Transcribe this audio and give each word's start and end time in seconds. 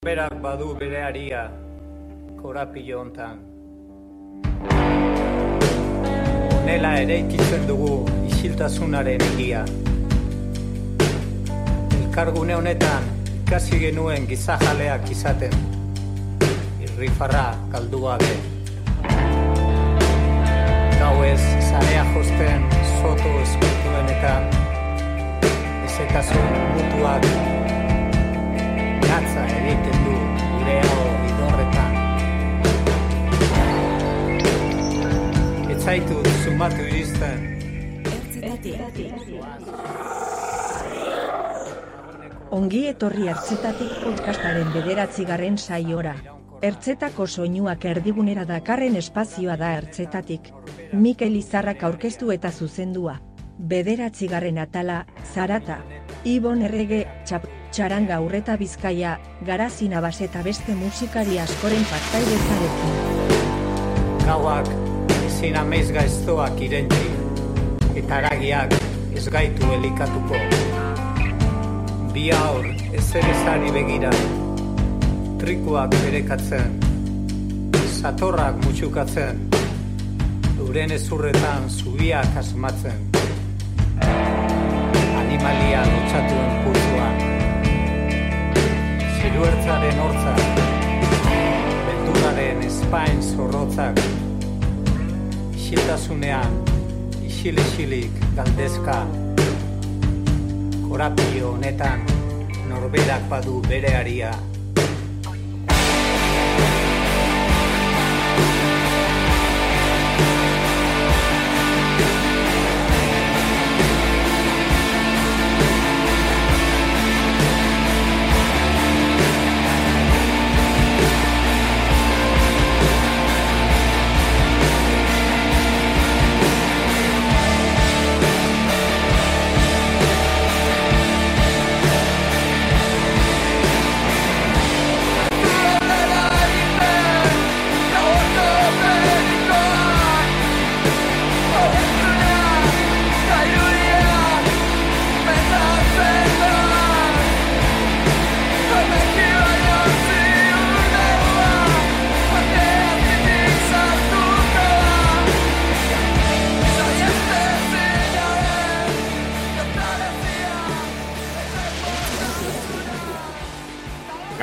Berak 0.00 0.40
badu 0.40 0.72
bere 0.80 1.00
aria, 1.04 1.40
korapilo 2.40 3.00
hontan. 3.00 3.34
Nela 6.64 6.92
ere 7.00 7.18
ikitzen 7.24 7.66
dugu 7.68 7.90
isiltasunaren 8.30 9.20
egia. 9.26 9.60
Elkargune 11.98 12.56
honetan 12.56 13.10
ikasi 13.42 13.82
genuen 13.84 14.24
gizajaleak 14.32 15.04
izaten. 15.12 15.52
Irrifarra 16.88 17.44
galdu 17.76 18.00
gabe. 18.06 18.32
Gauez 20.96 21.44
zarea 21.68 22.08
josten 22.16 22.68
soto 22.96 23.36
eskultuenetan. 23.44 24.48
Ezetasun 25.90 26.62
mutuak 26.72 27.34
gatza 29.10 29.44
egiten 29.58 30.04
du 30.06 30.12
gure 30.40 30.74
hau 30.86 31.06
idorretan. 31.28 31.96
Ez 35.74 35.78
zaitu 35.82 36.20
sumatu 36.44 36.84
iristen. 36.84 37.48
Ongi 42.54 42.84
etorri 42.92 43.26
ertzetatik 43.34 43.98
podcastaren 44.04 44.70
bederatzigarren 44.76 45.58
saiora. 45.58 46.14
Ertzetako 46.70 47.26
soinuak 47.26 47.84
erdigunera 47.90 48.44
dakarren 48.46 48.98
espazioa 49.00 49.56
da 49.58 49.72
ertzetatik. 49.80 50.52
Mikel 50.92 51.34
Izarrak 51.40 51.82
aurkeztu 51.88 52.30
eta 52.36 52.50
zuzendua. 52.52 53.18
Bederatzigarren 53.58 54.58
atala, 54.62 55.06
zarata. 55.34 55.80
Ibon 56.24 56.62
errege, 56.68 57.06
txap, 57.24 57.46
txaranga 57.70 58.18
urreta 58.20 58.56
bizkaia, 58.58 59.14
garazina 59.46 60.00
bas 60.02 60.18
eta 60.20 60.42
beste 60.42 60.74
musikari 60.74 61.38
askoren 61.38 61.84
partaidezarekin. 61.86 62.96
Gauak 64.26 64.70
ezin 65.26 65.56
ameiz 65.56 65.86
gaiztoak 65.94 66.58
irentzi. 66.66 67.06
Eta 68.00 68.18
aragiak 68.18 68.74
ez 69.14 69.26
gaitu 69.30 69.70
elikatuko. 69.76 70.40
Bi 72.14 72.26
aur 72.34 72.66
ez 72.66 73.06
ere 73.22 73.34
zari 73.44 73.70
begira. 73.78 74.10
Trikuak 75.40 75.94
berekatzen. 75.94 76.78
Satorrak 78.00 78.58
mutxukatzen. 78.64 79.42
Euren 80.58 80.90
ezurretan 80.98 81.70
zubiak 81.70 82.36
asmatzen. 82.42 83.10
Animalia 85.22 85.84
lutxatuen 85.86 86.56
putuan. 86.64 87.29
Ziruertzaren 89.30 89.98
hortzak. 90.02 90.40
Beldurraren 91.86 92.64
espain 92.66 93.20
zorrotzak. 93.22 94.00
Isiltasunean, 95.54 96.58
isil-isilik 97.28 98.18
galdezka. 98.34 98.98
Korapio 100.82 101.54
honetan, 101.54 102.02
norberak 102.72 103.30
badu 103.30 103.60
bere 103.70 103.94
aria. 104.02 104.34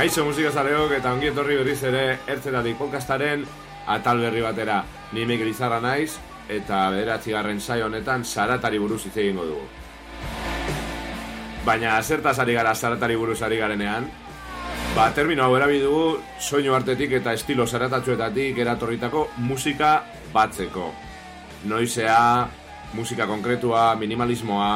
Kaixo 0.07 0.23
musika 0.23 0.53
zaleok 0.55 0.93
eta 0.95 1.11
ongi 1.11 1.27
etorri 1.27 1.57
berriz 1.59 1.81
ere 1.83 2.01
ertzetatik 2.31 2.77
podcastaren 2.79 3.41
atal 3.91 4.21
berri 4.23 4.39
batera. 4.39 4.77
Ni 5.11 5.25
Mikel 5.27 5.49
Izarra 5.51 5.81
naiz 5.83 6.13
eta 6.47 6.85
bederatzigarren 6.93 7.59
saio 7.59 7.89
honetan 7.89 8.23
saratari 8.23 8.79
buruz 8.79 9.01
hitz 9.03 9.17
egingo 9.17 9.43
dugu. 9.49 9.65
Baina 11.65 11.97
zertaz 11.99 12.37
ari 12.39 12.55
gara 12.55 12.71
saratari 12.71 13.19
buruz 13.19 13.41
ari 13.43 13.59
garenean, 13.59 14.07
ba, 14.95 15.09
termino 15.11 15.43
hau 15.43 15.57
erabi 15.59 15.83
dugu 15.83 16.21
soinu 16.39 16.79
artetik 16.79 17.19
eta 17.19 17.35
estilo 17.35 17.67
zaratatxuetatik 17.67 18.63
eratorritako 18.63 19.27
musika 19.43 19.97
batzeko. 20.31 20.93
Noizea, 21.67 22.47
musika 22.95 23.27
konkretua, 23.27 23.89
minimalismoa, 23.99 24.71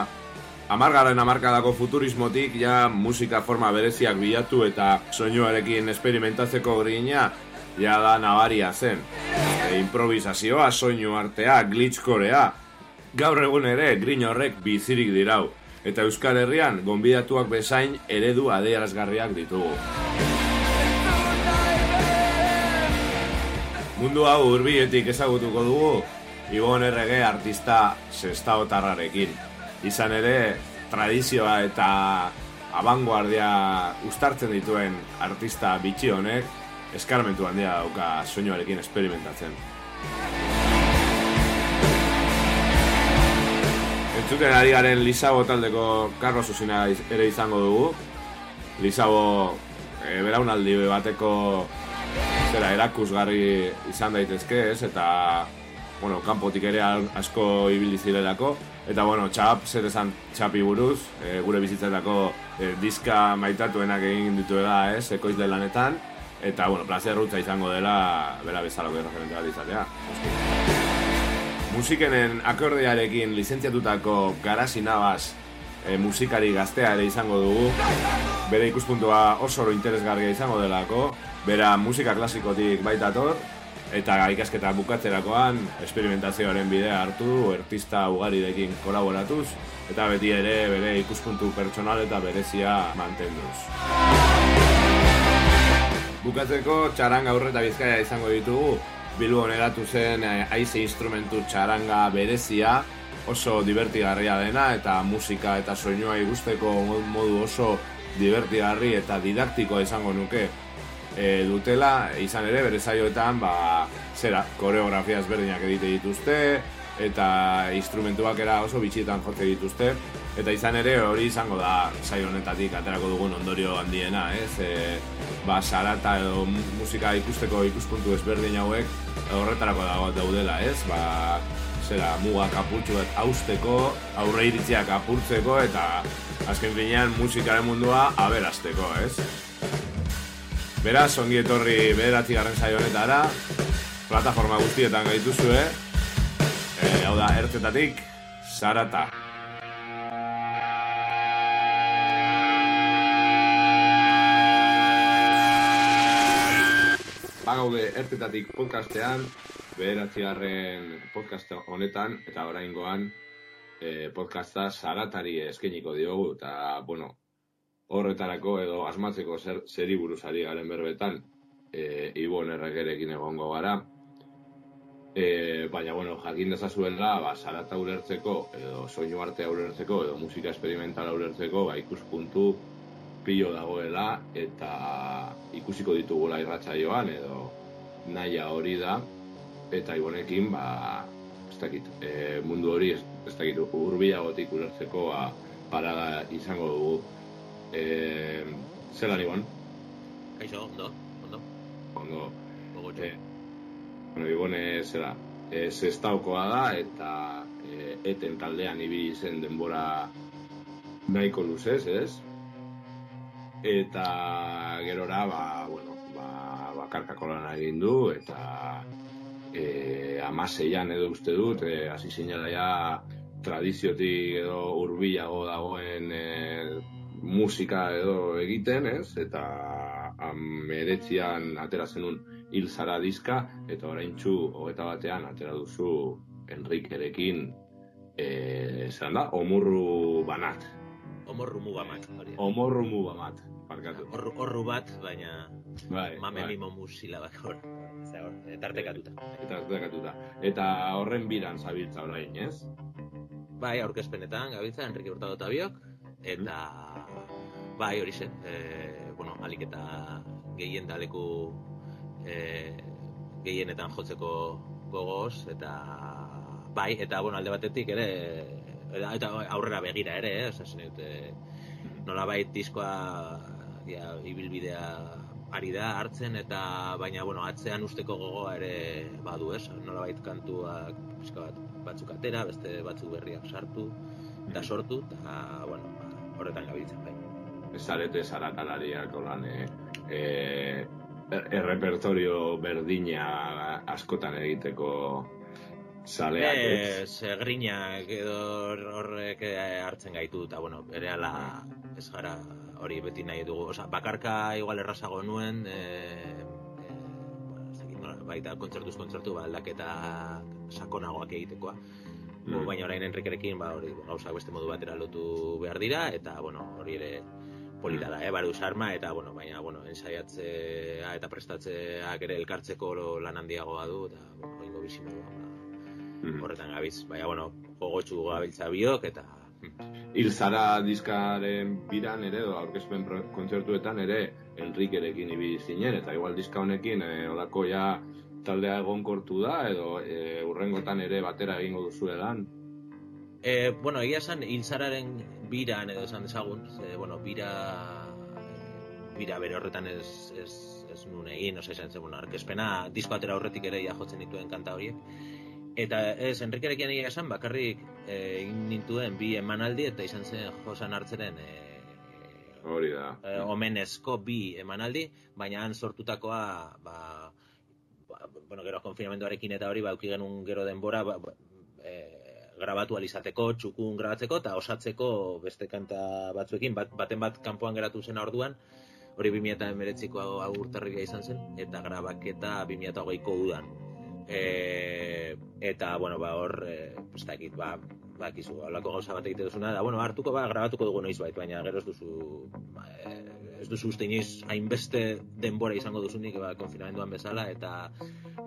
Amargaren 0.71 1.19
amarkadako 1.19 1.73
futurismotik 1.75 2.53
ja 2.55 2.87
musika 2.89 3.41
forma 3.43 3.73
bereziak 3.75 4.15
bilatu 4.15 4.61
eta 4.63 5.01
soinuarekin 5.11 5.91
esperimentatzeko 5.91 6.77
grina 6.79 7.25
ja 7.79 7.97
da 7.99 8.13
nabaria 8.23 8.69
zen. 8.71 9.01
E, 9.67 9.79
improvisazioa, 9.79 10.69
soinu 10.71 11.17
artea, 11.19 11.57
glitchkorea. 11.73 12.45
Gaur 13.19 13.43
egun 13.43 13.67
ere 13.67 13.89
grin 13.99 14.23
horrek 14.23 14.63
bizirik 14.63 15.11
dirau. 15.11 15.49
Eta 15.83 16.07
Euskal 16.07 16.39
Herrian 16.39 16.79
gonbidatuak 16.87 17.51
bezain 17.51 17.99
eredu 18.07 18.47
adierazgarriak 18.55 19.35
ditugu. 19.35 19.75
Mundu 23.99 24.23
hau 24.23 24.41
urbietik 24.55 25.11
ezagutuko 25.11 25.67
dugu, 25.67 25.93
Ibon 26.51 26.83
errege 26.83 27.23
artista 27.23 27.97
sestaotarrarekin. 28.11 29.50
Izan 29.83 30.13
ere, 30.13 30.55
tradizioa 30.91 31.61
eta 31.65 31.87
abanguardia 32.77 33.49
ustartzen 34.07 34.51
dituen 34.53 34.95
artista 35.19 35.73
bitxi 35.81 36.11
honek, 36.13 36.45
eskarmentu 36.95 37.47
handia 37.47 37.79
dauka 37.81 38.09
soinuarekin 38.25 38.79
experimentatzen. 38.79 39.55
Entzuten 44.21 44.53
ari 44.53 44.71
garen 44.71 45.03
Lisabo 45.03 45.43
taldeko 45.49 46.11
Carlos 46.21 46.49
Usina 46.53 46.85
ere 46.87 47.27
izango 47.27 47.59
dugu. 47.59 47.87
Lisabo 48.81 49.57
e, 50.05 50.21
beraunaldi 50.21 50.75
bateko 50.87 51.31
zera 52.51 52.73
erakusgarri 52.75 53.71
izan 53.89 54.13
daitezke 54.13 54.61
ez, 54.71 54.83
eta 54.83 55.47
bueno, 56.01 56.19
kanpotik 56.25 56.69
ere 56.69 56.83
asko 57.17 57.69
ibili 57.73 57.97
zirelako. 57.97 58.55
Eta 58.89 59.03
bueno, 59.05 59.27
txap, 59.29 59.65
zer 59.69 59.85
esan 59.85 60.09
txapi 60.33 60.61
buruz, 60.65 60.99
e, 61.21 61.39
gure 61.45 61.59
bizitzetako 61.61 62.15
e, 62.57 62.71
diska 62.81 63.35
maitatuenak 63.37 64.01
egin 64.09 64.39
dituela, 64.41 64.95
ez, 64.95 65.11
ekoizle 65.13 65.47
lanetan. 65.47 65.99
Eta, 66.41 66.67
bueno, 66.67 66.87
placer 66.89 67.13
rutza 67.15 67.37
izango 67.39 67.69
dela, 67.69 68.39
bera 68.41 68.63
bezalako 68.65 68.97
erreferente 68.97 69.37
bat 69.37 69.51
izatea. 69.51 69.85
Musikenen 71.75 72.41
akordearekin 72.49 73.35
lizentziatutako 73.37 74.17
garasi 74.43 74.81
nabaz 74.81 75.31
e, 75.85 75.97
musikari 75.97 76.51
gaztea 76.53 76.95
ere 76.95 77.05
izango 77.05 77.37
dugu. 77.41 77.69
Bere 78.51 78.67
ikuspuntua 78.67 79.37
oso 79.45 79.69
interesgarria 79.71 80.33
izango 80.33 80.59
delako. 80.61 81.11
Bera 81.45 81.75
musika 81.77 82.15
klasikotik 82.17 82.81
baitator, 82.83 83.37
eta 83.91 84.15
ikasketa 84.31 84.71
bukatzerakoan 84.77 85.59
experimentazioaren 85.83 86.69
bidea 86.71 87.01
hartu, 87.01 87.51
artista 87.51 88.05
ugarirekin 88.09 88.73
kolaboratuz, 88.85 89.47
eta 89.91 90.07
beti 90.13 90.31
ere 90.31 90.55
bere 90.71 90.95
ikuspuntu 91.01 91.51
pertsonal 91.55 92.05
eta 92.05 92.21
berezia 92.23 92.77
mantenduz. 92.95 93.57
Bukatzeko 96.23 96.77
txaranga 96.95 97.33
aurreta 97.33 97.63
bizkaia 97.65 97.99
izango 98.05 98.31
ditugu, 98.31 98.77
Bilbon 99.19 99.51
eratu 99.51 99.83
zen 99.85 100.23
aize 100.23 100.79
instrumentu 100.79 101.41
txaranga 101.49 102.05
berezia, 102.13 102.79
oso 103.27 103.61
divertigarria 103.61 104.37
dena 104.39 104.71
eta 104.73 105.01
musika 105.03 105.57
eta 105.61 105.75
soinua 105.75 106.15
ikusteko 106.17 106.73
modu 107.13 107.43
oso 107.43 107.75
divertigarri 108.17 108.95
eta 108.97 109.19
didaktikoa 109.23 109.81
izango 109.85 110.13
nuke 110.13 110.47
e, 111.17 111.43
dutela, 111.49 112.11
izan 112.19 112.47
ere, 112.49 112.63
bere 112.67 112.79
zaioetan, 112.79 113.39
ba, 113.41 113.87
zera, 114.15 114.43
koreografia 114.59 115.19
ezberdinak 115.19 115.63
edite 115.67 115.97
dituzte, 115.97 116.37
eta 117.01 117.27
instrumentuak 117.73 118.39
era 118.43 118.61
oso 118.65 118.79
bitxietan 118.83 119.23
jote 119.25 119.47
dituzte, 119.47 119.93
eta 120.39 120.53
izan 120.53 120.77
ere 120.79 120.97
hori 121.03 121.27
izango 121.27 121.57
da 121.59 121.91
saio 122.03 122.29
honetatik 122.29 122.73
aterako 122.77 123.09
dugun 123.15 123.33
ondorio 123.39 123.75
handiena, 123.79 124.29
ez? 124.37 124.51
E, 124.63 124.99
ba, 125.47 125.61
sarata 125.61 126.17
edo 126.21 126.45
musika 126.79 127.15
ikusteko 127.19 127.65
ikuspuntu 127.71 128.15
ezberdin 128.15 128.59
hauek 128.61 128.99
horretarako 129.35 129.87
dago 129.87 130.11
daudela, 130.15 130.59
ez? 130.63 130.77
Ba, 130.89 131.01
zera, 131.87 132.15
mugak 132.23 132.55
apurtxu 132.63 132.95
bat 132.95 133.15
hausteko, 133.19 133.77
aurre 134.23 134.47
iritziak 134.51 134.91
apurtzeko, 135.01 135.59
eta 135.65 135.87
azken 136.51 136.75
finean 136.77 137.15
musikaren 137.19 137.67
mundua 137.67 138.11
aberasteko, 138.21 138.93
ez? 139.03 139.50
Beraz, 140.81 141.19
ongi 141.21 141.37
etorri 141.37 141.91
bederatzi 141.93 142.33
garren 142.33 142.55
saio 142.57 142.79
honetara, 142.79 143.19
plataforma 144.09 144.55
guztietan 144.57 145.05
gaituzue, 145.05 145.59
e, 145.61 146.89
hau 147.05 147.11
da, 147.19 147.27
ertzetatik, 147.37 148.01
sarata. 148.49 149.03
Bagaude 157.45 157.85
ertzetatik 158.01 158.49
podcastean, 158.57 159.29
bederatzi 159.77 160.25
garren 160.25 160.95
podcast 161.13 161.53
honetan, 161.67 162.23
eta 162.25 162.49
oraingoan 162.49 163.11
e, 163.77 164.09
podcasta 164.17 164.71
saratari 164.73 165.43
eskeniko 165.45 165.93
diogu, 165.93 166.31
eta, 166.39 166.79
bueno, 166.89 167.19
horretarako 167.91 168.59
edo 168.63 168.83
asmatzeko 168.87 169.37
zer 169.39 169.61
zeri 169.67 169.97
buruz 169.99 170.23
ari 170.25 170.45
garen 170.47 170.69
berbetan 170.69 171.17
e, 171.73 172.11
Ibon 172.23 172.51
erregerekin 172.55 173.11
egongo 173.17 173.51
gara. 173.53 173.75
E, 175.11 175.67
baina 175.71 175.93
bueno, 175.93 176.15
jakin 176.23 176.53
dezazuela 176.55 177.17
ba, 177.19 177.35
sarata 177.35 177.77
ulertzeko 177.77 178.35
edo 178.55 178.87
soinu 178.87 179.19
arte 179.19 179.47
ulertzeko 179.47 180.03
edo 180.05 180.17
musika 180.17 180.53
experimental 180.53 181.11
ulertzeko 181.17 181.65
ba, 181.67 181.75
ikuspuntu 181.79 182.45
pilo 183.25 183.51
dagoela 183.53 184.21
eta 184.33 184.71
ikusiko 185.59 185.93
ditugula 185.99 186.39
irratsaioan 186.41 187.11
edo 187.17 187.49
naia 188.07 188.47
hori 188.49 188.77
da. 188.79 188.99
Eta 189.71 189.95
ibonekin 189.95 190.49
ba, 190.51 190.63
ez 191.51 191.59
dakit, 191.59 191.87
e, 192.03 192.39
mundu 192.47 192.71
hori 192.71 192.93
ez, 192.95 193.01
ez 193.27 193.35
dakit 193.35 193.59
urbiagotik 193.59 194.51
ulertzeko 194.55 195.09
ba, 195.11 195.25
parada 195.71 196.23
izango 196.31 196.71
dugu 196.71 197.19
Eh, 197.73 198.43
zelan 198.93 199.21
ibon? 199.21 199.43
Kaixo, 200.39 200.65
ondo, 200.65 200.91
ondo. 201.23 201.39
Ondo. 201.95 202.31
Gogotxo. 202.75 203.03
Eh, 203.03 203.13
bueno, 204.13 204.29
ibone, 204.29 204.83
zera, 204.83 205.15
eh, 205.51 205.69
zestaukoa 205.71 206.47
da, 206.51 206.63
eta 206.75 207.11
eh, 207.63 207.97
eten 208.03 208.37
taldean 208.37 208.81
ibili 208.81 209.15
zen 209.15 209.39
denbora 209.41 210.09
nahiko 211.07 211.43
luzez, 211.47 211.85
ez? 211.87 212.19
Eta 213.63 214.05
gerora, 214.83 215.25
ba, 215.29 215.43
bueno, 215.69 215.95
ba, 216.15 216.73
bakarkako 216.75 217.31
lan 217.31 217.47
egin 217.55 217.79
du, 217.79 217.95
eta 218.11 218.83
eh, 219.53 220.19
amaseian 220.27 220.91
edo 220.91 221.11
uste 221.11 221.35
dut, 221.37 221.63
eh, 221.63 221.87
hasi 221.91 222.11
zinela 222.11 222.49
ja 222.51 222.69
tradiziotik 223.45 224.41
edo 224.43 224.63
hurbilago 224.77 225.45
dagoen 225.47 226.11
eh, 226.11 226.81
musika 227.21 227.89
edo 227.95 228.37
egiten, 228.41 228.87
ez? 228.87 229.17
Eta 229.17 229.41
ameretzian 230.31 231.57
atera 231.61 231.87
zenun 231.87 232.19
hil 232.51 232.67
zara 232.69 232.99
diska, 232.99 233.41
eta 233.69 233.87
orain 233.87 234.15
txu, 234.17 234.35
hogeta 234.53 234.85
batean, 234.85 235.25
atera 235.29 235.53
duzu 235.55 236.19
Enrikerekin, 236.51 237.45
e, 238.17 238.89
zelan 238.91 239.13
da, 239.13 239.29
omurru 239.37 240.23
banat. 240.27 240.65
Omorru 241.31 241.61
mugamat. 241.63 242.07
hori. 242.17 242.33
Omorru 242.37 242.83
mu 242.83 243.03
banat, 243.05 243.39
parkatu. 243.69 244.07
Orru, 244.11 244.33
orru 244.43 244.63
bat, 244.67 244.89
baina 245.01 245.47
Bai, 245.89 246.17
mame 246.19 246.41
bai. 246.41 246.47
mimo 246.47 246.69
musila 246.75 247.21
bat 247.21 247.35
hor. 247.43 247.55
Hor, 248.11 248.33
eh, 248.47 248.57
tartekatuta. 248.59 249.11
Eta, 250.41 250.65
horren 250.97 251.27
biran 251.29 251.57
zabiltza 251.59 252.03
orain, 252.03 252.35
ez? 252.35 252.65
Bai, 253.61 253.79
aurkezpenetan, 253.79 254.51
gabiltza, 254.51 254.87
Enrique 254.87 255.11
Hurtado 255.11 255.37
eta 255.37 255.47
biok, 255.47 255.79
eta 256.23 257.00
bai, 257.81 257.95
hori 258.01 258.13
zen, 258.13 258.33
e, 258.45 259.11
bueno, 259.17 259.35
alik 259.45 259.65
eta 259.67 259.83
gehien 260.59 260.87
daleku 260.89 261.25
e, 262.25 262.35
gehienetan 263.45 263.93
jotzeko 263.95 264.33
gogoz, 264.93 265.47
eta 265.49 265.71
bai, 266.77 266.91
eta 267.05 267.21
bueno, 267.25 267.39
alde 267.39 267.53
batetik 267.55 267.89
ere, 267.95 268.09
eta, 268.93 269.31
aurrera 269.55 269.81
begira 269.81 270.19
ere, 270.21 270.35
eh? 270.43 270.51
Osa, 270.51 270.67
dut, 270.77 271.01
e, 271.01 271.33
nolabait 272.05 272.53
diskoa 272.53 272.91
ja, 273.87 274.13
ibilbidea 274.25 274.85
ari 275.51 275.71
da 275.75 275.91
hartzen 275.99 276.37
eta 276.39 276.61
baina 276.99 277.25
bueno, 277.27 277.43
atzean 277.43 277.83
usteko 277.83 278.15
gogoa 278.21 278.55
ere 278.59 279.09
badu, 279.25 279.51
ez? 279.57 279.65
Nolabait 279.83 280.21
kantuak 280.23 280.95
pixka 281.19 281.49
bat 281.49 281.59
batzuk 281.85 282.13
atera, 282.13 282.45
beste 282.47 282.77
batzuk 282.85 283.17
berriak 283.17 283.49
sartu 283.49 283.89
eta 284.47 284.63
sortu 284.63 285.01
eta 285.09 285.35
bueno, 285.67 285.91
ba, 285.97 286.13
horretan 286.37 286.71
gabiltzen 286.71 287.03
bai. 287.03 287.30
Zarete 287.77 288.23
zaratalariak 288.23 289.15
olan 289.15 289.45
e, 289.45 289.65
e, 290.09 290.21
errepertorio 291.31 292.57
berdina 292.61 293.81
askotan 293.87 294.35
egiteko 294.41 294.91
zaleak, 296.05 296.57
Eh, 296.57 297.01
ez? 297.03 297.09
segrinak 297.09 298.09
edo 298.09 298.37
horrek 298.99 299.41
eh, 299.41 299.81
hartzen 299.85 300.13
gaitu 300.13 300.45
eta 300.45 300.59
bueno, 300.59 300.83
berehala 300.83 301.63
ez 301.97 302.09
gara 302.11 302.35
hori 302.81 302.99
beti 303.01 303.23
nahi 303.23 303.43
dugu, 303.45 303.69
osea, 303.69 303.85
bakarka 303.87 304.57
igual 304.57 304.79
errazago 304.79 305.21
nuen 305.23 305.65
eh, 305.67 306.41
eh, 306.41 307.95
bueno, 307.99 308.15
ez 308.17 308.25
baita 308.25 308.55
kontzertuz 308.57 308.97
kontzertu 308.97 309.35
ba, 309.35 309.45
aldaketa 309.45 310.41
sakonagoak 310.69 311.31
egitekoa. 311.31 311.75
Mm. 312.41 312.65
Baina 312.65 312.85
orain 312.87 313.03
Enrikerekin 313.05 313.59
ba 313.59 313.75
hori 313.75 313.93
gauzak 314.07 314.33
beste 314.33 314.51
modu 314.51 314.67
batera 314.67 314.95
lotu 314.97 315.59
behar 315.61 315.77
dira 315.77 316.07
eta 316.09 316.39
bueno, 316.41 316.65
hori 316.79 316.95
ere 316.97 317.11
polita 317.81 318.09
da, 318.09 318.23
eh, 318.23 318.31
baruz 318.31 318.61
arma 318.61 318.93
eta 318.93 319.11
bueno, 319.11 319.33
baina 319.33 319.59
bueno, 319.59 319.85
ensaiatzea 319.85 321.15
eta 321.15 321.29
prestatzeak 321.29 322.27
ere 322.27 322.37
elkartzeko 322.37 322.93
lan 323.19 323.37
handiagoa 323.37 323.87
du 323.87 324.05
eta 324.11 324.21
bueno, 324.37 324.59
oingo 324.61 324.81
bizi 324.81 325.01
moduan 325.01 325.37
ba, 325.37 325.51
Mm. 326.21 326.43
horretan 326.43 326.71
gabiz. 326.71 327.05
Baina, 327.09 327.25
bueno, 327.25 327.51
gogotxu 327.79 328.23
gabiltza 328.29 328.69
biok, 328.69 329.05
eta... 329.09 329.25
Hil 330.17 330.31
zara 330.31 330.81
diskaren 330.81 331.75
biran 331.89 332.23
ere, 332.27 332.41
edo 332.45 332.57
aurkezpen 332.59 333.05
kontzertuetan 333.35 333.99
ere, 334.05 334.21
Enrikerekin 334.61 335.29
ibili 335.33 335.59
zinen, 335.59 335.95
eta 336.01 336.13
igual 336.13 336.35
diska 336.35 336.59
honekin, 336.61 337.01
e, 337.01 337.27
olako 337.29 337.65
ja 337.69 337.85
taldea 338.45 338.79
egonkortu 338.81 339.39
da, 339.41 339.69
edo 339.69 339.99
e, 340.01 340.43
urrengotan 340.45 341.01
ere 341.01 341.21
batera 341.21 341.59
egingo 341.61 341.85
duzu 341.87 342.09
edan. 342.13 342.43
E, 343.43 343.71
bueno, 343.71 344.01
egia 344.01 344.19
esan, 344.21 344.43
hilzararen 344.43 345.15
biran 345.49 345.89
edo 345.89 346.03
esan 346.05 346.27
dezagun, 346.27 346.67
ze, 346.77 346.95
bueno, 346.95 347.19
bira... 347.19 347.51
Bira 349.17 349.37
bere 349.41 349.57
horretan 349.57 349.87
ez, 349.89 350.31
ez, 350.39 350.53
ez 350.89 351.01
nun 351.11 351.27
egin, 351.29 351.57
oza, 351.59 351.73
esan 351.73 351.91
zen, 351.91 352.01
bueno, 352.01 352.17
arkezpena, 352.17 352.87
disko 352.93 353.17
atera 353.17 353.35
horretik 353.35 353.65
ere 353.69 353.81
ja 353.83 353.93
jotzen 353.97 354.21
dituen 354.23 354.49
kanta 354.49 354.73
horiek. 354.77 354.95
Eta 355.77 355.99
ez, 356.13 356.39
Enrikerekin 356.41 356.93
egia 356.93 357.09
esan, 357.11 357.29
bakarrik 357.29 357.81
eh, 358.07 358.41
egin 358.43 358.63
nintuen 358.69 359.17
bi 359.19 359.35
emanaldi, 359.39 359.89
eta 359.91 360.05
izan 360.07 360.25
zen 360.25 360.63
Josan 360.65 360.93
Hartzeren 360.93 361.37
e, 361.41 361.51
Hori 362.63 362.91
da. 362.93 363.11
eh, 363.25 363.39
omenezko 363.41 364.17
bi 364.25 364.55
emanaldi, 364.61 365.07
baina 365.35 365.63
han 365.65 365.75
sortutakoa, 365.75 366.41
ba, 366.83 366.97
ba, 368.09 368.27
bueno, 368.47 368.63
gero 368.63 368.81
konfinamenduarekin 368.81 369.57
eta 369.57 369.69
hori, 369.69 369.81
ba, 369.81 369.95
genuen 370.01 370.43
gero 370.45 370.65
denbora, 370.65 371.03
ba, 371.03 371.17
ba, 371.17 371.33
grabatu 372.61 372.97
alizateko, 372.97 373.47
txukun 373.59 373.97
grabatzeko, 373.99 374.39
eta 374.43 374.55
osatzeko 374.59 375.09
beste 375.43 375.67
kanta 375.71 376.31
batzuekin, 376.37 376.75
bat, 376.77 376.93
baten 376.97 377.19
bat 377.19 377.41
kanpoan 377.43 377.75
geratu 377.77 378.01
zen 378.03 378.21
orduan, 378.21 378.55
hori 379.17 379.31
2019ko 379.33 380.41
agurtarria 380.45 381.03
izan 381.03 381.23
zen, 381.23 381.41
eta 381.59 381.81
grabaketa 381.85 382.61
2020ko 382.69 383.37
udan. 383.45 383.71
E, 384.31 385.35
eta, 385.59 385.97
bueno, 385.97 386.19
ba, 386.21 386.35
hor, 386.39 386.63
e, 386.69 386.93
ez 387.17 387.25
dakit, 387.27 387.57
ba, 387.57 387.73
bakizu, 388.21 388.55
holako 388.69 388.95
gauza 388.97 389.17
bat 389.17 389.25
egite 389.27 389.49
duzuna, 389.49 389.73
da, 389.75 389.81
bueno, 389.81 389.99
hartuko, 390.01 390.31
ba, 390.31 390.45
grabatuko 390.47 390.87
dugu 390.87 391.01
noiz 391.03 391.17
bait, 391.19 391.35
baina 391.35 391.63
gero 391.65 391.81
ez 391.81 391.87
duzu, 391.89 392.11
ba, 392.75 392.85
e, 393.01 393.17
ez 393.61 393.67
duzu 393.69 393.91
uste 393.91 394.07
inoiz 394.07 394.43
hainbeste 394.49 395.01
denbora 395.41 395.75
izango 395.75 396.01
duzunik, 396.05 396.37
ba, 396.39 396.53
konfinamenduan 396.55 397.17
bezala, 397.17 397.49
eta 397.51 397.91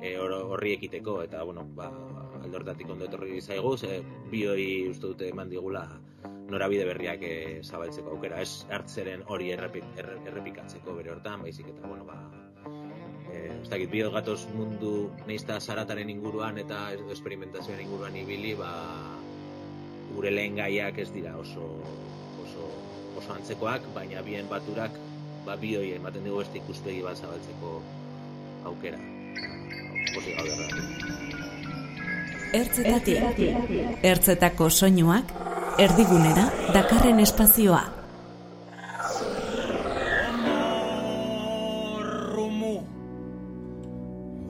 e, 0.00 0.14
hor- 0.16 0.40
horri 0.54 0.76
ekiteko, 0.78 1.20
eta, 1.26 1.42
bueno, 1.44 1.66
ba, 1.76 1.90
alde 2.44 2.60
hortatik 2.60 2.90
ondo 2.90 3.08
etorri 3.08 3.40
zaigu, 3.40 3.76
ze 3.76 4.02
bi 4.30 4.44
hori 4.46 4.68
uste 4.90 5.08
dute 5.08 5.28
eman 5.32 5.50
digula 5.50 5.84
norabide 6.50 6.84
berriak 6.84 7.22
e, 7.24 7.34
zabaltzeko 7.64 8.14
aukera, 8.14 8.40
ez 8.44 8.66
hartzeren 8.70 9.24
hori 9.32 9.50
errepik, 9.54 9.86
erre, 10.00 10.18
errepikatzeko 10.28 10.94
bere 10.98 11.14
hortan, 11.14 11.42
baizik 11.46 11.70
eta, 11.72 11.88
bueno, 11.88 12.04
ba, 12.04 12.18
e, 13.32 13.38
ez 13.62 13.68
dakit, 13.70 13.90
bio 13.90 14.10
gatoz 14.14 14.42
mundu 14.52 14.92
neizta 15.28 15.58
zarataren 15.60 16.12
inguruan 16.12 16.60
eta 16.60 16.86
ez 16.94 17.00
esperimentazioan 17.16 17.80
inguruan 17.86 18.16
ibili, 18.20 18.52
ba, 18.60 18.72
gure 20.10 20.30
lehen 20.34 20.60
gaiak 20.60 21.00
ez 21.00 21.10
dira 21.14 21.36
oso, 21.40 21.66
oso, 22.44 22.68
oso 23.16 23.32
antzekoak, 23.34 23.88
baina 23.96 24.22
bien 24.22 24.50
baturak, 24.52 25.00
ba, 25.48 25.56
bioi 25.60 25.94
ematen 25.96 26.28
dugu 26.28 26.44
beste 26.44 26.60
ikuspegi 26.60 27.00
bat 27.06 27.20
zabaltzeko 27.20 27.78
aukera. 28.68 29.00
Posi 30.14 30.36
gaude 30.36 31.33
Ertzetatik, 32.54 33.40
ertzetako 34.06 34.68
soinuak, 34.70 35.32
erdigunera, 35.82 36.46
dakarren 36.74 37.18
espazioa. 37.24 37.82
Rumu. 42.34 42.76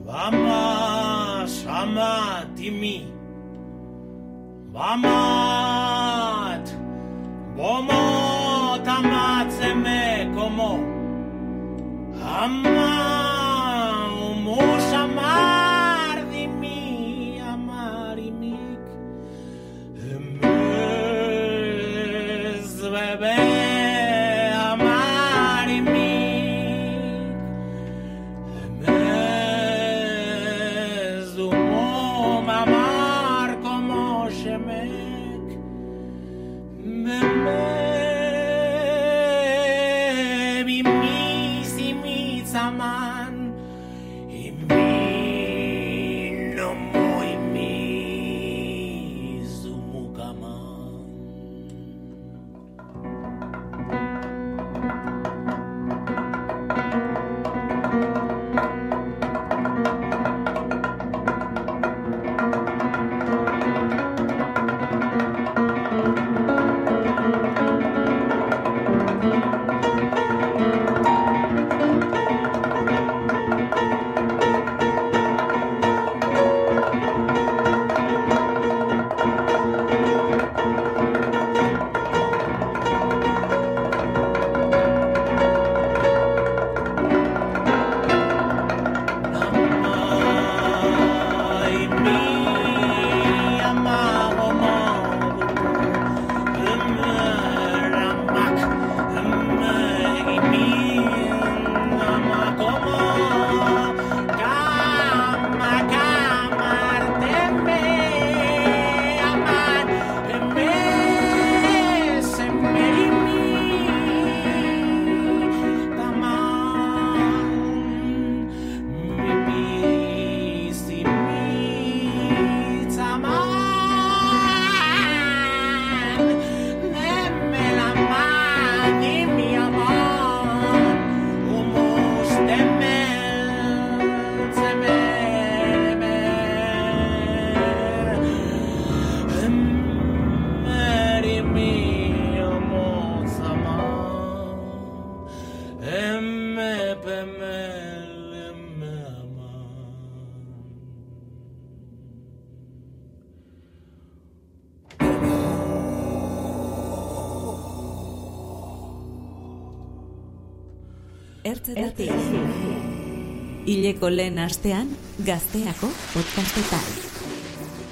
Vamos, 0.05 1.59
amat, 1.81 2.61
imi 2.61 2.95
Vamat. 4.75 6.67
Bomot, 7.55 8.87
amat, 8.97 9.47
zeme, 9.55 10.27
komo. 10.35 10.73
Ama, 12.19 12.74
lehen 164.15 164.39
astean, 164.39 164.87
gazteako 165.27 165.89
podcastetan. 166.13 166.85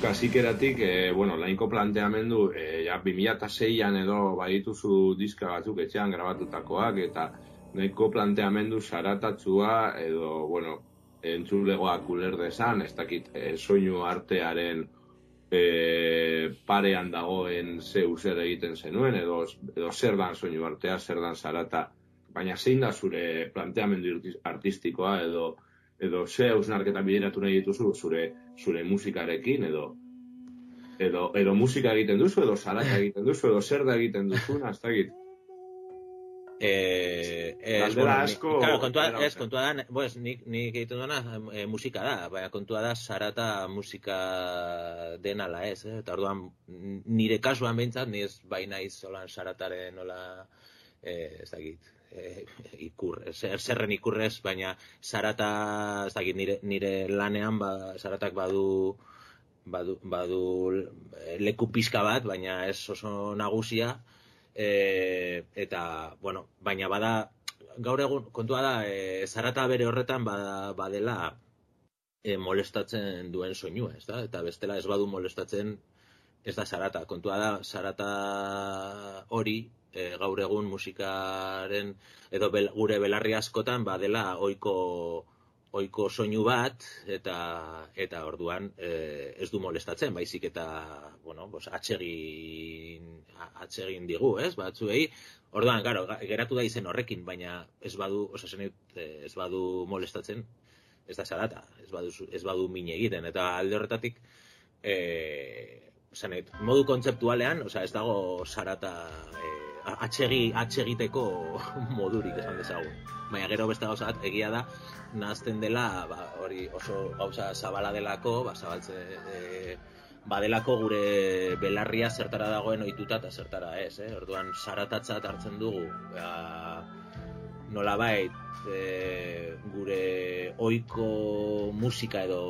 Kasikeratik, 0.02 0.80
e, 0.80 1.12
bueno, 1.12 1.36
lainko 1.38 1.68
planteamendu, 1.70 2.52
e, 2.56 2.86
ja, 2.86 3.00
2006an 3.04 3.98
edo 4.04 4.20
badituzu 4.40 5.16
diska 5.20 5.50
batzuk 5.52 5.82
etxean 5.84 6.12
grabatutakoak, 6.16 7.00
eta 7.08 7.28
nahiko 7.74 8.10
planteamendu 8.12 8.80
zaratatzua, 8.82 9.74
edo, 10.00 10.30
bueno, 10.48 10.78
entzulegoak 11.24 12.10
uler 12.10 12.38
desan, 12.40 12.84
ez 12.84 12.94
dakit, 12.96 13.30
e, 13.34 13.56
soinu 13.58 14.04
artearen 14.08 14.86
e, 15.52 15.64
parean 16.68 17.12
dagoen 17.12 17.78
zeu 17.82 18.16
zer 18.18 18.40
egiten 18.46 18.76
zenuen, 18.76 19.20
edo, 19.20 19.44
edo 19.76 19.92
zer 19.92 20.18
dan 20.20 20.36
soinu 20.36 20.66
artea, 20.68 21.00
zer 21.00 21.20
dan 21.24 21.36
zarata, 21.36 21.88
baina 22.34 22.56
zein 22.58 22.80
da 22.82 22.92
zure 22.92 23.52
planteamendu 23.54 24.20
artistikoa, 24.44 25.20
edo, 25.28 25.54
edo 26.00 26.26
ze 26.28 26.50
hausnarketa 26.50 27.02
bideratu 27.02 27.42
nahi 27.42 27.60
dituzu 27.62 27.94
zure 27.94 28.34
zure 28.58 28.84
musikarekin 28.84 29.64
edo 29.64 29.96
edo 31.00 31.32
edo 31.36 31.54
musika 31.56 31.94
egiten 31.94 32.20
duzu 32.20 32.44
edo 32.44 32.56
salaka 32.56 32.98
egiten 32.98 33.26
duzu 33.26 33.48
edo 33.48 33.62
zer 33.62 33.84
da 33.86 33.96
egiten 33.96 34.30
duzuna, 34.30 34.70
ez 34.70 34.80
dakit. 34.82 35.12
Eh, 36.60 37.58
eh, 37.60 37.88
ni- 37.96 38.04
asko- 38.08 38.60
claro, 38.60 38.80
kontua, 38.80 39.08
ez, 39.20 39.26
asko. 39.34 39.40
kontua 39.42 39.74
da, 39.74 39.86
pues, 39.92 40.16
nik, 40.18 40.46
nik 40.48 40.76
egiten 40.76 40.98
duena 41.02 41.18
eh, 41.52 41.66
musika 41.68 42.04
da, 42.06 42.30
baina 42.30 42.50
kontua 42.50 42.82
da 42.82 42.94
sarata 42.96 43.68
musika 43.68 45.18
den 45.20 45.42
ala 45.42 45.66
ez, 45.68 45.84
eh? 45.86 45.98
eta 46.00 46.14
orduan 46.14 46.46
nire 46.68 47.40
kasuan 47.42 47.76
behintzat, 47.76 48.08
ni 48.08 48.22
ez 48.22 48.40
bai 48.48 48.66
naiz 48.68 49.04
holan 49.04 49.28
sarataren 49.28 49.96
nola, 49.96 50.48
eh, 51.02 51.42
ez 51.44 51.50
dakit, 51.52 51.80
eh, 52.16 52.46
ikur, 52.88 53.22
zer, 53.34 53.60
zerren 53.60 53.92
ikurrez, 53.96 54.42
baina 54.46 54.76
sarata, 55.02 55.50
ez 56.08 56.14
dakit, 56.14 56.36
nire, 56.36 56.60
nire 56.64 56.94
lanean, 57.10 57.60
ba, 57.60 57.72
saratak 57.98 58.34
badu, 58.38 58.96
badu, 59.66 59.98
badu 60.04 60.44
leku 61.40 61.70
pixka 61.72 62.04
bat, 62.04 62.26
baina 62.28 62.64
ez 62.68 62.78
oso 62.90 63.34
nagusia, 63.36 63.98
e, 64.56 65.46
eta, 65.56 65.84
bueno, 66.22 66.48
baina 66.62 66.90
bada, 66.92 67.14
gaur 67.78 68.02
egun, 68.02 68.30
kontua 68.32 68.62
da, 68.62 68.76
e, 68.88 69.26
zarata 69.28 69.66
bere 69.68 69.88
horretan 69.90 70.26
bada, 70.26 70.74
badela 70.78 71.18
e, 72.24 72.38
molestatzen 72.38 73.32
duen 73.32 73.56
soinua, 73.56 73.94
ez 73.98 74.06
da? 74.08 74.24
Eta 74.28 74.44
bestela 74.46 74.78
ez 74.78 74.88
badu 74.88 75.08
molestatzen 75.10 75.78
ez 76.44 76.56
da 76.56 76.66
zarata. 76.66 77.06
Kontua 77.10 77.38
da, 77.40 77.52
zarata 77.64 78.10
hori, 79.30 79.58
e, 79.94 80.10
gaur 80.18 80.42
egun 80.42 80.66
musikaren, 80.72 81.94
edo 82.32 82.50
bel, 82.52 82.70
gure 82.74 83.00
belarri 83.00 83.34
askotan 83.38 83.86
badela 83.86 84.38
ohiko 84.38 84.74
ohiko 85.74 86.06
soinu 86.10 86.44
bat 86.46 86.84
eta 87.10 87.36
eta 87.96 88.26
orduan 88.30 88.72
e, 88.78 88.90
ez 89.42 89.50
du 89.52 89.60
molestatzen, 89.60 90.14
baizik 90.14 90.44
eta 90.52 90.66
bueno, 91.24 91.48
pues 91.50 91.68
atsegin 91.68 93.08
a- 93.38 93.52
atsegin 93.66 94.06
digu, 94.08 94.38
ez? 94.40 94.56
Batzuei 94.56 95.08
Orduan, 95.54 95.84
claro, 95.86 96.08
geratu 96.26 96.58
da 96.58 96.64
izen 96.66 96.88
horrekin, 96.90 97.22
baina 97.26 97.60
ez 97.88 97.94
badu, 98.02 98.24
osea, 98.34 98.70
eh, 98.96 99.26
ez 99.28 99.34
badu 99.38 99.86
molestatzen, 99.92 100.42
ez 101.06 101.18
da 101.20 101.26
zarata, 101.26 101.62
ez 101.84 101.92
badu, 101.92 102.10
ez 102.32 102.42
badu 102.48 102.66
min 102.74 102.90
egiten, 102.90 103.28
eta 103.30 103.44
alde 103.60 103.78
horretatik, 103.78 104.18
eh, 104.82 105.92
esan 106.12 106.34
dut, 106.34 106.50
modu 106.70 106.88
kontzeptualean, 106.90 107.62
osea, 107.70 107.84
ez 107.86 107.94
dago 107.94 108.16
zarata 108.48 108.94
eh, 109.44 109.73
atsegi, 109.86 110.52
atsegiteko 110.56 111.24
modurik 111.98 112.38
esan 112.40 112.60
dezagun. 112.62 112.94
Baina 113.32 113.48
gero 113.52 113.68
beste 113.68 113.90
gauza 113.90 114.12
egia 114.24 114.52
da, 114.54 114.64
nahazten 115.18 115.60
dela, 115.64 116.06
ba, 116.10 116.20
hori 116.44 116.68
oso 116.74 117.10
gauza 117.18 117.54
zabala 117.54 117.92
delako, 117.96 118.44
ba, 118.48 118.54
zabaltze, 118.56 119.00
e, 119.34 119.78
badelako 120.30 120.78
gure 120.84 121.04
belarria 121.60 122.10
zertara 122.10 122.48
dagoen 122.54 122.86
ohituta 122.86 123.20
eta 123.20 123.32
zertara 123.32 123.74
ez, 123.82 123.98
eh? 124.00 124.12
Orduan 124.16 124.54
zaratatzat 124.54 125.26
hartzen 125.26 125.60
dugu, 125.60 125.84
ba, 126.14 126.86
nolabait 127.74 128.32
e, 128.70 129.58
gure 129.74 130.54
ohiko 130.58 131.08
musika 131.74 132.24
edo 132.30 132.42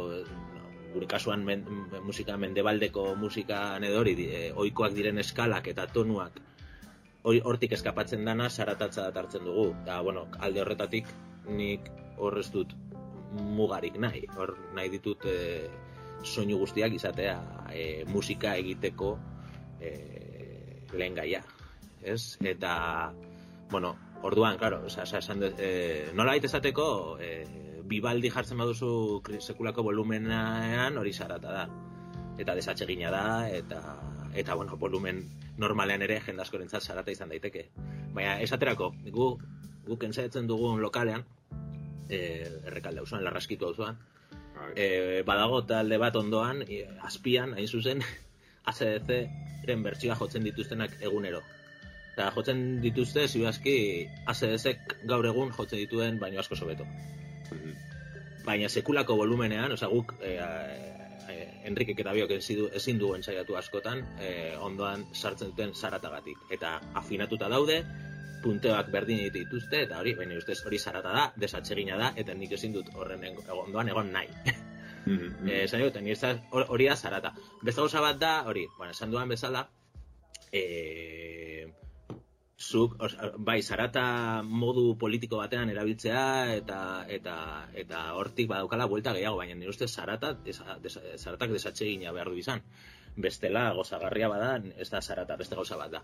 gure 0.94 1.08
kasuan 1.10 1.46
men, 1.48 1.64
musika 2.06 2.36
mendebaldeko 2.38 3.14
musika 3.18 3.64
edo 3.80 4.02
hori 4.04 4.18
e, 4.28 4.42
ohikoak 4.52 4.94
diren 4.94 5.22
eskalak 5.24 5.72
eta 5.72 5.88
tonuak 5.88 6.42
hortik 7.24 7.72
eskapatzen 7.78 8.26
dana 8.26 8.50
zaratatza 8.50 9.10
hartzen 9.16 9.46
dugu. 9.46 9.72
Da, 9.86 10.02
bueno, 10.02 10.28
alde 10.40 10.62
horretatik 10.62 11.08
nik 11.48 11.90
hor 12.18 12.38
ez 12.40 12.50
dut 12.52 12.76
mugarik 13.34 13.98
nahi. 13.98 14.26
Hor 14.38 14.56
nahi 14.76 14.90
ditut 14.94 15.26
e, 15.26 15.38
soinu 16.24 16.60
guztiak 16.60 16.94
izatea 16.94 17.38
e, 17.72 18.06
musika 18.08 18.56
egiteko 18.60 19.18
e, 19.82 19.94
lehen 20.94 21.16
gaia. 21.16 21.44
Ez? 22.04 22.38
Eta, 22.44 23.14
bueno, 23.72 23.96
orduan, 24.24 24.58
claro, 24.58 24.84
oza, 24.86 25.04
oza, 25.04 25.20
esan 25.24 25.40
dut, 25.40 25.60
e, 25.60 26.12
nola 26.14 26.36
baita 26.36 26.52
esateko, 26.52 27.18
e, 27.24 27.34
bibaldi 27.88 28.30
jartzen 28.32 28.60
baduzu 28.60 29.22
sekulako 29.40 29.84
volumenean 29.84 30.98
hori 30.98 31.14
zarata 31.14 31.52
da. 31.52 31.66
Eta 32.40 32.56
desatsegina 32.58 33.12
da, 33.14 33.50
eta, 33.50 33.82
eta 34.34 34.56
bueno, 34.56 34.78
volumen 34.78 35.24
normalean 35.58 36.02
ere 36.02 36.20
jende 36.26 36.42
askorentzat 36.42 36.84
zarata 36.84 37.14
izan 37.14 37.30
daiteke. 37.30 37.68
Baina 38.14 38.40
esaterako, 38.42 38.94
gu, 39.14 39.28
guk 39.86 40.06
entzaitzen 40.08 40.48
dugun 40.50 40.82
lokalean, 40.82 41.26
e, 42.10 42.20
errekalde 42.66 43.04
auzoan, 43.04 43.24
larraskitu 43.24 43.70
auzoan, 43.70 44.00
Bai. 44.56 44.72
e, 44.76 44.88
badago 45.28 45.64
talde 45.70 46.00
bat 46.02 46.16
ondoan, 46.16 46.64
e, 46.68 46.84
azpian, 47.06 47.54
hain 47.58 47.68
zuzen, 47.68 48.04
ACDC-ren 48.72 49.84
bertsioa 49.86 50.18
jotzen 50.20 50.46
dituztenak 50.48 50.98
egunero. 51.02 51.44
Eta 52.14 52.30
jotzen 52.36 52.64
dituzte, 52.82 53.28
ziuazki, 53.28 53.76
ACDC 54.30 54.98
gaur 55.10 55.26
egun 55.26 55.54
jotzen 55.54 55.82
dituen 55.82 56.20
baino 56.22 56.42
asko 56.42 56.56
sobeto. 56.56 56.86
Baina 58.46 58.70
sekulako 58.70 59.16
volumenean, 59.18 59.72
osea 59.74 59.90
guk 59.90 60.14
e, 60.22 60.36
Enrikek 61.70 62.00
eta 62.04 62.14
biok 62.16 62.32
ezin 62.36 63.00
du- 63.00 63.14
ensaiatu 63.16 63.56
askotan, 63.56 64.04
e, 64.20 64.56
ondoan 64.60 65.06
sartzen 65.14 65.52
duten 65.52 65.74
zaratagatik. 65.74 66.38
Eta 66.52 66.80
afinatuta 66.94 67.50
daude, 67.50 67.84
punteoak 68.44 68.92
berdin 68.92 69.24
dituzte, 69.34 69.84
eta 69.88 70.00
hori, 70.00 70.14
baina 70.20 70.38
ustez 70.38 70.60
hori 70.66 70.80
zarata 70.80 71.14
da, 71.16 71.24
desatsegina 71.40 71.98
da, 71.98 72.12
eta 72.16 72.34
nik 72.34 72.52
ezin 72.52 72.74
dut 72.76 72.92
horren 72.96 73.24
ondoan 73.50 73.90
egon 73.90 74.12
nahi. 74.12 74.30
Eh, 75.04 75.66
esan 75.66 75.82
dut, 75.84 75.98
ni 76.00 76.14
hori 76.56 76.86
da 76.88 76.96
zarata. 76.96 77.34
Beste 77.62 77.82
gauza 77.82 78.00
bat 78.00 78.20
da, 78.22 78.46
hori, 78.48 78.62
bueno, 78.78 78.94
esan 78.96 79.12
duan 79.12 79.28
bezala, 79.28 79.66
eh, 80.50 81.68
zuk, 82.64 82.96
os, 83.04 83.16
bai, 83.38 83.60
zarata 83.62 84.06
modu 84.64 84.86
politiko 85.00 85.40
batean 85.42 85.72
erabiltzea 85.74 86.24
eta 86.56 86.80
eta 87.18 87.36
eta 87.84 88.04
hortik 88.20 88.50
badaukala 88.52 88.88
buelta 88.94 89.14
gehiago, 89.18 89.42
baina 89.42 89.58
nire 89.60 89.74
ustez 89.74 89.92
zarata, 89.92 90.34
desa, 90.48 90.78
desa, 90.86 91.04
zaratak 91.18 91.56
desatsegina 91.58 92.16
behar 92.16 92.32
du 92.32 92.40
izan. 92.40 92.64
Bestela, 93.16 93.68
gozagarria 93.78 94.32
bada, 94.32 94.56
ez 94.78 94.90
da 94.90 95.02
zarata, 95.02 95.38
beste 95.38 95.60
gauza 95.60 95.78
bat 95.78 96.00
da. 96.00 96.04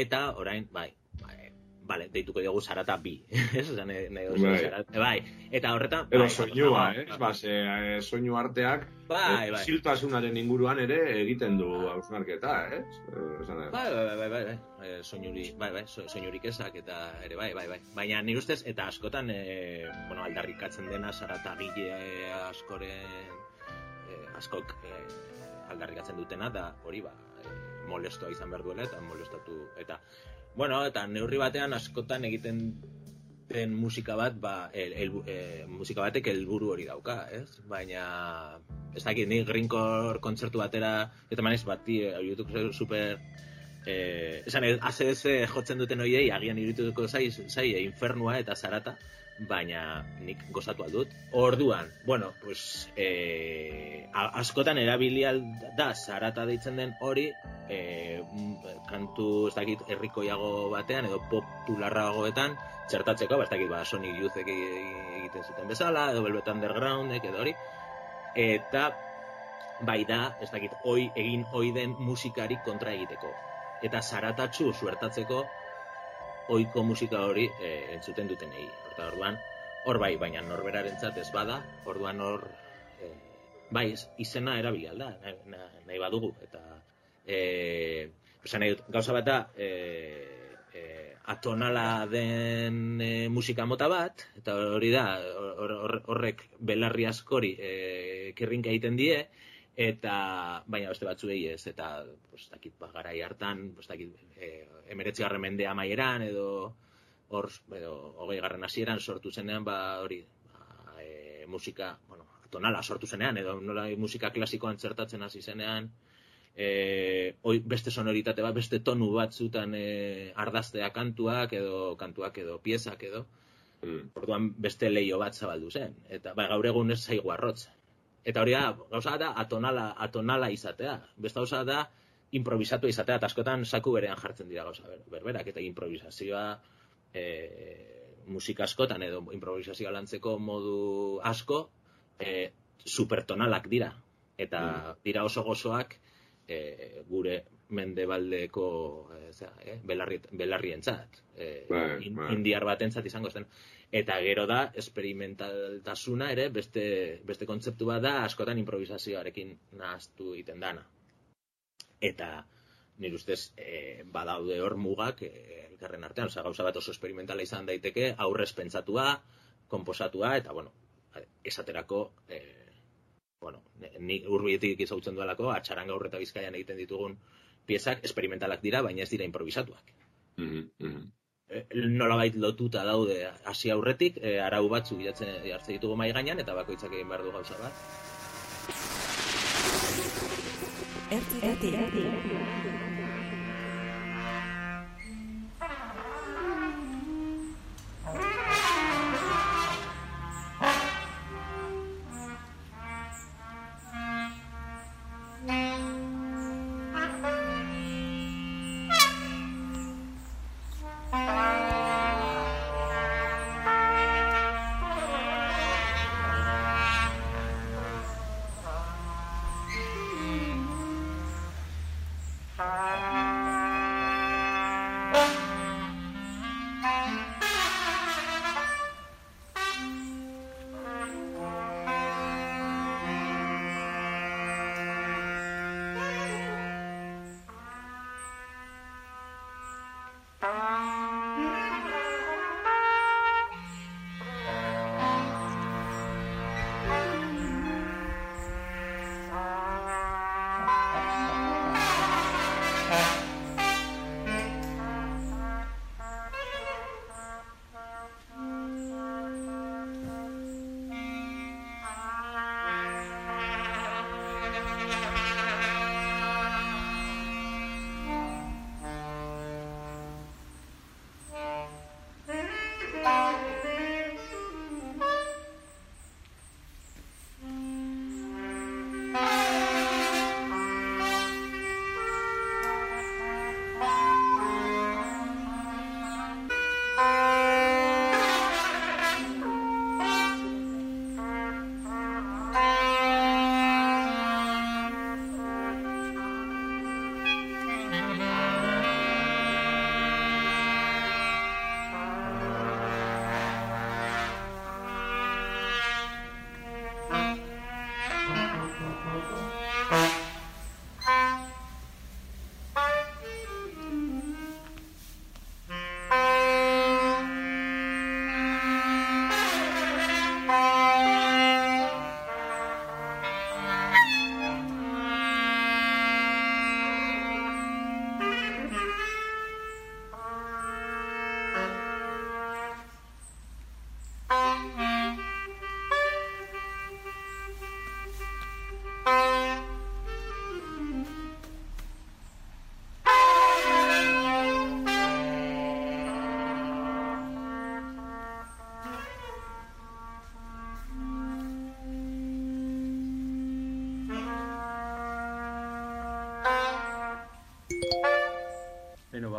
Eta, 0.00 0.22
orain, 0.40 0.70
bai, 0.72 0.88
bai, 1.20 1.50
Vale, 1.86 2.08
deituko 2.10 2.40
diogu 2.42 2.60
zarata 2.60 2.96
bi. 2.98 3.12
Ez, 3.30 3.68
esan 3.70 3.86
nahi 3.88 4.24
duzu, 4.26 4.42
Bai. 4.42 4.58
zarata- 4.64 4.98
bai. 4.98 5.18
Eta 5.54 5.72
horretan... 5.76 6.08
Edo 6.10 6.24
bai, 6.24 6.30
soinua, 6.34 6.70
bai, 6.80 7.02
eh? 7.04 7.18
Ba, 7.20 7.28
ze, 7.34 7.52
eh, 7.52 8.00
soinu 8.02 8.34
arteak 8.36 8.88
Bai, 9.06 9.46
eh, 9.46 9.50
bai. 9.54 9.60
ziltasunaren 9.64 10.36
inguruan 10.36 10.80
ere 10.82 10.98
egiten 11.20 11.56
du 11.60 11.68
hausnarketa, 11.92 12.54
eh? 12.74 12.80
Eh, 13.12 13.42
Esan. 13.44 13.60
Bai, 13.70 13.84
bai, 13.94 14.04
bai, 14.08 14.16
bai, 14.18 14.28
bai, 14.34 14.44
bai. 14.50 14.58
Soinuri, 15.06 15.44
bai, 15.58 15.70
bai, 15.72 15.84
so- 15.86 16.08
soinurik 16.08 16.44
ezak 16.50 16.74
eta 16.82 16.98
ere 17.24 17.36
bai, 17.38 17.52
bai, 17.54 17.66
bai. 17.70 17.78
Baina 17.94 18.20
nire 18.22 18.38
ustez, 18.42 18.60
eta 18.66 18.88
askotan, 18.90 19.30
e, 19.30 19.86
bueno, 20.08 20.24
aldarrikatzen 20.26 20.90
dena 20.90 21.12
zaratagile 21.12 21.92
askoren, 22.50 23.38
e, 24.10 24.18
askok 24.38 24.74
e, 24.82 24.98
aldarrikatzen 25.70 26.16
dutena, 26.18 26.50
da 26.50 26.72
hori 26.84 27.00
ba, 27.06 27.14
e, 27.44 27.54
molestoa 27.88 28.30
izan 28.34 28.50
behar 28.50 28.62
duela 28.66 28.82
eta 28.86 29.00
molestatu, 29.00 29.60
eta, 29.78 30.00
bueno, 30.56 30.84
eta 30.88 31.06
neurri 31.06 31.38
batean 31.40 31.76
askotan 31.76 32.24
egiten 32.24 32.60
den 33.48 33.74
musika 33.78 34.16
bat, 34.18 34.38
ba, 34.40 34.70
el, 34.74 34.92
el, 34.92 35.12
e, 35.30 35.64
musika 35.70 36.02
batek 36.02 36.32
helburu 36.32 36.72
hori 36.74 36.86
dauka, 36.88 37.20
ez? 37.32 37.60
Baina, 37.70 38.58
ez 38.94 39.04
dakit, 39.04 39.28
ni 39.30 39.42
Greencore 39.46 40.18
kontzertu 40.24 40.58
batera, 40.58 41.10
eta 41.30 41.44
manez, 41.46 41.62
bati, 41.64 42.00
e, 42.08 42.14
YouTube 42.26 42.72
super, 42.72 43.20
eh, 43.86 44.42
esan, 44.46 44.66
ACDC 44.90 45.46
jotzen 45.52 45.78
duten 45.78 46.02
hoiei, 46.02 46.26
agian 46.34 46.58
irituko 46.58 47.06
zai, 47.06 47.28
zai, 47.30 47.68
infernua 47.84 48.40
eta 48.40 48.56
zarata, 48.56 48.96
baina 49.48 50.04
nik 50.24 50.46
gozatu 50.52 50.84
aldut. 50.86 51.12
Orduan, 51.32 51.90
bueno, 52.06 52.32
pues, 52.42 52.88
a- 54.12 54.30
askotan 54.40 54.78
erabili 54.78 55.24
da 55.76 55.94
zarata 55.94 56.46
deitzen 56.46 56.76
den 56.76 56.94
hori, 57.00 57.32
mm, 57.68 58.86
kantu, 58.88 59.48
ez 59.48 59.54
dakit, 59.54 59.82
herrikoiago 59.88 60.70
batean, 60.70 61.06
edo 61.06 61.20
popularragoetan, 61.30 62.56
txertatzeko, 62.88 63.36
ba, 63.36 63.44
ez 63.44 63.50
dakit, 63.50 63.68
ba, 63.68 63.84
Sonic 63.84 64.16
Youthek 64.20 64.48
e- 64.48 65.18
egiten 65.18 65.44
zuten 65.44 65.68
bezala, 65.68 66.10
edo 66.12 66.22
Velvet 66.22 66.48
Undergroundek, 66.48 67.24
edo 67.24 67.42
hori, 67.42 67.54
eta 68.34 68.90
bai 69.80 70.04
da, 70.08 70.36
ez 70.40 70.50
dakit, 70.50 70.72
oi, 70.84 71.10
egin 71.14 71.44
oi 71.52 71.70
den 71.76 71.94
musikari 71.98 72.58
kontra 72.64 72.94
egiteko. 72.96 73.34
Eta 73.84 74.00
zaratatxu 74.00 74.72
suertatzeko 74.72 75.44
oiko 76.48 76.82
musika 76.86 77.26
hori 77.26 77.50
e, 77.60 77.72
entzuten 77.96 78.28
dutenei. 78.30 78.68
Horta 78.96 79.12
orduan, 79.12 79.34
hor 79.84 79.98
bai, 80.00 80.14
baina 80.16 80.40
norberarentzat 80.40 81.18
ez 81.20 81.26
bada, 81.34 81.58
orduan 81.84 82.20
hor, 82.24 82.46
e, 82.96 83.10
bai, 83.68 83.90
izena 84.24 84.54
erabili 84.56 84.88
alda, 84.88 85.10
nahi, 85.20 85.34
nahi, 85.84 85.98
badugu. 86.00 86.30
Eta, 86.46 86.62
e, 87.28 87.40
esan 88.46 88.64
nahi 88.64 88.72
dut, 88.72 88.86
gauza 88.94 89.12
bat 89.12 89.26
da, 89.26 89.34
e, 89.52 89.68
e, 90.72 90.84
atonala 91.34 92.06
den 92.08 93.02
e, 93.04 93.10
musika 93.28 93.66
mota 93.68 93.90
bat, 93.92 94.24
eta 94.40 94.54
hori 94.78 94.88
da, 94.94 95.04
hor- 95.42 95.76
hor- 95.76 96.00
horrek 96.14 96.46
belarri 96.56 97.04
askori 97.12 97.52
e, 97.60 97.74
kirrinka 98.38 98.72
egiten 98.72 98.96
die, 98.96 99.20
eta 99.76 100.16
baina 100.72 100.88
beste 100.88 101.04
batzuei 101.04 101.42
ez 101.52 101.60
eta 101.68 101.90
pues 102.30 102.48
dakit 102.48 102.78
ba, 102.80 102.88
garai 102.94 103.18
hartan 103.20 103.74
pues 103.76 103.84
dakit 103.90 104.08
eh 104.40 104.64
19. 104.88 105.36
mende 105.38 105.66
amaieran 105.68 106.22
edo 106.22 106.46
hor 107.28 107.50
edo 107.76 107.94
20. 108.26 108.64
hasieran 108.64 109.00
sortu 109.00 109.30
zenean 109.30 109.64
ba 109.64 110.00
hori 110.00 110.26
ba, 110.52 111.02
e, 111.02 111.44
musika 111.46 111.98
bueno 112.08 112.26
tonala 112.50 112.82
sortu 112.82 113.06
zenean 113.06 113.36
edo 113.36 113.60
nola 113.60 113.88
musika 113.96 114.30
klasikoan 114.30 114.76
txertatzen 114.76 115.22
hasi 115.22 115.42
zenean 115.42 115.90
eh 116.56 117.36
oi, 117.42 117.58
beste 117.60 117.90
sonoritate 117.90 118.42
bat 118.42 118.54
beste 118.54 118.80
tonu 118.80 119.10
batzutan 119.12 119.74
e, 119.74 120.32
ardaztea 120.34 120.92
kantuak 120.92 121.52
edo 121.52 121.96
kantuak 121.96 122.38
edo 122.38 122.60
piezak 122.60 123.02
edo 123.02 123.26
Mm. 123.82 124.10
Orduan 124.16 124.48
beste 124.56 124.88
leio 124.90 125.18
bat 125.20 125.34
zabaldu 125.36 125.70
zen. 125.70 125.96
Eta 126.08 126.32
ba, 126.34 126.46
gaur 126.52 126.66
egun 126.66 126.90
ez 126.94 127.00
zaigu 127.04 127.30
arrotz. 127.32 127.66
Eta 128.26 128.42
hori 128.42 128.54
da, 128.56 128.72
gauza 128.90 129.16
da 129.20 129.32
atonala, 129.42 129.90
atonala 130.06 130.48
izatea. 130.50 130.96
Beste 131.16 131.42
gauza 131.42 131.62
da 131.68 131.82
improvisatu 132.32 132.88
izatea, 132.90 133.20
eta 133.20 133.28
askotan 133.30 133.64
saku 133.64 133.92
berean 133.94 134.18
jartzen 134.18 134.48
dira 134.48 134.64
gauza 134.66 134.88
ber- 134.88 135.04
berberak, 135.12 135.46
eta 135.52 135.62
improvisazioa 135.62 136.46
e, 137.16 138.22
musika 138.26 138.64
askotan 138.66 139.02
edo 139.06 139.22
improvisazioa 139.32 139.92
lantzeko 139.94 140.36
modu 140.42 141.20
asko 141.32 141.60
e, 142.20 142.50
supertonalak 142.84 143.68
dira. 143.72 143.92
Eta 144.38 144.60
dira 145.04 145.22
oso 145.24 145.42
gozoak 145.46 145.94
e, 146.48 146.58
gure 147.08 147.38
mendebaldeko 147.76 148.66
e, 149.16 149.20
zera, 149.32 149.54
e, 149.64 149.78
belarri, 149.84 150.20
belarrientzat. 150.32 151.22
E, 151.36 151.48
Bai, 151.70 151.86
in- 152.06 152.14
bai. 152.18 152.28
indiar 152.34 152.64
batentzat 152.68 153.06
izango 153.08 153.30
zen. 153.30 153.46
Eta 153.96 154.18
gero 154.20 154.44
da, 154.50 154.60
esperimentaltasuna 154.82 156.30
ere, 156.34 156.48
beste, 156.50 156.84
beste 157.26 157.46
kontzeptu 157.46 157.86
bat 157.88 158.02
da, 158.02 158.12
askotan 158.26 158.58
improvisazioarekin 158.58 159.54
nahaztu 159.78 160.32
egiten 160.34 160.60
dana. 160.60 160.82
Eta, 162.00 162.30
nire 162.98 163.16
ustez, 163.16 163.52
e, 163.56 164.02
badaude 164.12 164.60
hor 164.60 164.76
mugak 164.80 165.22
e, 165.22 165.30
elkarren 165.70 166.04
artean, 166.04 166.30
oza, 166.32 166.42
gauza 166.42 166.64
bat 166.64 166.76
oso 166.80 166.94
esperimentala 166.94 167.44
izan 167.44 167.66
daiteke, 167.68 168.14
aurrez 168.18 168.52
pentsatua, 168.56 169.08
komposatua, 169.68 170.36
eta, 170.40 170.52
bueno, 170.52 170.72
esaterako, 171.44 172.12
e, 172.28 172.40
bueno, 173.40 173.62
ni 174.00 174.22
urbietik 174.26 174.80
izautzen 174.80 175.14
duelako, 175.18 175.50
atxaran 175.52 175.92
gaur 175.92 176.06
eta 176.08 176.18
bizkaian 176.22 176.54
egiten 176.54 176.80
ditugun 176.80 177.18
piezak 177.66 178.02
esperimentalak 178.06 178.62
dira, 178.62 178.82
baina 178.82 179.04
ez 179.04 179.10
dira 179.10 179.26
improvisatuak. 179.28 179.92
Mhm, 180.36 180.64
mhm. 180.78 181.04
E, 181.46 181.62
nolabait 181.86 182.34
lotuta 182.34 182.82
daude 182.84 183.20
hasi 183.44 183.70
aurretik, 183.70 184.18
e, 184.18 184.38
arau 184.42 184.66
batzuk 184.68 185.02
jartzen 185.04 185.44
jartzen 185.46 185.76
ditugu 185.76 185.96
mai 185.96 186.10
gainean 186.12 186.42
eta 186.42 186.54
bakoitzak 186.58 186.92
egin 186.92 187.08
behar 187.08 187.22
du 187.22 187.32
gauza 187.32 187.58
bat. 187.62 187.74
RTT 191.06 191.70
Beno, 191.70 192.18
ba, 192.32 192.65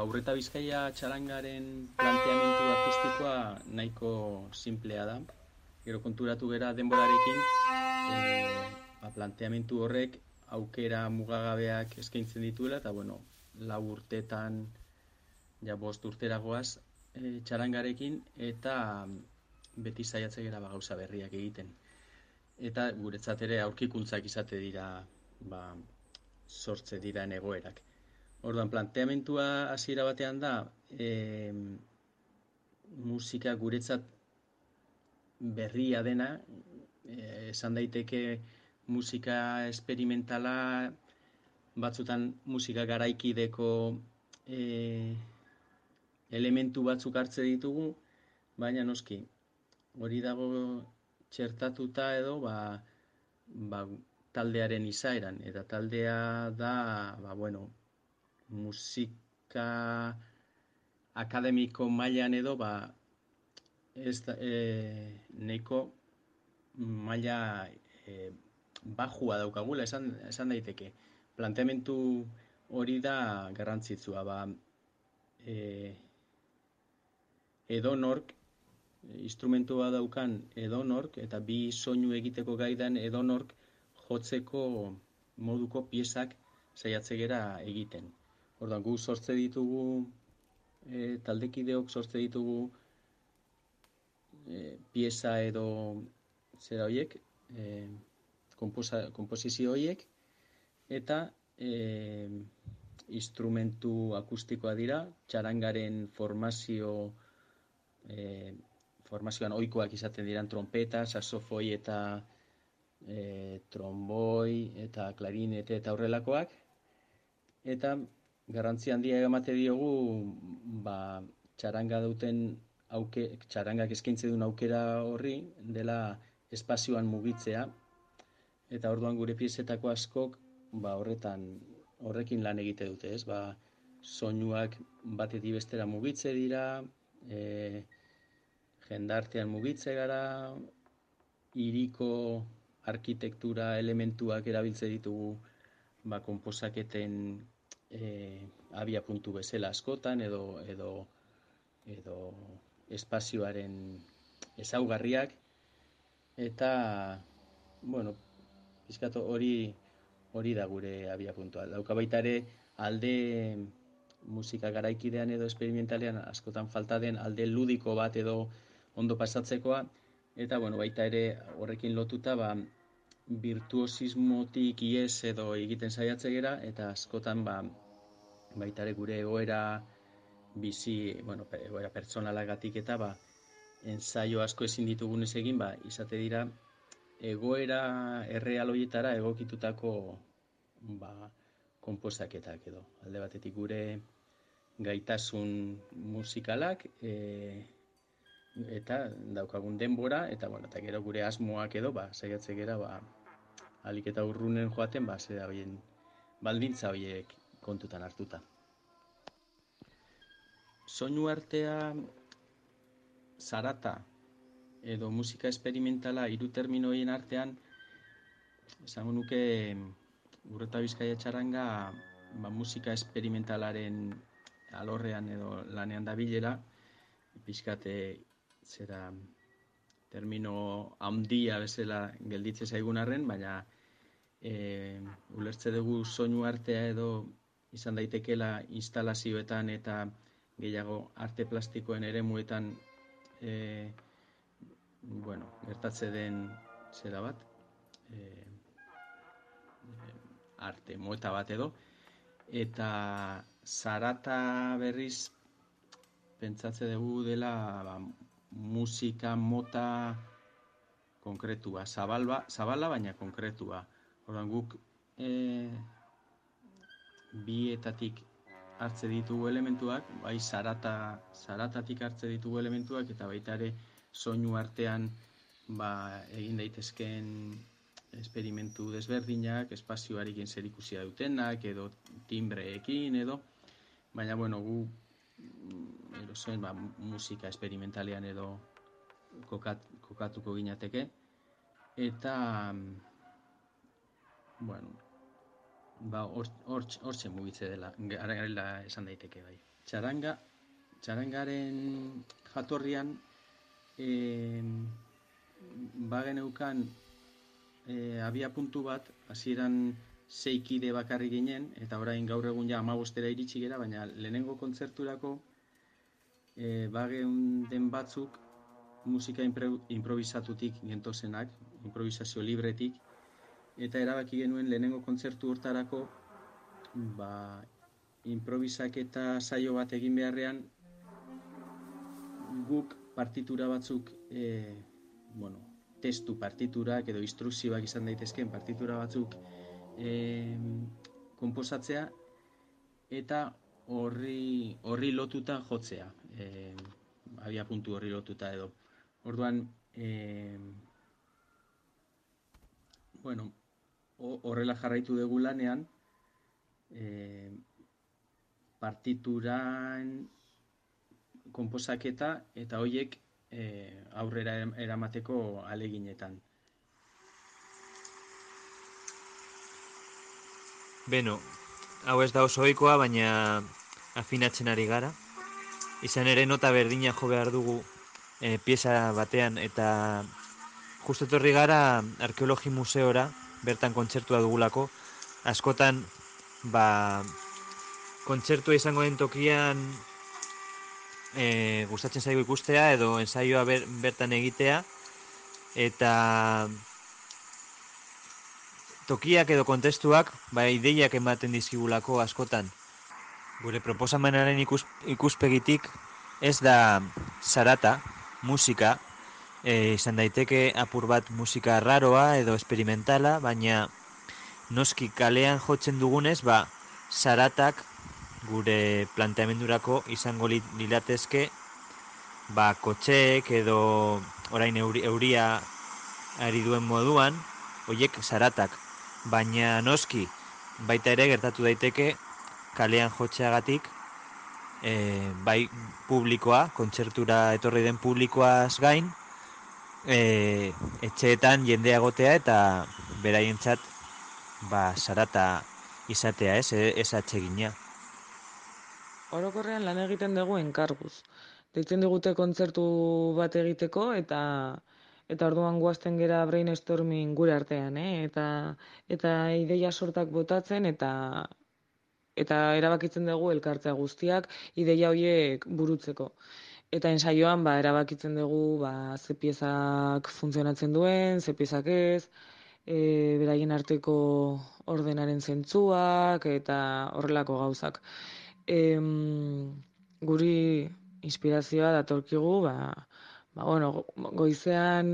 Urreta 0.06 0.34
Bizkaia 0.38 0.80
txarangaren 0.94 1.68
planteamendu 1.98 2.66
artistikoa 2.74 3.38
nahiko 3.80 4.10
simplea 4.54 5.06
da. 5.10 5.16
Gero 5.86 6.02
konturatu 6.04 6.50
gera 6.52 6.70
denborarekin, 6.78 7.40
e, 8.12 8.20
ba, 9.02 9.10
planteamendu 9.16 9.80
horrek 9.86 10.20
aukera 10.58 11.02
mugagabeak 11.16 11.98
eskaintzen 12.04 12.46
dituela, 12.46 12.82
eta 12.84 12.92
bueno, 13.00 13.18
lau 13.72 13.82
urtetan, 13.96 14.62
ja 15.70 15.80
bost 15.86 16.06
urteragoaz, 16.12 16.78
e, 17.16 17.34
txarangarekin, 17.50 18.22
eta 18.52 18.78
beti 19.88 20.06
saiatze 20.06 20.46
gera 20.46 20.62
ba, 20.62 20.76
gauza 20.76 21.00
berriak 21.00 21.34
egiten. 21.34 21.74
Eta 22.70 22.92
guretzat 23.02 23.42
ere 23.50 23.62
aurkikuntzak 23.66 24.30
izate 24.30 24.62
dira, 24.62 24.88
ba, 25.54 25.66
sortze 26.48 27.02
dira 27.02 27.26
egoerak. 27.42 27.87
Orduan, 28.48 28.70
planteamentua 28.72 29.46
hasiera 29.74 30.04
batean 30.08 30.38
da, 30.40 30.52
e, 31.06 31.08
musika 33.08 33.54
guretzat 33.64 34.06
berria 35.58 36.04
dena, 36.06 36.28
e, 37.04 37.18
esan 37.50 37.76
daiteke 37.76 38.22
musika 38.88 39.40
esperimentala, 39.68 40.54
batzutan 41.86 42.28
musika 42.54 42.86
garaikideko 42.92 43.72
e, 44.48 44.62
elementu 46.40 46.84
batzuk 46.88 47.20
hartze 47.20 47.44
ditugu, 47.48 47.90
baina 48.64 48.86
noski, 48.88 49.18
hori 50.00 50.22
dago 50.24 50.48
txertatuta 51.36 52.08
edo, 52.22 52.38
ba, 52.46 52.56
ba, 53.74 53.84
taldearen 54.40 54.88
izaeran, 54.94 55.42
eta 55.52 55.66
taldea 55.76 56.16
da, 56.64 56.72
ba, 57.26 57.36
bueno, 57.44 57.66
musika 58.50 60.16
akademiko 61.14 61.90
mailan 61.90 62.34
edo 62.34 62.56
ba 62.56 62.72
ez 63.96 64.22
da, 64.26 64.34
e, 64.40 64.52
neiko 65.50 65.92
maila 66.78 67.68
e, 68.08 68.32
bajua 68.84 69.38
daukagula 69.42 69.84
esan, 69.84 70.12
esan 70.30 70.50
daiteke 70.54 70.92
planteamentu 71.36 71.96
hori 72.70 73.00
da 73.02 73.50
garrantzitsua 73.58 74.24
ba 74.24 74.40
e, 75.46 75.96
edonork 77.68 78.34
instrumentua 79.28 79.90
daukan 79.92 80.42
edonork 80.56 81.18
eta 81.26 81.40
bi 81.40 81.72
soinu 81.72 82.14
egiteko 82.20 82.56
gaidan 82.62 82.98
edonork 82.98 83.54
jotzeko 84.08 84.64
moduko 85.38 85.84
piezak 85.90 86.36
saiatze 86.76 87.18
gera 87.18 87.42
egiten. 87.72 88.12
Orduan, 88.60 88.82
gu 88.82 88.98
sortze 88.98 89.36
ditugu, 89.38 90.08
e, 90.90 91.18
taldekideok 91.26 91.90
sortze 91.94 92.18
ditugu 92.18 92.60
e, 94.48 94.78
pieza 94.94 95.36
edo 95.46 95.66
zera 96.62 96.88
horiek, 96.88 97.14
e, 97.54 97.88
komposa, 98.58 99.04
komposizio 99.14 99.76
horiek, 99.76 100.02
eta 100.90 101.20
e, 101.58 101.74
instrumentu 103.22 103.94
akustikoa 104.18 104.74
dira, 104.80 105.04
txarangaren 105.30 106.08
formazio 106.18 106.94
e, 108.10 108.56
formazioan 109.08 109.54
ohikoak 109.56 109.94
izaten 109.96 110.26
diran 110.28 110.50
trompeta, 110.52 111.06
saxofoi 111.06 111.72
eta 111.78 112.00
e, 113.06 113.62
tromboi 113.72 114.74
eta 114.88 115.12
klarinete 115.20 115.78
eta 115.80 115.94
horrelakoak. 115.94 116.52
Eta 117.68 117.96
garrantzi 118.56 118.92
handia 118.92 119.20
emate 119.28 119.54
diogu 119.54 119.92
ba, 120.86 120.98
txaranga 121.60 122.00
duten 122.06 122.40
auke, 122.98 123.24
txarangak 123.52 123.92
eskaintze 123.96 124.30
duen 124.32 124.46
aukera 124.46 124.82
horri 125.04 125.36
dela 125.78 126.00
espazioan 126.58 127.10
mugitzea 127.12 127.66
eta 128.78 128.92
orduan 128.92 129.18
gure 129.20 129.36
piezetako 129.42 129.92
askok 129.92 130.38
ba, 130.72 130.96
horretan 131.00 131.48
horrekin 132.08 132.44
lan 132.46 132.60
egite 132.64 132.88
dute, 132.88 133.14
ez? 133.18 133.24
Ba, 133.28 133.40
soinuak 134.02 134.78
batetik 135.20 135.58
bestera 135.58 135.86
mugitze 135.90 136.34
dira, 136.36 136.64
e, 137.30 137.84
jendartean 138.88 139.50
mugitze 139.52 139.96
gara, 139.98 140.22
iriko 141.68 142.10
arkitektura 142.92 143.72
elementuak 143.82 144.48
erabiltze 144.48 144.88
ditugu 144.94 145.32
ba, 146.06 146.22
komposaketen 146.24 147.18
e, 147.90 148.48
abia 148.72 149.02
puntu 149.02 149.34
bezala 149.34 149.70
askotan 149.70 150.22
edo, 150.22 150.62
edo, 150.62 151.08
edo 151.86 152.34
espazioaren 152.90 154.00
ezaugarriak 154.58 155.34
eta 156.38 156.72
bueno, 157.82 158.16
pizkato 158.88 159.26
hori 159.28 159.74
hori 160.34 160.54
da 160.54 160.66
gure 160.66 161.10
abia 161.10 161.34
puntua. 161.34 161.66
Dauka 161.66 161.96
baita 161.98 162.20
ere 162.20 162.44
alde 162.78 163.58
musika 164.28 164.72
garaikidean 164.72 165.32
edo 165.32 165.46
esperimentalean 165.46 166.18
askotan 166.18 166.68
falta 166.70 167.00
den 167.00 167.18
alde 167.18 167.48
ludiko 167.48 167.96
bat 167.96 168.16
edo 168.16 168.50
ondo 168.96 169.18
pasatzekoa 169.18 169.86
eta 170.36 170.60
bueno, 170.60 170.78
baita 170.78 171.06
ere 171.06 171.40
horrekin 171.58 171.96
lotuta 171.96 172.36
ba, 172.36 172.56
virtuosismotik 173.28 174.82
ies 174.88 175.24
edo 175.28 175.50
egiten 175.56 175.92
saiatze 175.92 176.32
gera 176.32 176.54
eta 176.64 176.92
askotan 176.96 177.44
ba, 177.44 177.58
baita 178.56 178.86
ere 178.86 178.94
gure 178.94 179.20
egoera 179.20 179.62
bizi, 180.56 181.14
bueno, 181.24 181.46
egoera 181.60 181.90
pertsonalagatik 181.94 182.80
eta 182.84 182.98
ba, 182.98 183.12
ensaio 183.86 184.42
asko 184.42 184.66
ezin 184.66 184.88
ditugunez 184.88 185.36
egin, 185.36 185.58
ba, 185.60 185.74
izate 185.86 186.18
dira 186.18 186.46
egoera 187.20 187.82
erreal 188.40 188.72
horietara 188.72 189.14
egokitutako 189.20 189.92
ba, 191.02 191.12
komposaketak 191.82 192.68
edo. 192.72 192.84
Alde 193.06 193.20
batetik 193.20 193.56
gure 193.56 193.82
gaitasun 194.80 195.52
musikalak 196.16 196.86
e, 197.02 197.14
eta 198.80 199.08
daukagun 199.36 199.78
denbora 199.78 200.28
eta 200.34 200.48
bueno, 200.48 200.68
eta 200.72 200.82
gero 200.86 201.02
gure 201.02 201.24
asmoak 201.24 201.76
edo 201.76 201.92
ba 201.92 202.10
saiatze 202.14 202.56
gera 202.56 202.78
ba 202.78 203.00
alik 203.90 204.08
eta 204.12 204.26
urrunen 204.28 204.72
joaten 204.76 205.06
ba 205.06 205.18
zera 205.20 205.48
hoien 205.48 205.78
baldintza 206.44 206.92
hoiek 206.94 207.34
kontutan 207.68 208.04
hartuta. 208.04 208.42
Soinu 210.88 211.28
artea 211.28 211.94
zarata 213.40 213.96
edo 214.96 215.12
musika 215.12 215.48
esperimentala 215.48 216.28
hiru 216.34 216.50
terminoien 216.58 217.10
artean 217.10 217.56
esango 218.86 219.12
nuke 219.12 219.42
Urreta 220.48 220.80
Bizkaia 220.80 221.16
txaranga 221.20 221.64
ba, 222.42 222.50
musika 222.50 222.94
esperimentalaren 222.96 223.98
alorrean 224.80 225.28
edo 225.32 225.64
lanean 225.76 226.06
da 226.08 226.16
bilera, 226.16 226.54
pixkate 227.46 227.96
zera 228.64 229.02
termino 230.12 230.54
handia 231.00 231.60
bezala 231.64 232.00
gelditze 232.34 232.66
zaigun 232.66 233.00
arren, 233.02 233.28
baina 233.28 233.58
e, 234.42 235.00
ulertze 235.36 235.72
dugu 235.72 236.04
soinu 236.06 236.44
artea 236.46 236.88
edo 236.94 237.08
izan 237.74 237.96
daitekela 238.00 238.62
instalazioetan 238.82 239.70
eta 239.70 239.98
gehiago 240.60 241.00
arte 241.16 241.46
plastikoen 241.46 242.04
ere 242.04 242.22
muetan 242.22 242.72
e, 243.42 243.92
bueno, 245.02 245.48
gertatze 245.66 246.10
den 246.12 246.40
zera 246.94 247.22
bat, 247.22 247.44
e, 248.12 248.48
arte 250.58 250.98
moeta 250.98 251.32
bat 251.32 251.52
edo 251.54 251.72
eta 252.64 252.90
zarata 253.66 254.38
berriz 254.80 255.30
pentsatze 256.40 256.88
dugu 256.94 257.24
dela 257.28 257.52
ba, 257.84 257.98
musika 258.52 259.36
mota 259.36 260.16
konkretua, 261.22 261.86
zabalba, 261.86 262.46
zabala 262.50 262.88
baina 262.90 263.14
konkretua. 263.14 263.82
Ordan 264.28 264.50
guk 264.52 264.76
e, 265.18 265.30
bietatik 267.48 268.20
hartze 268.80 269.08
ditugu 269.10 269.48
elementuak, 269.50 270.10
bai 270.24 270.38
zarata, 270.40 270.94
zaratatik 271.34 272.04
hartze 272.06 272.30
ditugu 272.30 272.60
elementuak 272.60 273.10
eta 273.16 273.30
baita 273.30 273.56
ere 273.58 273.72
soinu 274.12 274.56
artean 274.60 275.10
ba, 275.68 275.90
egin 276.32 276.60
daitezkeen 276.62 277.28
esperimentu 278.18 278.88
desberdinak, 278.94 279.72
espazioarekin 279.76 280.48
zer 280.48 280.66
ikusia 280.66 281.04
dutenak, 281.06 281.66
edo 281.66 281.90
timbreekin, 282.30 283.16
edo, 283.16 283.40
baina, 284.14 284.36
bueno, 284.36 284.62
gu, 284.64 284.78
mm, 285.38 286.24
erosoen, 286.24 286.62
ba, 286.62 286.74
musika 286.74 287.52
esperimentalean 287.52 288.26
edo 288.26 288.48
kokat, 289.50 289.84
kokatuko 290.08 290.56
ginateke, 290.56 291.08
eta, 292.10 292.38
bueno, 294.60 294.90
ba, 296.00 296.26
hor, 296.26 296.48
mugitze 297.32 297.70
dela, 297.70 297.94
garela 297.98 298.84
esan 298.86 299.06
daiteke, 299.06 299.44
bai. 299.44 299.58
Txaranga, 299.86 300.38
txarangaren 301.02 302.24
jatorrian, 302.54 303.18
eh, 303.98 304.62
bageneukan 306.14 306.86
e, 307.88 308.22
abia 308.22 308.50
puntu 308.54 308.84
bat, 308.84 309.10
hasieran 309.30 309.96
zeikide 310.30 310.92
bakarri 310.92 311.30
ginen, 311.32 311.72
eta 311.80 312.00
orain 312.00 312.26
gaur 312.28 312.46
egun 312.46 312.70
ja 312.70 312.80
amabostera 312.80 313.30
iritsi 313.32 313.62
gera, 313.64 313.78
baina 313.78 314.06
lehenengo 314.06 314.58
kontzerturako 314.60 315.38
e, 316.56 316.88
bageun 316.92 317.68
den 317.72 317.90
batzuk 317.90 318.40
musika 319.06 319.44
improvisatutik 319.44 320.82
gentozenak, 320.84 321.54
improvisazio 321.86 322.44
libretik, 322.44 322.98
eta 323.78 324.00
erabaki 324.02 324.42
genuen 324.42 324.70
lehenengo 324.70 325.02
kontzertu 325.06 325.52
hortarako 325.52 326.02
ba, 327.18 327.62
improvisak 328.26 328.98
eta 328.98 329.40
saio 329.40 329.76
bat 329.78 329.94
egin 329.94 330.16
beharrean 330.18 330.64
guk 332.68 332.96
partitura 333.16 333.68
batzuk 333.70 334.10
e, 334.32 334.76
bueno, 335.34 335.62
testu 336.02 336.38
partiturak 336.40 337.08
edo 337.14 337.22
instrukzioak 337.22 337.86
izan 337.86 338.10
daitezkeen 338.10 338.50
partitura 338.54 338.98
batzuk 339.04 339.38
e, 339.98 340.58
komposatzea 341.40 342.08
eta 343.22 343.44
horri, 343.94 344.76
horri 344.84 345.12
lotuta 345.14 345.62
jotzea 345.70 346.10
e, 346.36 346.50
abia 347.46 347.66
puntu 347.66 347.96
horri 347.96 348.10
lotuta 348.10 348.52
edo. 348.54 348.72
Orduan 349.30 349.62
e, 349.94 350.58
bueno 353.22 353.52
horrela 354.18 354.76
jarraitu 354.76 355.16
dugu 355.18 355.40
lanean 355.40 355.86
e, 356.92 357.52
partituran 358.80 360.28
komposaketa 361.52 362.32
eta 362.56 362.82
hoiek 362.82 363.18
e, 363.52 363.64
aurrera 364.14 364.58
eramateko 364.78 365.64
aleginetan. 365.66 366.38
Beno, 371.08 371.38
hau 372.06 372.20
ez 372.22 372.34
da 372.36 372.44
oso 372.44 372.66
ohikoa, 372.66 372.98
baina 373.00 373.64
afinatzen 374.20 374.68
ari 374.68 374.86
gara. 374.90 375.14
Izan 376.04 376.28
ere 376.28 376.46
nota 376.46 376.72
berdina 376.76 377.14
jo 377.16 377.30
behar 377.32 377.52
dugu 377.52 377.80
e, 378.42 378.58
pieza 378.58 379.14
batean 379.16 379.58
eta 379.58 380.24
justu 381.06 381.26
etorri 381.26 381.54
gara 381.56 382.04
arkeologi 382.28 382.70
museora 382.70 383.30
bertan 383.64 383.94
kontzertua 383.94 384.42
dugulako. 384.44 384.90
Askotan, 385.48 386.04
ba, 386.74 387.24
kontzertua 388.28 388.76
izango 388.76 389.06
den 389.06 389.18
tokian 389.18 389.80
e, 391.36 391.86
gustatzen 391.90 392.22
zaigu 392.22 392.44
ikustea 392.44 392.92
edo 392.98 393.16
ensaioa 393.22 393.64
ber, 393.68 393.86
bertan 394.04 394.34
egitea 394.36 394.82
eta 395.78 396.12
tokiak 399.08 399.54
edo 399.56 399.64
kontestuak 399.64 400.34
bai 400.52 400.74
ideiak 400.76 401.16
ematen 401.16 401.56
dizkigulako 401.56 402.20
askotan. 402.20 402.68
Gure 403.64 403.80
proposamenaren 403.82 404.60
ikus, 404.60 404.84
ikuspegitik 405.10 405.88
ez 406.42 406.60
da 406.62 407.02
zarata, 407.42 407.98
musika, 408.44 408.98
e, 409.64 409.94
izan 409.94 410.16
daiteke 410.18 410.72
apur 410.76 411.08
bat 411.08 411.30
musika 411.30 411.80
raroa 411.80 412.38
edo 412.42 412.56
experimentala, 412.56 413.40
baina 413.40 413.88
noski 414.70 415.10
kalean 415.10 415.60
jotzen 415.60 416.00
dugunez, 416.00 416.42
ba, 416.44 416.60
zaratak 417.10 417.84
gure 418.48 419.08
planteamendurako 419.16 420.04
izango 420.08 420.48
li- 420.48 420.64
liratezke 420.80 421.48
ba, 422.48 422.74
kotxeek 422.82 423.52
edo 423.62 423.78
orain 424.52 424.78
euri, 424.78 425.04
euria 425.04 425.48
ari 426.48 426.64
duen 426.64 426.84
moduan, 426.84 427.34
hoiek 427.88 428.20
zaratak. 428.24 428.78
Baina 429.24 429.82
noski, 429.82 430.24
baita 430.78 431.12
ere 431.16 431.28
gertatu 431.28 431.64
daiteke 431.68 432.14
kalean 432.78 433.12
jotxeagatik 433.18 433.90
e, 434.82 434.94
bai 435.48 435.68
publikoa, 436.08 436.70
kontzertura 436.78 437.54
etorri 437.58 437.84
den 437.84 437.98
publikoaz 437.98 438.80
gain, 438.80 439.10
e, 440.06 440.72
etxeetan 441.08 441.66
jendea 441.66 441.98
egotea 442.02 442.36
eta 442.40 442.58
beraientzat 443.24 443.80
ba, 444.70 444.94
zarata 444.96 445.64
izatea, 446.10 446.58
ez, 446.58 446.72
e- 446.74 446.94
ez 447.00 447.14
atsegina. 447.14 447.74
Orokorrean 449.38 449.86
lan 449.86 450.00
egiten 450.06 450.36
dugu 450.38 450.58
enkarguz. 450.58 451.14
Deitzen 451.76 452.04
digute 452.04 452.34
kontzertu 452.34 452.84
bat 453.38 453.56
egiteko 453.56 454.12
eta 454.14 454.42
eta 455.34 455.48
orduan 455.52 455.80
guazten 455.84 456.18
gera 456.22 456.40
brainstorming 456.48 457.34
gure 457.36 457.54
artean, 457.54 457.98
eh? 458.00 458.24
Eta 458.30 458.46
eta 459.16 459.34
ideia 459.64 459.92
sortak 459.92 460.32
botatzen 460.32 460.86
eta 460.86 461.12
eta 462.44 462.58
erabakitzen 462.80 463.28
dugu 463.28 463.52
elkartzea 463.52 463.94
guztiak 463.98 464.48
ideia 464.84 465.10
horiek 465.12 465.68
burutzeko. 465.82 466.32
Eta 466.96 467.10
ensaioan 467.12 467.64
ba 467.66 467.72
erabakitzen 467.82 468.36
dugu 468.40 468.60
ba 468.82 468.92
ze 469.18 469.34
piezak 469.42 470.30
funtzionatzen 470.38 470.94
duen, 470.96 471.42
ze 471.42 471.54
piezak 471.54 471.88
ez, 471.94 472.30
e, 472.86 472.98
beraien 473.42 473.72
arteko 473.78 474.16
ordenaren 474.96 475.42
zentzuak 475.42 476.46
eta 476.54 476.78
horrelako 477.20 477.58
gauzak. 477.64 478.00
Em, 478.78 479.10
guri 480.32 480.88
inspirazioa 481.30 481.92
datorkigu, 481.98 482.54
ba, 482.68 482.76
ba 483.56 483.64
bueno, 483.72 483.92
go- 483.98 484.32
goizean 484.44 485.12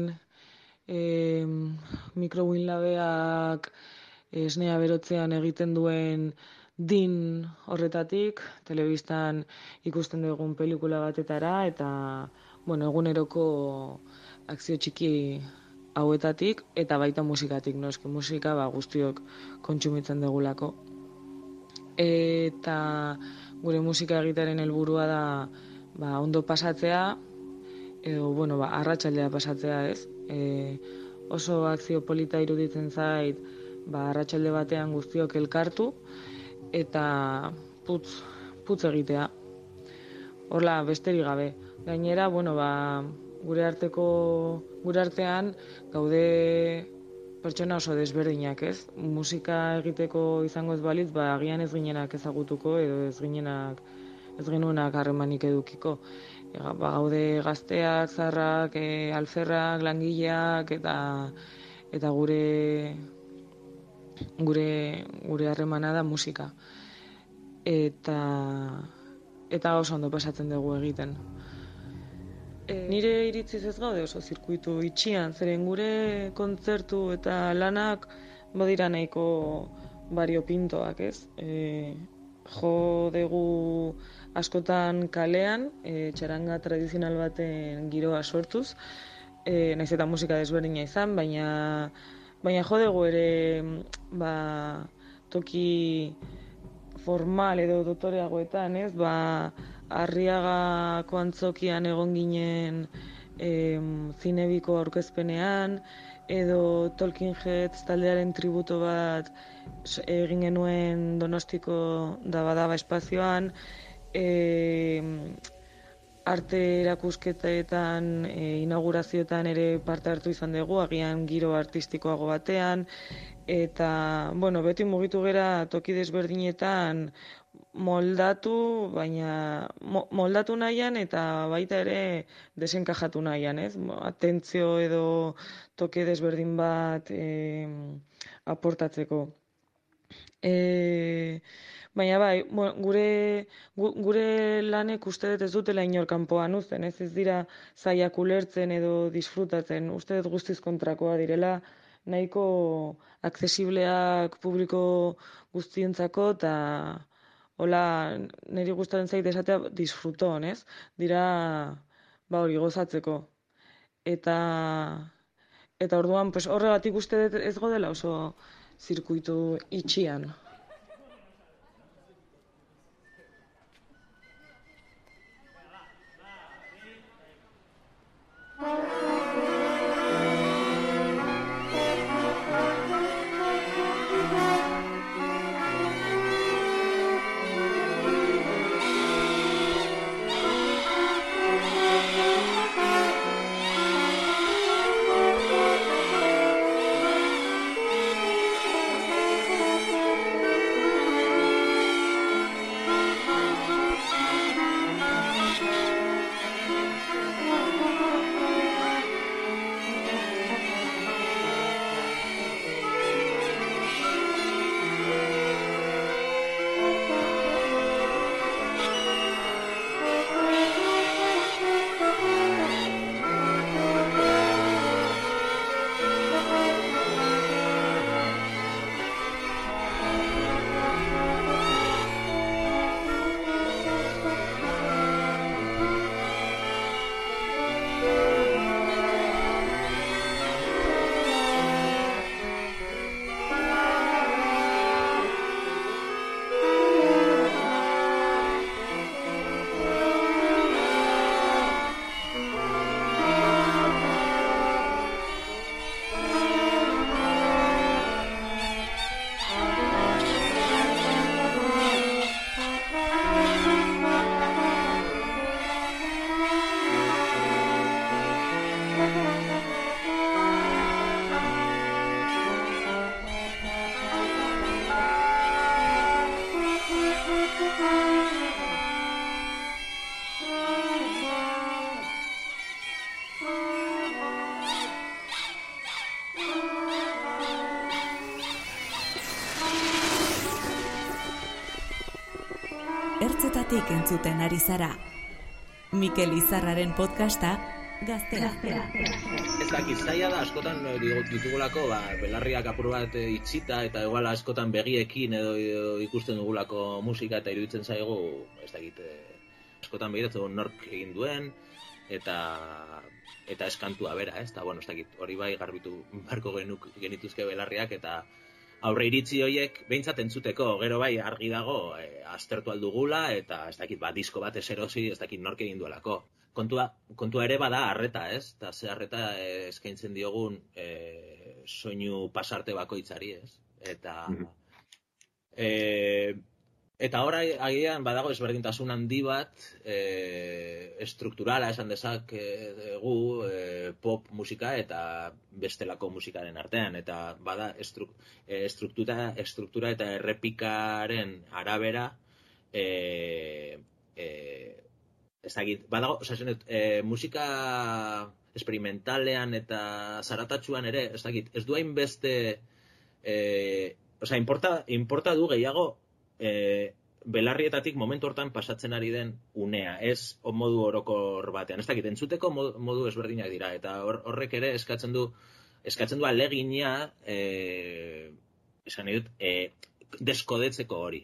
em, 0.87 1.77
mikrowinlabeak 2.15 3.71
esnea 4.45 4.77
berotzean 4.85 5.31
egiten 5.41 5.73
duen 5.73 6.33
din 6.77 7.45
horretatik, 7.69 8.41
telebistan 8.65 9.45
ikusten 9.85 10.25
dugun 10.25 10.55
pelikula 10.57 10.99
batetara, 10.99 11.65
eta, 11.69 12.29
bueno, 12.65 12.89
eguneroko 12.89 13.99
akzio 14.49 14.77
txiki 14.77 15.41
hauetatik, 15.93 16.63
eta 16.75 16.97
baita 16.97 17.23
musikatik, 17.23 17.77
noski 17.77 18.09
musika 18.09 18.55
ba, 18.57 18.65
guztiok 18.73 19.21
kontsumitzen 19.61 20.21
dugulako. 20.21 20.73
Eta 21.97 22.77
gure 23.61 23.79
musika 23.79 24.17
egitearen 24.23 24.59
helburua 24.59 25.05
da 25.05 25.23
ba, 25.93 26.17
ondo 26.19 26.41
pasatzea, 26.41 27.17
edo, 28.01 28.31
bueno, 28.33 28.57
ba, 28.57 28.71
arratsaldea 28.81 29.29
pasatzea, 29.29 29.79
ez? 29.93 30.07
E, 30.27 30.79
oso 31.29 31.67
akzio 31.69 32.01
polita 32.01 32.41
iruditzen 32.41 32.89
zait, 32.89 33.37
ba, 33.85 34.09
arratsalde 34.09 34.49
batean 34.51 34.97
guztiok 34.97 35.35
elkartu, 35.37 35.91
eta 36.73 37.05
putz, 37.85 38.09
putz 38.65 38.83
egitea. 38.89 39.27
Horla, 40.53 40.81
besterik 40.87 41.23
gabe. 41.25 41.53
Gainera, 41.85 42.27
bueno, 42.27 42.55
ba, 42.55 43.03
gure 43.43 43.65
arteko, 43.67 44.07
gure 44.83 45.01
artean 45.03 45.53
gaude 45.93 46.23
pertsona 47.43 47.77
oso 47.81 47.95
desberdinak, 47.95 48.61
ez? 48.63 48.87
Musika 48.95 49.77
egiteko 49.81 50.43
izango 50.47 50.77
ez 50.77 50.83
balitz, 50.83 51.09
ba, 51.15 51.33
agian 51.35 51.61
ez 51.61 51.71
ginenak 51.73 52.13
ezagutuko 52.19 52.77
edo 52.79 53.01
ez 53.07 53.17
ginenak 53.19 53.81
ez 54.39 54.45
genuenak 54.49 54.95
harremanik 54.95 55.43
edukiko. 55.49 55.97
Ega, 56.53 56.71
ba, 56.77 56.93
gaude 56.95 57.41
gazteak, 57.45 58.09
zarrak, 58.09 58.77
e, 58.79 59.11
alferrak, 59.13 59.83
langileak 59.85 60.71
eta 60.77 60.95
eta 61.93 62.09
gure 62.09 62.39
gure 64.37 65.05
gure 65.27 65.47
harremana 65.51 65.93
da 65.93 66.03
musika. 66.03 66.49
Eta 67.65 68.19
eta 69.53 69.77
oso 69.77 69.95
ondo 69.95 70.09
pasatzen 70.09 70.49
dugu 70.49 70.75
egiten. 70.79 71.15
E, 72.67 72.87
nire 72.89 73.11
iritziz 73.27 73.63
ez 73.67 73.77
gaude 73.79 74.03
oso 74.07 74.21
zirkuitu 74.21 74.77
itxian, 74.87 75.33
zeren 75.33 75.65
gure 75.67 76.31
kontzertu 76.37 77.05
eta 77.11 77.53
lanak 77.53 78.07
badira 78.55 78.87
nahiko 78.89 79.25
variopintoak, 80.15 81.01
ez? 81.03 81.27
E, 81.37 81.93
jo 82.55 82.73
dugu 83.13 83.43
askotan 84.39 85.07
kalean, 85.13 85.69
e, 85.83 86.11
txaranga 86.15 86.59
tradizional 86.63 87.17
baten 87.19 87.89
giroa 87.93 88.23
sortuz, 88.23 88.73
e, 89.45 89.75
naiz 89.79 89.91
eta 89.91 90.07
musika 90.09 90.39
desberdina 90.39 90.87
izan, 90.87 91.15
baina 91.19 91.47
baina 92.43 92.63
jo 92.67 92.79
dugu 92.85 93.05
ere 93.09 93.27
ba, 94.11 94.33
toki 95.29 96.15
formal 97.05 97.59
edo 97.59 97.83
dotoreagoetan, 97.87 98.75
ez? 98.85 98.91
Ba, 98.95 99.51
Arriagako 99.93 101.19
antzokian 101.19 101.85
egon 101.85 102.13
ginen 102.17 102.77
em, 103.37 104.13
zinebiko 104.21 104.77
aurkezpenean, 104.79 105.79
edo 106.31 106.89
Tolkien 106.97 107.35
Heads 107.35 107.83
taldearen 107.87 108.33
tributo 108.33 108.79
bat 108.81 109.29
egin 110.07 110.45
genuen 110.47 111.03
Donostiko 111.19 111.75
Dabadaba 112.35 112.79
espazioan, 112.79 113.51
em, 114.13 115.35
arte 116.25 116.59
erakusketetan, 116.81 118.25
e, 118.29 118.61
inaugurazioetan 118.63 119.47
ere 119.51 119.67
parte 119.85 120.09
hartu 120.09 120.31
izan 120.31 120.53
dugu, 120.55 120.79
agian 120.81 121.25
giro 121.27 121.53
artistikoago 121.57 122.27
batean, 122.31 122.87
eta, 123.47 124.31
bueno, 124.35 124.61
beti 124.63 124.85
mugitu 124.87 125.23
gera 125.25 125.65
toki 125.69 125.93
desberdinetan 125.97 127.09
moldatu, 127.73 128.53
baina 128.93 129.67
mo- 129.81 130.07
moldatu 130.11 130.55
nahian 130.55 130.97
eta 130.97 131.47
baita 131.49 131.79
ere 131.81 132.25
desenkajatu 132.55 133.21
nahian, 133.21 133.59
ez? 133.59 133.75
Atentzio 134.01 134.79
edo 134.79 135.35
toke 135.75 136.05
desberdin 136.05 136.55
bat 136.57 137.09
e, 137.11 137.67
aportatzeko. 138.45 139.25
E, 140.43 141.41
baina 141.95 142.17
bai, 142.21 142.43
gure, 142.81 143.03
gu- 143.77 143.93
gure 144.05 144.25
lanek 144.65 145.05
uste 145.11 145.29
dut 145.33 145.41
ez 145.47 145.51
dutela 145.53 145.83
inor 145.85 146.07
kanpoan 146.09 146.55
uzten, 146.59 146.83
ez 146.89 146.95
ez 147.05 147.11
dira 147.13 147.37
zaiak 147.83 148.17
ulertzen 148.23 148.71
edo 148.77 148.93
disfrutatzen, 149.13 149.89
uste 149.99 150.17
dut 150.21 150.31
guztiz 150.33 150.59
kontrakoa 150.67 151.17
direla, 151.21 151.53
nahiko 152.05 152.43
aksesibleak 153.29 154.37
publiko 154.43 154.81
guztientzako 155.53 156.29
eta 156.35 156.53
hola 157.63 157.83
niri 158.57 158.73
gustatzen 158.79 159.07
zait 159.07 159.27
esatea 159.31 159.69
disfruton, 159.81 160.43
ez? 160.43 160.57
Dira 160.99 161.23
ba 162.29 162.41
hori 162.43 162.57
gozatzeko. 162.57 163.15
Eta 164.15 164.37
eta 165.83 165.97
orduan 165.99 166.31
pues 166.31 166.47
horregatik 166.47 166.95
uste 167.01 167.21
dut 167.29 167.39
ez 167.41 167.55
godela 167.59 167.89
oso 167.95 168.13
zirkuitu 168.87 169.37
itxian. 169.81 170.27
Entzuten 293.93 294.41
ari 294.41 294.59
zara. 294.59 294.91
Mikel 295.93 296.33
Izarraren 296.33 296.93
podcasta 296.97 297.53
gaztea. 298.07 298.49
Ez 299.61 299.69
dakit, 299.71 299.97
zaila 300.01 300.29
da, 300.33 300.41
askotan 300.43 300.81
eh, 300.89 300.95
digo- 300.99 301.23
ditugulako, 301.29 301.85
ba, 301.91 302.01
belarriak 302.21 302.65
apur 302.73 302.89
bat 302.91 303.13
eh, 303.15 303.29
itxita, 303.37 303.83
eta 303.87 304.01
igual 304.03 304.25
askotan 304.27 304.71
begiekin 304.73 305.33
edo, 305.37 305.53
ikusten 306.03 306.35
dugulako 306.41 307.01
musika, 307.05 307.39
eta 307.39 307.53
iruditzen 307.53 307.85
zaigu, 307.85 308.17
ez 308.65 308.71
dakit, 308.73 308.99
eh, 308.99 309.37
askotan 309.85 310.11
begiratzen 310.11 310.55
nork 310.55 310.87
egin 310.91 311.13
duen, 311.13 311.51
eta 312.09 312.37
eta 313.47 313.67
eskantua 313.67 314.13
bera, 314.15 314.37
ez? 314.39 314.49
Eta, 314.51 314.63
bueno, 314.63 314.81
ez 314.81 314.87
dakit, 314.87 315.07
hori 315.19 315.35
bai 315.35 315.53
garbitu 315.59 316.03
barko 316.29 316.53
genuk, 316.57 316.89
genituzke 316.99 317.45
belarriak, 317.45 317.91
eta 317.91 318.23
aurre 318.87 319.07
iritzi 319.07 319.41
hoiek 319.45 319.83
behintzat 319.89 320.19
entzuteko, 320.23 320.67
gero 320.81 320.99
bai 321.01 321.15
argi 321.31 321.49
dago 321.53 321.77
e, 321.97 322.07
aztertu 322.35 322.73
aldugula, 322.73 323.25
eta 323.35 323.63
ez 323.71 323.77
dakit, 323.79 323.99
ba, 324.01 324.11
disko 324.15 324.43
bat 324.43 324.57
eserosi, 324.59 325.07
ez 325.13 325.19
dakit 325.21 325.43
nork 325.43 325.61
egin 325.63 325.79
duelako. 325.79 326.19
Kontua, 326.53 326.85
kontua 327.17 327.47
ere 327.47 327.57
bada 327.61 327.85
arreta, 327.89 328.27
ez? 328.35 328.53
Eta 328.57 328.71
ze 328.73 328.89
arreta 328.91 329.31
eh, 329.41 329.69
eskaintzen 329.71 330.13
diogun 330.13 330.59
e, 330.75 330.87
soinu 331.65 332.27
pasarte 332.35 332.75
bakoitzari, 332.77 333.31
ez? 333.39 333.55
Eta... 333.95 334.17
E, 335.53 335.69
eta 337.03 337.19
ora 337.27 337.41
agian 337.67 338.05
badago 338.07 338.29
ezberdintasun 338.31 338.91
handi 338.93 339.19
bat 339.25 339.63
e, 339.83 339.95
estrukturala 341.03 341.67
esan 341.73 341.89
dezakegu 341.91 343.15
e, 343.43 343.57
pop 343.99 344.29
musika 344.31 344.71
eta 344.79 344.99
bestelako 345.63 346.13
musikaren 346.15 346.59
artean. 346.61 346.95
Eta 346.95 347.17
bada 347.43 347.73
estru, 347.83 348.07
e, 348.47 348.63
estruktura, 348.69 349.33
estruktura 349.43 349.91
eta 349.91 350.07
errepikaren 350.15 351.41
arabera 351.51 352.05
e, 352.71 352.85
e, 354.15 354.27
ez 355.43 355.53
dakit, 355.57 355.83
badago, 355.91 356.21
dut, 356.23 356.63
e, 356.67 357.01
musika 357.03 357.47
experimentalean 358.55 359.57
eta 359.59 359.81
zaratatsuan 360.23 360.87
ere, 360.87 361.09
ez 361.17 361.23
dakit, 361.25 361.51
ez 361.51 361.65
du 361.67 361.75
hainbeste 361.75 362.33
e, 363.19 363.35
Osa, 364.23 364.37
importa, 364.39 364.85
importa 364.87 365.33
du 365.35 365.49
gehiago 365.51 365.97
e, 366.43 366.93
belarrietatik 367.23 367.95
momentu 367.95 368.27
hortan 368.27 368.51
pasatzen 368.51 368.93
ari 368.93 369.09
den 369.13 369.33
unea, 369.53 369.95
ez 370.03 370.35
modu 370.43 370.81
orokor 370.83 371.51
batean. 371.55 371.79
Ez 371.79 371.87
dakit, 371.87 372.05
entzuteko 372.11 372.51
modu, 372.51 373.07
ezberdinak 373.07 373.51
dira, 373.53 373.71
eta 373.77 374.01
hor, 374.03 374.21
horrek 374.27 374.57
ere 374.59 374.73
eskatzen 374.75 375.15
du 375.15 375.29
eskatzen 375.83 376.19
du 376.19 376.27
alegina 376.27 377.11
e, 377.27 378.31
esan 378.87 379.11
dut, 379.11 379.29
e, 379.39 379.71
deskodetzeko 380.19 380.99
hori. 381.07 381.21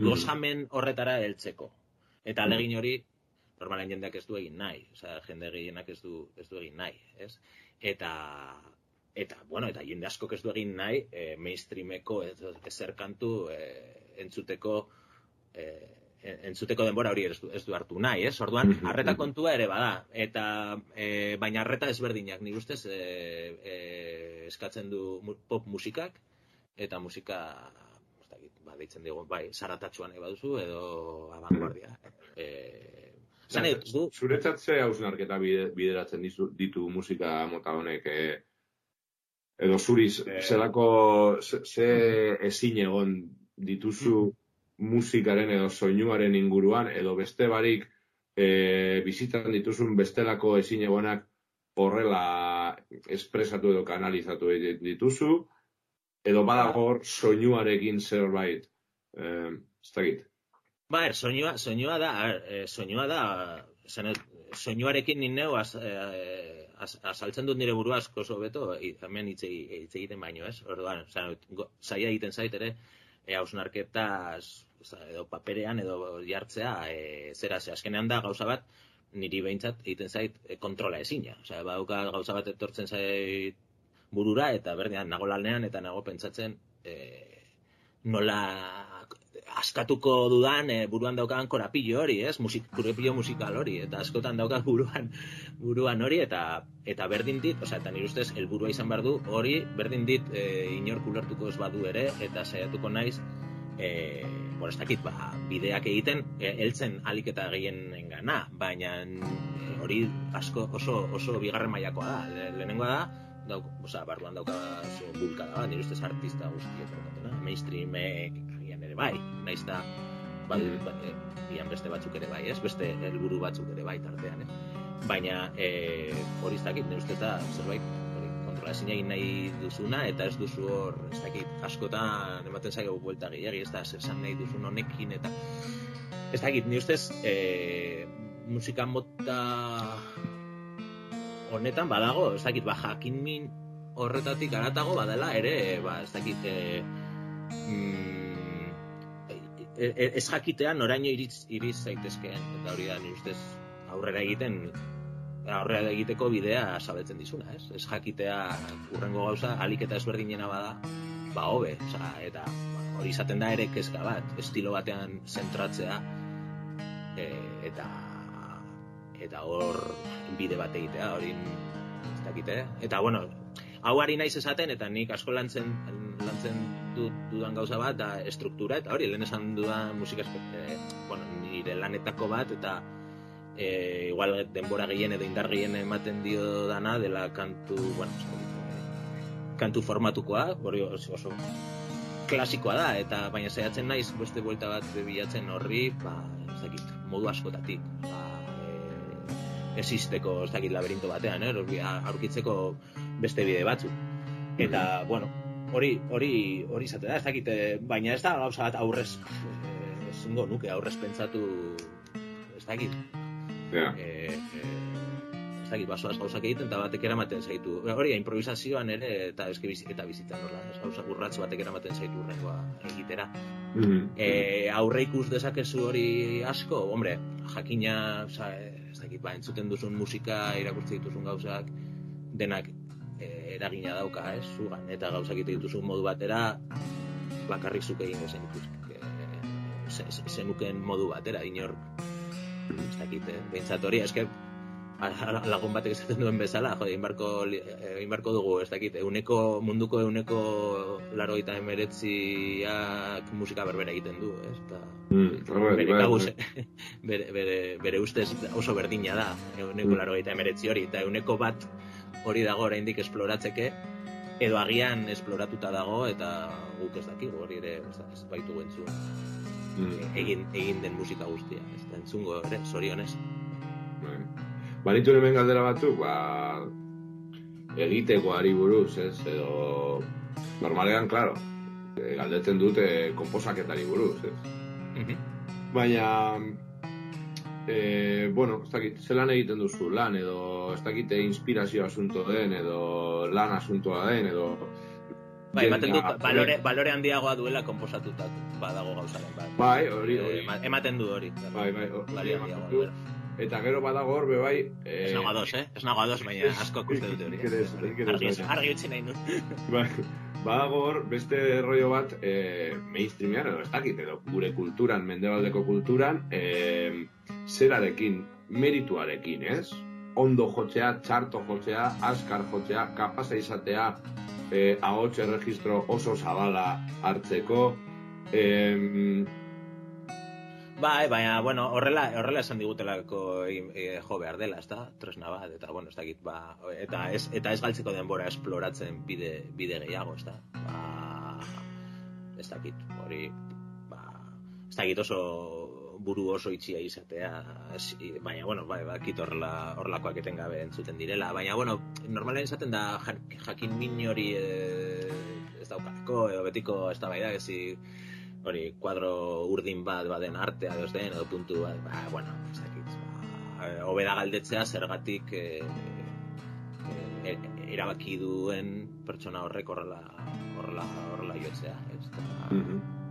Gozamen 0.00 0.66
horretara 0.76 1.18
heltzeko. 1.24 1.70
Eta 2.24 2.44
alegin 2.44 2.76
hori, 2.78 2.94
normalen 3.60 3.90
jendeak 3.92 4.16
ez 4.20 4.26
du 4.28 4.38
egin 4.38 4.56
nahi. 4.60 4.84
Osea, 4.94 5.18
jende 5.26 5.50
gehienak 5.52 5.88
ez 5.92 5.98
du, 6.02 6.26
ez 6.36 6.48
du 6.48 6.60
egin 6.60 6.76
nahi, 6.80 6.96
ez? 7.18 7.32
Eta, 7.92 8.12
eta 9.16 9.40
bueno, 9.48 9.68
eta 9.72 9.84
jende 9.84 10.08
askok 10.08 10.36
ez 10.36 10.42
du 10.44 10.52
egin 10.54 10.76
nahi 10.78 11.04
e, 11.10 11.34
mainstreameko 11.36 12.22
ez, 12.28 12.36
ezer 12.70 12.94
kantu 12.96 13.32
e, 13.52 13.60
entzuteko 14.24 14.76
e, 15.54 15.66
entzuteko 16.22 16.84
denbora 16.84 17.12
hori 17.14 17.24
ez 17.24 17.38
du, 17.40 17.50
ez 17.56 17.62
du 17.64 17.74
hartu 17.74 18.00
nahi, 18.02 18.26
ez? 18.28 18.34
Orduan, 18.44 18.74
arreta 18.90 19.14
kontua 19.16 19.54
ere 19.56 19.66
bada, 19.70 20.04
eta 20.12 20.44
e, 20.94 21.36
baina 21.40 21.62
arreta 21.62 21.88
ezberdinak, 21.88 22.42
nire 22.44 22.60
ustez 22.60 22.82
e, 22.86 22.98
e, 23.64 23.76
eskatzen 24.50 24.90
du 24.92 25.04
pop 25.48 25.66
musikak, 25.66 26.20
eta 26.76 27.00
musika 27.00 27.40
dakit, 28.28 28.52
ba, 28.66 28.76
deitzen 28.76 29.06
digu, 29.06 29.24
bai, 29.28 29.46
zaratatxuan 29.52 30.12
nahi 30.12 30.20
baduzu, 30.20 30.58
edo 30.60 30.82
abanguardia. 31.38 31.96
E, 32.36 32.50
Zan, 33.50 33.66
gu, 33.90 34.04
Zuretzat 34.14 34.60
ze 34.62 34.76
hausnarketa 34.78 35.36
bide, 35.42 35.64
bideratzen 35.74 36.22
dizu, 36.22 36.52
ditu 36.54 36.84
musika 36.88 37.32
mota 37.50 37.72
honek, 37.74 38.04
eh, 38.06 38.36
edo 39.58 39.78
zuri, 39.78 40.06
zelako, 40.10 40.84
ze, 41.42 41.58
ze 41.66 41.88
ezin 42.46 42.78
egon 42.84 43.16
dituzu 43.66 44.30
musikaren 44.80 45.50
edo 45.50 45.68
soinuaren 45.68 46.34
inguruan, 46.34 46.88
edo 46.88 47.14
beste 47.16 47.48
barik 47.48 47.86
e, 48.36 49.02
bizitan 49.04 49.50
dituzun 49.52 49.96
bestelako 49.96 50.56
ezin 50.58 50.82
egonak 50.88 51.26
horrela 51.80 52.76
espresatu 53.08 53.70
edo 53.72 53.84
kanalizatu 53.84 54.50
dituzu, 54.82 55.30
edo 56.24 56.44
badago 56.44 56.86
hor 56.88 57.00
soinuarekin 57.04 58.00
zerbait, 58.00 58.66
eh, 59.16 59.52
ez 59.84 59.92
dakit. 59.96 60.26
Ba, 60.90 61.04
er, 61.06 61.14
soinua, 61.14 61.54
soinua 61.58 61.98
da, 62.02 62.10
er, 62.28 62.66
soinua 62.68 63.06
da, 63.08 63.20
dut, 63.86 64.12
soinuarekin 64.58 65.20
ni 65.22 65.28
neu 65.32 65.54
az, 65.56 65.74
eh, 65.76 66.66
az, 66.76 66.98
azaltzen 67.02 67.46
dut 67.46 67.56
nire 67.60 67.74
burua 67.78 68.00
asko 68.02 68.24
oso 68.24 68.38
beto, 68.40 68.72
hemen 69.06 69.30
hitz 69.30 69.44
egi- 69.46 69.82
hitz 69.84 69.94
egiten 69.94 70.20
baino, 70.20 70.44
ez? 70.46 70.62
Orduan, 70.66 71.04
zaila 71.14 72.08
egiten 72.10 72.32
zait 72.32 72.54
ere, 72.58 72.74
e, 73.26 73.34
hausnarketaz, 73.36 74.66
oza, 74.80 75.00
edo 75.08 75.26
paperean 75.30 75.80
edo 75.82 76.20
jartzea, 76.26 76.74
e, 76.90 77.32
zera, 77.34 77.60
ze 77.60 77.72
azkenean 77.72 78.08
da 78.08 78.20
gauza 78.24 78.46
bat, 78.48 78.64
niri 79.12 79.40
behintzat 79.42 79.82
egiten 79.84 80.08
zait 80.08 80.36
e, 80.46 80.56
kontrola 80.56 81.00
ezina. 81.02 81.36
Osea, 81.42 81.62
badauka 81.66 82.04
gauza 82.10 82.36
bat 82.36 82.48
etortzen 82.52 82.86
zait 82.86 83.58
burura, 84.10 84.50
eta 84.54 84.74
berdean, 84.78 85.08
nago 85.08 85.26
lanean, 85.30 85.64
eta 85.64 85.82
nago 85.84 86.02
pentsatzen, 86.06 86.56
e, 86.84 86.96
nola 88.04 88.40
askatuko 89.58 90.28
dudan 90.30 90.70
e, 90.70 90.86
buruan 90.86 91.16
daukan 91.18 91.48
korapillo 91.50 92.00
hori, 92.02 92.20
ez? 92.26 92.38
Musik, 92.40 92.68
korapillo 92.74 93.14
musikal 93.16 93.56
hori, 93.56 93.78
eta 93.86 94.00
askotan 94.04 94.38
daukat 94.40 94.64
buruan 94.64 95.10
buruan 95.60 96.02
hori, 96.02 96.20
eta 96.24 96.64
eta 96.86 97.06
berdin 97.10 97.40
dit, 97.42 97.58
osea, 97.62 97.80
eta 97.82 97.92
nire 97.94 98.08
ustez, 98.08 98.30
helburua 98.36 98.70
izan 98.70 98.88
behar 98.90 99.02
du, 99.06 99.16
hori 99.28 99.60
berdin 99.76 100.06
dit 100.08 100.32
e, 100.32 100.44
inork 100.76 101.06
ulertuko 101.10 101.50
ez 101.50 101.56
badu 101.60 101.84
ere, 101.90 102.08
eta 102.22 102.44
saiatuko 102.44 102.90
naiz, 102.92 103.18
e, 103.78 104.22
bueno, 104.58 104.70
ez 104.70 104.78
dakit, 104.78 105.02
ba, 105.04 105.32
bideak 105.50 105.86
egiten, 105.90 106.24
e, 106.38 106.54
heltzen 106.64 107.00
alik 107.08 107.32
eta 107.34 107.48
gehienen 107.52 108.10
gana, 108.12 108.42
baina 108.60 109.00
e, 109.02 109.74
hori 109.80 110.04
asko 110.36 110.68
oso, 110.76 111.02
oso 111.16 111.40
bigarren 111.42 111.72
mailakoa 111.72 112.06
da. 112.06 112.20
Le, 112.34 112.50
lehenengoa 112.58 112.92
da, 112.92 113.02
dauk, 113.50 113.66
osea, 113.84 114.04
barruan 114.08 114.36
dauka 114.38 114.54
zo 114.98 115.10
bulkada 115.18 115.56
bat, 115.56 115.70
nire 115.70 115.84
ustez 115.84 116.00
artista 116.06 116.50
guztiek 116.52 116.92
daukatena, 116.94 117.36
mainstreamek 117.44 118.49
bai, 119.00 119.14
naiz 119.46 119.62
da 119.68 119.80
ba, 120.50 120.58
e, 120.58 121.14
ian 121.54 121.70
beste 121.70 121.90
batzuk 121.92 122.16
ere 122.18 122.28
bai, 122.30 122.44
ez? 122.50 122.58
Beste 122.62 122.92
helburu 123.08 123.40
batzuk 123.42 123.70
ere 123.74 123.86
bai 123.86 123.98
tartean, 124.02 124.44
ez? 124.44 124.78
Baina 125.08 125.48
e, 125.56 126.12
hori 126.44 126.58
ez 126.58 126.64
dakit, 126.66 126.86
nire 126.90 127.00
ustez 127.02 127.18
da, 127.20 127.36
zerbait 127.56 127.84
kontrola 128.46 128.74
ezin 128.74 128.90
egin 128.92 129.10
nahi 129.12 129.30
duzuna, 129.62 130.02
eta 130.10 130.26
ez 130.28 130.36
duzu 130.40 130.66
hor, 130.68 130.98
ez 131.10 131.22
dakit, 131.22 131.54
askotan 131.66 132.48
ematen 132.50 132.74
zaio 132.74 132.98
buelta 133.02 133.30
gehiagi, 133.32 133.62
ez 133.66 133.72
da, 133.72 133.84
zer 133.84 134.02
esan 134.02 134.20
nahi 134.24 134.36
duzun 134.38 134.66
honekin, 134.70 135.14
eta 135.16 135.32
ez 136.34 136.42
dakit, 136.42 136.68
nire 136.68 136.82
ustez, 136.82 137.00
e, 137.24 137.34
musika 138.50 138.86
mota 138.86 139.40
honetan 141.54 141.90
badago, 141.90 142.34
ez 142.36 142.44
dakit, 142.44 142.66
ba, 142.66 142.76
jakin 142.84 143.22
min 143.24 143.50
horretatik 144.00 144.54
aratago 144.54 144.94
badela 144.98 145.32
ere, 145.38 145.54
ba, 145.84 146.00
ez 146.04 146.12
dakit, 146.14 146.46
e, 146.46 146.82
mm, 147.64 148.09
ez 149.80 150.26
jakitea 150.28 150.74
noraino 150.76 151.08
iriz, 151.08 151.46
iriz 151.48 151.76
zaitezkeen, 151.82 152.40
eta 152.60 152.74
hori 152.74 152.88
da, 152.90 152.98
nire 153.00 153.16
ustez, 153.16 153.36
aurrera 153.90 154.20
egiten, 154.20 154.58
aurrera 155.48 155.88
egiteko 155.90 156.28
bidea 156.32 156.64
sabetzen 156.80 157.18
dizuna, 157.18 157.48
ez? 157.56 157.64
Ez 157.74 157.86
jakitea 157.86 158.36
urrengo 158.96 159.24
gauza, 159.30 159.54
alik 159.64 159.86
eta 159.88 159.96
ezberdinena 159.96 160.50
bada, 160.50 160.76
ba, 161.34 161.46
hobe, 161.48 161.76
osea, 161.88 162.12
eta 162.26 162.44
hori 163.00 163.14
izaten 163.14 163.40
da 163.40 163.52
ere 163.56 163.70
kezka 163.74 164.04
bat, 164.04 164.36
estilo 164.38 164.74
batean 164.76 165.20
zentratzea, 165.26 165.96
e, 167.16 167.30
eta 167.70 167.88
eta 169.20 169.42
hor 169.44 169.80
bide 170.38 170.56
bat 170.60 170.76
egitea, 170.76 171.10
hori 171.16 171.32
ez 171.32 172.20
dakite, 172.24 172.62
eta 172.84 173.00
bueno, 173.00 173.24
hau 173.82 173.96
ari 174.00 174.16
naiz 174.20 174.34
esaten, 174.36 174.72
eta 174.76 174.88
nik 174.92 175.12
asko 175.16 175.32
lantzen, 175.36 175.72
lantzen 176.20 176.60
dut 176.96 177.14
dudan 177.30 177.54
gauza 177.54 177.78
bat, 177.80 177.96
da 177.98 178.10
estruktura, 178.26 178.80
eta 178.80 178.94
hori, 178.94 179.08
lehen 179.10 179.26
esan 179.26 179.54
dudan 179.56 179.98
musika, 179.98 180.24
e, 180.24 180.78
bueno, 181.08 181.26
nire 181.42 181.74
lanetako 181.78 182.28
bat, 182.30 182.52
eta 182.56 182.80
e, 183.56 184.08
igual 184.10 184.36
denbora 184.52 184.86
gehien 184.90 185.12
edo 185.16 185.26
indar 185.26 185.48
gehien 185.50 185.76
ematen 185.76 186.22
dio 186.24 186.66
dana, 186.68 186.98
dela 186.98 187.28
kantu, 187.36 187.76
bueno, 187.98 188.12
dakit, 188.24 188.56
e, 188.56 189.58
kantu 189.60 189.82
formatukoa, 189.82 190.46
hori 190.62 190.82
oso, 190.86 191.14
oso 191.18 191.34
klasikoa 192.30 192.76
da, 192.78 192.88
eta 192.98 193.24
baina 193.34 193.50
saiatzen 193.50 193.88
naiz 193.90 194.08
beste 194.18 194.42
buelta 194.44 194.70
bat 194.70 194.86
bilatzen 194.94 195.50
horri, 195.50 195.88
ba, 196.02 196.14
ez 196.54 196.60
dakit, 196.62 196.94
modu 197.10 197.30
askotatik. 197.32 197.82
Ba, 198.06 198.22
e, 198.66 199.80
existeko, 199.82 200.44
ez 200.46 200.54
dakit, 200.54 200.72
laberinto 200.72 201.10
batean, 201.10 201.42
eh? 201.42 201.82
aurkitzeko 202.12 202.56
beste 203.20 203.44
bide 203.44 203.64
batzuk. 203.66 203.92
Eta, 204.60 205.04
bueno, 205.08 205.28
hori, 205.72 206.00
hori, 206.10 206.32
hori 206.70 206.84
izate 206.84 207.06
da, 207.06 207.16
ez 207.16 207.24
dakit, 207.24 207.48
eh, 207.48 207.78
baina 207.80 208.14
ez 208.14 208.22
da 208.22 208.36
gauza 208.38 208.62
bat 208.68 208.74
aurrez, 208.80 209.16
eh, 209.16 210.08
ez 210.10 210.16
entzungo 210.30 210.46
nuke 210.46 210.70
aurrez 210.70 210.96
pentsatu 210.96 211.40
ez 212.56 212.64
dakit 212.66 212.90
Ja. 213.72 213.94
e, 213.96 214.26
e, 214.26 214.60
ez 215.62 215.70
dakit 215.70 215.86
basoaz 215.86 216.16
gauzak 216.18 216.42
egiten 216.44 216.66
eta 216.66 216.78
batek 216.82 217.04
eramaten 217.06 217.42
zaitu 217.42 217.76
hori 217.94 218.12
improvisazioan 218.16 218.90
ere 218.90 219.28
eta 219.28 219.46
eske 219.52 219.68
bizi, 219.70 219.84
eta 219.88 220.04
bizitzan 220.08 220.40
nola 220.42 220.58
ez 220.72 220.80
gauza 220.82 221.04
urratz 221.06 221.36
batek 221.38 221.60
eramaten 221.60 221.94
zaitu 221.94 222.18
urrengoa 222.24 222.56
egitera 222.90 223.28
Mhm. 223.76 224.08
e, 224.16 224.68
aurre 224.74 225.02
ikus 225.02 225.28
dezakezu 225.30 225.84
hori 225.86 226.42
asko, 226.42 226.76
hombre, 226.90 227.18
jakina, 227.54 228.24
oza, 228.26 228.48
ez 228.58 228.98
dakit, 228.98 229.20
ba, 229.22 229.34
entzuten 229.34 229.68
duzun 229.68 229.94
musika, 229.94 230.56
irakurtzen 230.58 230.98
dituzun 230.98 231.24
gauzak, 231.24 231.70
denak 232.34 232.66
e, 233.20 233.54
eragina 233.56 233.94
dauka, 233.94 234.34
ez, 234.34 234.44
zugan, 234.56 234.88
eta 234.90 235.10
gauzak 235.10 235.36
egiten 235.36 235.60
dituzun 235.60 235.84
modu 235.86 236.02
batera, 236.02 236.58
bakarrik 237.48 237.82
zuk 237.82 238.00
egingo 238.00 238.28
zen 238.28 238.42
zenuken 240.30 240.78
modu 240.86 241.08
batera, 241.10 241.42
inor, 241.44 241.74
ez 242.70 242.96
dakit, 243.00 243.26
eh, 243.28 243.40
behintzat 243.52 243.84
hori, 243.84 244.00
eske, 244.04 244.26
a- 245.00 245.42
lagun 245.48 245.72
batek 245.72 245.92
esaten 245.96 246.20
duen 246.20 246.38
bezala, 246.38 246.76
jo, 246.78 246.86
egin 246.86 247.02
barko, 247.02 247.44
li- 247.46 247.58
eh, 247.58 247.96
egin 247.96 248.10
barko 248.10 248.32
dugu, 248.32 248.60
ez 248.60 248.68
dakit, 248.70 248.94
euneko, 249.00 249.60
munduko 249.64 250.00
euneko 250.00 251.00
laroita 251.16 251.56
emeretziak 251.56 253.32
musika 253.32 253.64
berbera 253.64 253.90
egiten 253.90 254.20
du, 254.20 254.34
ez? 254.50 254.56
Ta, 254.68 254.80
Mm, 255.10 255.42
bere, 255.74 255.86
bai, 255.90 255.98
kabuz, 255.98 256.24
bai. 256.26 256.34
bere, 257.02 257.32
bere, 257.32 257.78
bere 257.82 257.98
ustez 257.98 258.28
oso 258.54 258.74
berdina 258.76 259.16
da, 259.16 259.34
euneko 259.58 259.88
Mm. 259.90 259.96
laroita 259.98 260.30
emeretzi 260.30 260.68
hori, 260.70 260.84
eta 260.84 261.00
euneko 261.02 261.36
bat 261.36 261.66
hori 262.24 262.42
dago 262.42 262.66
oraindik 262.68 262.98
esploratzeke, 262.98 263.72
edo 264.40 264.58
agian 264.58 265.08
esploratuta 265.08 265.70
dago, 265.70 266.06
eta 266.06 266.50
guk 266.80 266.96
ez 266.96 267.06
dakigu 267.06 267.44
hori 267.44 267.60
ere 267.60 267.78
ez, 267.80 268.24
baitugu 268.30 268.62
entzun 268.66 268.86
Mm. 269.80 270.16
egin, 270.18 270.40
egin 270.52 270.82
den 270.82 270.96
musika 270.98 271.24
guztia, 271.24 271.60
ez 271.76 271.84
da 271.90 271.96
entzungo 271.96 272.40
ere, 272.44 272.58
zorionez. 272.66 273.14
Bai. 274.02 274.16
Banitu 274.84 275.14
hemen 275.14 275.34
galdera 275.34 275.62
batzuk, 275.62 275.98
ba, 276.00 276.66
egitekoari 277.76 278.52
buruz, 278.56 278.98
ez, 278.98 279.14
edo, 279.30 280.02
normalean, 280.60 281.08
claro, 281.08 281.34
eh, 281.96 282.16
galdetzen 282.18 282.58
dute 282.58 283.12
komposaketari 283.16 283.86
buruz, 283.88 284.16
ez. 284.24 285.16
Baina, 285.72 286.08
e, 287.66 288.30
bueno, 288.34 288.62
ez 288.64 288.70
dakit, 288.70 288.98
zelan 289.00 289.30
egiten 289.30 289.58
duzu 289.58 289.90
lan, 289.90 290.16
edo 290.16 290.74
ez 290.74 290.82
dakite 290.84 291.18
inspirazio 291.22 291.84
asunto 291.84 292.24
den, 292.24 292.52
edo 292.52 293.26
lan 293.28 293.52
asuntoa 293.52 294.06
den, 294.10 294.26
edo... 294.26 294.56
Bai, 295.52 295.66
ematen 295.66 295.90
Jendea- 295.90 296.16
balore, 296.22 296.58
balore 296.62 296.90
handiagoa 296.92 297.34
duela 297.36 297.64
komposatuta 297.66 298.28
badago 298.60 298.94
gauzaren 298.94 299.32
bat. 299.36 299.48
Bai, 299.58 299.88
hori, 299.88 300.16
Eh, 300.16 300.20
hori. 300.24 300.38
ema- 300.44 300.60
ematen 300.64 300.98
du 300.98 301.08
hori. 301.10 301.32
Bai, 301.52 301.72
bai, 301.72 301.88
hori 301.90 302.14
Balore 302.14 302.34
ematen 302.36 302.54
handiagoa 302.54 302.70
du. 302.70 302.76
duela. 302.76 302.92
Eta 303.38 303.60
gero 303.64 303.80
badago 303.80 304.16
hor, 304.16 304.26
be 304.28 304.36
bai... 304.36 304.56
Eh, 304.84 305.06
Ez 305.10 305.14
nago 305.14 305.28
ados, 305.30 305.52
eh? 305.54 305.66
Ez 305.74 305.84
nago 305.84 306.00
ados, 306.00 306.22
baina 306.24 306.50
asko 306.60 306.84
uste 306.90 307.12
dute 307.12 307.28
hori. 307.28 307.38
Ez, 308.28 308.40
Argi, 308.48 308.72
utzi 308.74 308.88
nahi 308.88 309.02
dut. 309.06 309.30
Bai, 309.74 309.86
badago 310.44 310.82
hor 310.88 311.02
beste 311.08 311.38
rollo 311.62 311.90
bat 311.92 312.16
e, 312.22 312.74
mainstreamean 312.92 313.52
edo 313.52 313.60
ez 313.64 313.70
dakit 313.70 313.98
edo 314.00 314.20
gure 314.30 314.52
kulturan, 314.56 315.04
mendebaldeko 315.06 315.64
kulturan 315.64 316.24
e, 316.32 317.06
zerarekin, 317.46 318.24
merituarekin, 318.50 319.44
ez? 319.44 319.70
Ondo 320.20 320.48
jotzea, 320.52 320.94
txarto 321.06 321.44
jotzea, 321.48 321.86
askar 322.02 322.44
jotzea, 322.50 322.88
kapasa 322.96 323.36
izatea, 323.38 323.92
e, 324.50 324.76
ahots 324.82 325.18
erregistro 325.22 325.84
oso 325.88 326.16
zabala 326.16 326.80
hartzeko, 327.02 327.76
e, 328.32 328.42
Bai, 330.80 331.08
baina, 331.08 331.40
bueno, 331.42 331.66
horrela, 331.74 332.06
horrela 332.16 332.40
esan 332.40 332.58
digutelako 332.58 333.44
egin- 333.44 333.70
e, 333.74 334.00
jo 334.00 334.18
behar 334.18 334.38
dela, 334.40 334.58
ezta? 334.62 334.90
Tresna 334.98 335.28
bat, 335.28 335.50
eta, 335.52 335.70
bueno, 335.72 335.90
ez 335.90 335.96
dakit, 335.96 336.22
ba, 336.24 336.56
eta 336.78 337.10
ez, 337.12 337.26
eta 337.36 337.52
ez 337.52 337.60
galtzeko 337.60 337.92
denbora 337.92 338.28
esploratzen 338.30 339.02
bide, 339.04 339.32
bide 339.58 339.80
gehiago, 339.82 340.14
ezta? 340.16 340.38
Ba, 340.54 341.40
ez 342.38 342.48
dakit, 342.48 342.74
hori, 343.04 343.26
ba, 343.90 344.00
ez 344.70 344.76
dakit 344.78 344.98
oso 345.04 345.18
buru 346.00 346.30
oso 346.32 346.48
itxia 346.50 346.80
izatea, 346.80 347.42
baina, 348.24 348.46
bueno, 348.46 348.64
bai, 348.66 348.80
bakit 348.88 349.20
horrela, 349.20 349.74
horrelakoak 349.76 350.16
etengabe 350.22 350.62
entzuten 350.62 350.96
direla, 350.96 351.32
baina, 351.36 351.54
bueno, 351.60 351.76
normalen 352.08 352.44
esaten 352.48 352.70
da 352.72 352.98
ja- 353.04 353.18
jakin 353.44 353.76
min 353.78 354.00
hori 354.08 354.30
e, 354.38 355.10
ez 355.60 355.68
daukalako, 355.68 356.30
edo 356.30 356.42
betiko 356.48 356.86
ez 356.90 356.98
da 356.98 357.08
bai 357.12 357.20
da, 357.20 357.34
hori, 358.44 358.62
kuadro 358.80 359.12
urdin 359.52 359.84
bat 359.84 360.08
baden 360.08 360.36
artea 360.36 360.74
edo 360.76 360.86
ez 360.88 360.92
den, 360.94 361.12
edo 361.12 361.26
puntu 361.28 361.62
bat, 361.64 361.80
ba, 361.84 362.02
bueno, 362.12 362.34
ez 362.50 362.58
dakit, 362.60 362.94
ba, 363.58 363.68
eh, 363.68 364.04
galdetzea 364.08 364.64
zergatik 364.64 365.32
e, 365.32 365.44
e, 367.24 367.36
erabaki 367.74 368.16
duen 368.20 368.70
pertsona 369.06 369.44
horrek 369.46 369.68
horrela 369.68 370.00
horrela 370.58 370.86
horrela 371.12 371.36
jotzea, 371.42 371.76
ez 371.94 372.06
da, 372.16 372.60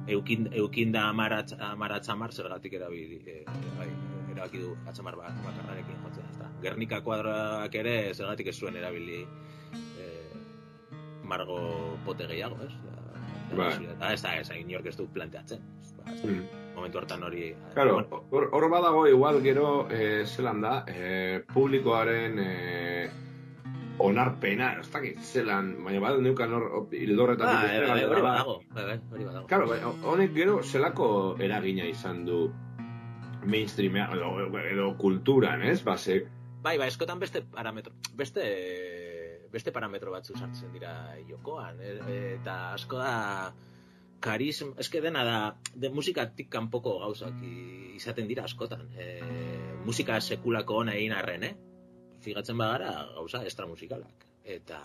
eukin, 0.09 0.49
eukin 0.53 0.91
da 0.91 1.07
amara, 1.09 1.43
amara 1.69 2.01
zergatik 2.01 2.73
erabili, 2.73 3.21
e, 3.25 3.43
bai, 3.77 3.89
erabaki 4.31 4.57
du 4.57 4.75
atxamar 4.87 5.15
ba, 5.15 5.29
bakarrarekin 5.45 6.01
jotzea, 6.07 6.25
ez 6.29 6.37
da. 6.39 6.49
Gernika 6.63 7.01
kuadroak 7.01 7.75
ere 7.75 8.13
zergatik 8.15 8.47
ez 8.47 8.57
zuen 8.57 8.75
erabili 8.75 9.21
e, 9.99 10.09
margo 11.23 11.97
pote 12.05 12.25
gehiago, 12.25 12.57
ez? 12.65 12.73
Da, 12.83 12.98
Bai. 13.57 13.73
Eta 13.95 14.13
ez 14.13 14.21
da, 14.21 14.35
ez 14.39 14.47
da, 14.49 14.55
inork 14.55 14.85
ez 14.91 14.95
du 14.97 15.07
planteatzen. 15.13 15.59
Ba, 15.97 16.11
ez 16.13 16.23
Mm. 16.23 16.43
momentu 16.75 16.97
hortan 16.97 17.23
hori... 17.23 17.55
Claro, 17.73 17.93
bueno, 17.93 18.23
hor, 18.31 18.49
hor 18.53 18.69
badago 18.71 19.07
igual 19.07 19.41
gero 19.43 19.87
eh, 19.91 20.23
zelan 20.25 20.61
da, 20.61 20.85
eh, 20.87 21.43
publikoaren 21.53 22.39
eh, 22.39 23.09
onarpena, 23.99 24.79
ez 24.79 24.87
dakit 24.93 25.19
zelan, 25.19 25.73
baina 25.83 25.99
bat 25.99 26.19
neukan 26.23 26.53
hor 26.55 26.87
hildorretatik 26.95 27.55
Bai, 27.57 27.67
beste 27.67 27.91
bai, 27.91 27.99
bai, 27.99 28.05
hori 28.09 28.21
badago, 28.21 28.55
bai, 28.71 28.83
bai, 28.85 28.99
hori 29.11 29.25
badago. 29.25 29.47
Claro, 29.47 29.67
bai, 29.67 29.79
honek 30.13 30.33
gero 30.33 30.61
zelako 30.63 31.09
eragina 31.43 31.85
izan 31.85 32.23
du 32.25 32.49
mainstreamean 33.45 34.15
edo, 34.15 34.59
edo 34.71 34.97
kulturan, 34.97 35.61
ez? 35.63 35.83
Base, 35.83 36.21
Bai, 36.61 36.77
bai, 36.77 36.87
eskotan 36.91 37.19
beste 37.19 37.41
parametro, 37.41 37.93
beste 38.15 38.41
beste 39.51 39.73
parametro 39.75 40.11
batzu 40.13 40.35
sartzen 40.37 40.71
dira 40.73 40.93
jokoan, 41.27 41.81
e, 41.81 42.19
eta 42.35 42.59
asko 42.75 42.99
da 43.01 43.53
karisma, 44.19 44.75
eske 44.83 45.01
dena 45.01 45.23
da, 45.23 45.37
de 45.75 45.89
musikatik 45.93 46.49
kanpoko 46.51 46.97
gauzak 47.03 47.41
izaten 47.95 48.27
dira 48.27 48.45
askotan. 48.47 48.87
E, 48.95 49.09
musika 49.85 50.19
sekulako 50.19 50.81
ona 50.83 50.95
egin 50.99 51.15
arren, 51.15 51.45
eh? 51.47 51.53
Figatzen 52.23 52.57
bagara, 52.59 52.91
gauza 53.15 53.43
extramusikalak. 53.47 54.25
Eta, 54.49 54.79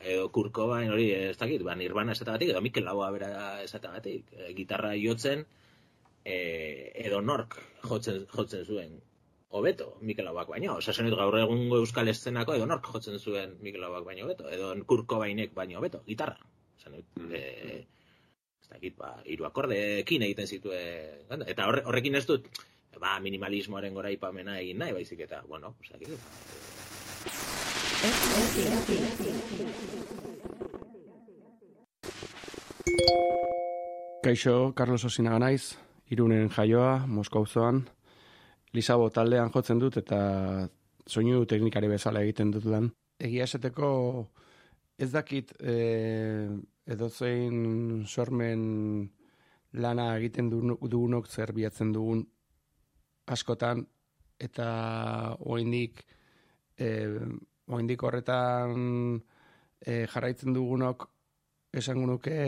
edo 0.00 0.30
Kurt 0.32 0.52
Cobain 0.56 0.90
hori, 0.90 1.10
ez 1.12 1.36
dakit, 1.38 1.62
ba, 1.66 1.74
Nirvana 1.76 2.16
esatagatik, 2.16 2.54
edo 2.54 2.62
Mikel 2.64 2.86
Laboa 2.88 3.10
bera 3.14 3.30
esatagatik, 3.62 4.32
e, 4.32 4.52
gitarra 4.56 4.94
jotzen, 4.98 5.44
e, 6.24 6.36
edo 7.04 7.20
nork 7.20 7.58
jotzen, 7.84 8.24
jotzen 8.32 8.64
zuen 8.64 8.98
hobeto 9.50 9.98
Mikel 10.00 10.24
Laboak 10.24 10.48
baino. 10.48 10.76
Osa 10.78 10.92
gaur 10.92 11.38
egungo 11.38 11.76
euskal 11.82 12.08
eszenako 12.08 12.54
edo 12.54 12.66
nork 12.66 12.86
jotzen 12.86 13.18
zuen 13.18 13.56
Mikel 13.60 13.80
Laboak 13.80 14.04
baino 14.06 14.24
hobeto, 14.24 14.48
edo 14.48 14.72
Kurt 14.86 15.06
Cobainek 15.06 15.54
baino 15.54 15.78
hobeto, 15.78 16.02
gitarra. 16.06 16.38
Zenut, 16.82 17.04
e, 17.30 17.86
ez 18.62 18.68
dakit, 18.70 18.96
ba, 18.96 19.16
hiru 19.26 19.44
akordeekin 19.44 20.22
egiten 20.22 20.46
zituen, 20.46 21.26
ganda. 21.28 21.46
eta 21.50 21.66
horre, 21.68 21.82
horrekin 21.84 22.14
ez 22.14 22.26
dut, 22.26 22.48
ba, 22.98 23.18
minimalismoaren 23.20 23.94
goraipamena 23.94 24.58
egin 24.60 24.78
nahi, 24.78 24.96
baizik 24.96 25.26
eta, 25.26 25.42
bueno, 25.48 25.74
ez 25.82 25.90
dakit, 25.92 26.16
Kaixo, 34.24 34.72
Carlos 34.76 35.04
Osinaga 35.04 35.38
naiz, 35.38 35.76
irunen 36.08 36.48
jaioa, 36.48 37.06
Moskau 37.06 37.46
zoan. 37.46 37.88
Lisabo 38.72 39.10
taldean 39.10 39.50
jotzen 39.50 39.80
dut 39.82 39.96
eta 39.98 40.18
soinu 41.06 41.44
teknikari 41.46 41.88
bezala 41.90 42.22
egiten 42.22 42.52
dut 42.54 42.66
lan. 42.70 42.90
Egia 43.18 43.44
esateko 43.44 43.88
ez 45.00 45.10
dakit 45.12 45.52
e, 45.58 45.74
edozein 46.86 48.04
sormen 48.06 48.62
lana 49.72 50.16
egiten 50.18 50.50
du- 50.50 50.78
dugunok 50.80 51.26
zer 51.28 51.52
bilatzen 51.56 51.92
dugun 51.92 52.22
askotan 53.30 53.84
eta 54.40 54.68
oraindik 55.40 56.04
e, 56.78 56.88
oraindik 57.68 58.02
horretan 58.02 59.20
e, 59.80 60.06
jarraitzen 60.06 60.54
dugunok 60.54 61.08
esango 61.72 62.06
nuke 62.06 62.38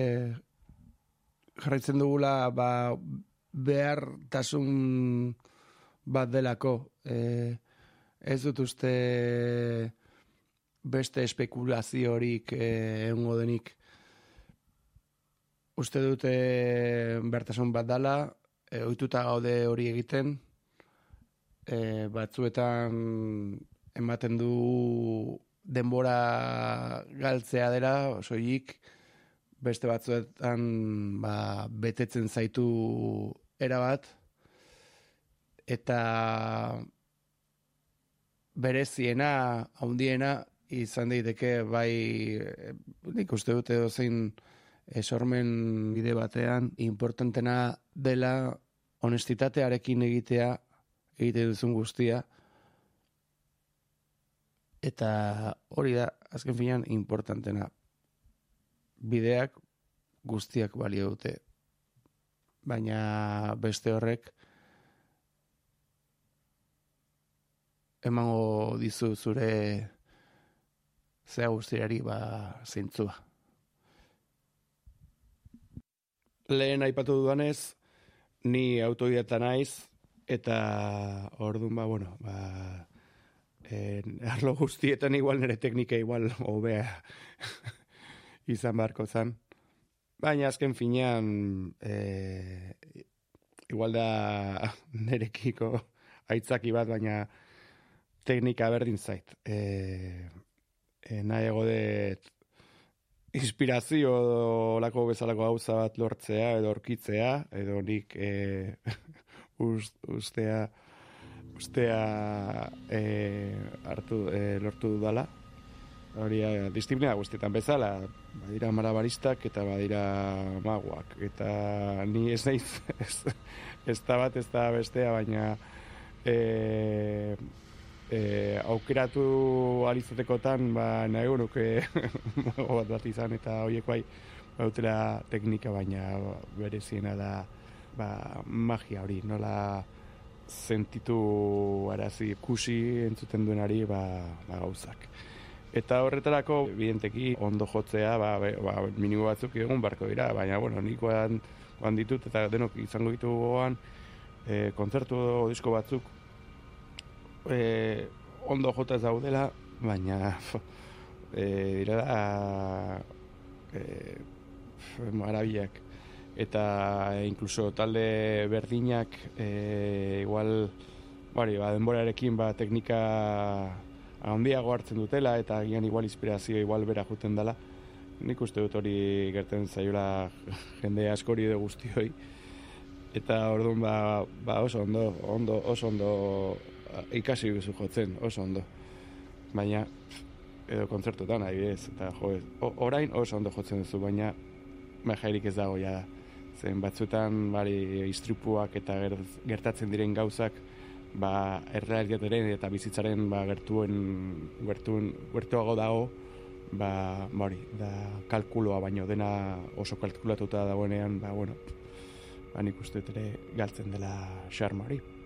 jarraitzen 1.62 1.98
dugula 1.98 2.50
ba, 2.50 2.68
behartasun 3.52 4.70
bat 6.05 6.30
delako. 6.30 6.74
E, 7.05 7.18
ez 8.20 8.40
dut 8.44 8.62
uste 8.62 8.92
beste 10.82 11.22
espekulaziorik 11.22 12.53
e, 12.53 13.12
denik. 13.12 13.74
Uste 15.78 16.03
dute 16.05 16.32
behartasun 17.22 17.72
bat 17.72 17.86
dala 17.86 18.16
e, 18.70 18.82
ohituta 18.82 19.22
gaude 19.26 19.55
hori 19.66 19.88
egiten, 19.92 20.34
e, 21.66 22.09
batzuetan 22.12 22.98
ematen 23.94 24.38
du 24.40 25.38
denbora 25.62 27.05
galtzea 27.20 27.70
dela, 27.70 27.94
soilik 28.22 28.74
beste 29.62 29.86
batzuetan 29.86 30.64
ba, 31.22 31.68
betetzen 31.70 32.28
zaitu 32.28 32.66
erabat, 33.62 34.09
eta 35.66 35.98
bereziena, 38.54 39.68
haundiena, 39.80 40.42
izan 40.72 41.12
daiteke 41.12 41.62
bai, 41.68 41.92
eh, 42.40 42.74
nik 43.12 43.32
uste 43.32 43.54
dute 43.56 43.78
zein 43.90 44.32
esormen 44.86 45.92
bide 45.94 46.14
batean, 46.14 46.72
importantena 46.76 47.74
dela 47.94 48.58
honestitatearekin 49.02 50.02
egitea, 50.08 50.48
egite 51.18 51.46
duzun 51.50 51.72
guztia, 51.76 52.22
eta 54.82 55.54
hori 55.76 55.94
da, 55.94 56.08
azken 56.34 56.56
finean, 56.58 56.84
importantena 56.90 57.68
bideak 59.02 59.56
guztiak 60.24 60.76
balio 60.78 61.12
dute. 61.14 61.36
Baina 62.66 63.54
beste 63.58 63.92
horrek 63.92 64.30
emango 68.03 68.78
dizu 68.78 69.14
zure 69.14 69.50
zea 71.26 71.48
guztiari 71.48 72.00
ba 72.03 72.18
zintzua. 72.66 73.14
Lehen 76.48 76.82
aipatu 76.82 77.14
dudanez, 77.22 77.74
ni 78.44 78.80
autodidata 78.82 79.38
naiz, 79.38 79.88
eta 80.26 80.57
orduan 81.38 81.74
ba, 81.78 81.86
bueno, 81.86 82.16
ba, 82.20 82.88
en, 83.70 84.18
arlo 84.34 84.55
guztietan 84.59 85.14
igual 85.14 85.40
nire 85.40 85.57
teknika 85.57 85.96
igual 85.96 86.28
hobea 86.40 87.03
izan 88.55 88.76
beharko 88.76 89.07
zan. 89.07 89.36
Baina 90.22 90.48
azken 90.48 90.74
finean, 90.74 91.74
e, 91.80 92.74
igual 93.70 93.96
da 93.96 94.72
nerekiko 95.09 95.72
aitzaki 96.28 96.74
bat, 96.74 96.90
baina 96.90 97.24
teknika 98.24 98.70
berdin 98.70 98.98
zait. 98.98 99.34
E, 99.44 99.58
e, 101.02 101.22
nahi 101.22 101.50
egodet 101.50 102.30
inspirazio 103.32 104.12
lako 104.84 105.06
bezalako 105.08 105.48
gauza 105.48 105.78
bat 105.80 105.98
lortzea 105.98 106.56
edo 106.58 106.70
orkitzea, 106.70 107.32
edo 107.62 107.80
nik 107.82 108.16
e, 108.16 108.32
ustea 110.18 110.66
ustea 111.56 112.02
e, 112.90 113.00
hartu, 113.84 114.26
e, 114.32 114.58
lortu 114.60 114.96
dudala 114.96 115.26
hori 116.20 116.42
disiplina 116.74 117.14
guztietan 117.16 117.52
bezala, 117.54 117.94
badira 118.42 118.70
marabaristak 118.74 119.46
eta 119.48 119.64
badira 119.64 120.02
maguak. 120.64 121.16
Eta 121.24 122.04
ni 122.08 122.26
ez 122.34 122.42
naiz, 122.46 122.66
ez, 123.04 123.16
ez 123.86 123.98
da 124.06 124.18
bat, 124.20 124.36
ez 124.36 124.46
da 124.52 124.68
bestea, 124.74 125.12
baina 125.14 125.54
e, 126.24 127.36
e, 128.12 128.60
aukeratu 128.60 129.24
alizatekotan, 129.88 130.74
ba, 130.76 131.08
nahi 131.08 131.32
nuke 131.40 131.80
mago 132.44 132.82
bat 132.82 132.88
bat 132.92 133.06
izan, 133.08 133.32
eta 133.38 133.62
horiek 133.64 133.86
bai, 133.88 134.02
bautela 134.58 135.22
teknika, 135.30 135.72
baina 135.72 136.12
bereziena 136.58 137.16
da 137.16 137.32
ba, 137.96 138.42
magia 138.46 139.02
hori, 139.02 139.22
nola 139.24 139.82
sentitu 140.46 141.88
arazi 141.92 142.34
kusi 142.40 142.76
entzuten 143.06 143.46
duenari 143.46 143.84
ba, 143.88 144.02
ba 144.48 144.60
gauzak. 144.60 145.08
Eta 145.72 146.02
horretarako, 146.04 146.66
evidenteki, 146.74 147.36
ondo 147.40 147.64
jotzea, 147.64 148.18
ba, 148.20 148.36
ba, 148.38 148.74
minigo 148.98 149.24
batzuk 149.30 149.56
egun 149.56 149.80
barko 149.80 150.10
dira, 150.10 150.28
baina, 150.36 150.58
bueno, 150.60 150.84
nik 150.84 151.00
oan, 151.02 151.40
ditut, 151.96 152.26
eta 152.28 152.44
denok 152.52 152.76
izango 152.84 153.10
ditu 153.10 153.30
goan, 153.32 153.78
e, 154.44 154.68
kontzertu 154.76 155.16
disko 155.48 155.72
batzuk, 155.72 156.04
e, 157.51 158.09
ondo 158.47 158.72
jota 158.72 158.97
ez 158.97 159.03
daudela, 159.03 159.51
baina, 159.80 160.36
e, 161.34 161.47
dira 161.80 161.97
da, 162.03 163.01
e, 163.74 164.18
marabiak. 165.12 165.80
Eta, 166.36 166.64
inkluso, 167.28 167.70
talde 167.76 168.49
berdinak, 168.49 169.18
e, 169.36 170.20
igual, 170.22 170.70
bari, 171.34 171.59
ba, 171.61 171.72
denborarekin, 171.76 172.36
ba, 172.36 172.53
teknika, 172.57 173.01
handiago 174.22 174.72
hartzen 174.72 175.01
dutela 175.03 175.34
eta 175.38 175.59
agian 175.59 175.84
igual 175.84 176.05
inspirazio 176.05 176.59
igual 176.59 176.84
bera 176.86 177.05
juten 177.05 177.34
dela. 177.36 177.55
Nik 178.22 178.40
uste 178.40 178.62
dut 178.62 178.74
hori 178.78 179.32
gerten 179.34 179.66
zaiola 179.66 180.30
jende 180.82 181.09
askori 181.11 181.49
edo 181.49 181.59
guztioi. 181.59 182.12
Eta 183.18 183.38
orduan 183.53 183.82
ba, 183.82 183.95
ba 184.47 184.61
oso 184.62 184.84
ondo, 184.86 185.11
ondo, 185.22 185.59
oso 185.66 185.88
ondo 185.88 186.12
ikasi 187.12 187.53
guzu 187.57 187.74
jotzen, 187.78 188.16
oso 188.20 188.43
ondo. 188.43 188.62
Baina 189.53 189.84
edo 190.68 190.86
kontzertutan 190.88 191.43
adibidez 191.45 191.88
eta 191.93 192.11
jo, 192.18 192.32
orain 192.76 193.12
oso 193.18 193.36
ondo 193.36 193.51
jotzen 193.51 193.82
duzu, 193.82 194.01
baina 194.01 194.32
majairik 195.05 195.47
ez 195.51 195.57
dago 195.57 195.78
ja 195.80 195.99
da. 196.01 196.03
Zen 196.62 196.80
batzutan 196.80 197.51
bari 197.53 198.05
istripuak 198.09 198.76
eta 198.78 198.95
gertatzen 199.49 199.90
diren 199.90 200.14
gauzak 200.14 200.53
ba, 201.14 201.61
errealitatearen 201.74 202.53
eta 202.55 202.70
bizitzaren 202.72 203.28
ba, 203.30 203.43
gertuen, 203.49 203.97
gertuen, 204.68 205.11
gertuago 205.32 205.74
dago, 205.76 206.05
ba, 206.72 206.93
bari, 207.32 207.59
da 207.78 207.90
kalkuloa 208.30 208.80
baino 208.80 209.07
dena 209.07 209.59
oso 209.76 209.99
kalkulatuta 210.01 210.64
dagoenean, 210.68 211.18
ba, 211.20 211.32
bueno, 211.36 211.57
ba, 212.55 212.62
nik 212.62 212.80
uste 212.80 213.03
ere 213.12 213.26
galtzen 213.57 213.90
dela 213.93 214.14
xarmari. 214.51 215.01
Ha, 215.01 215.21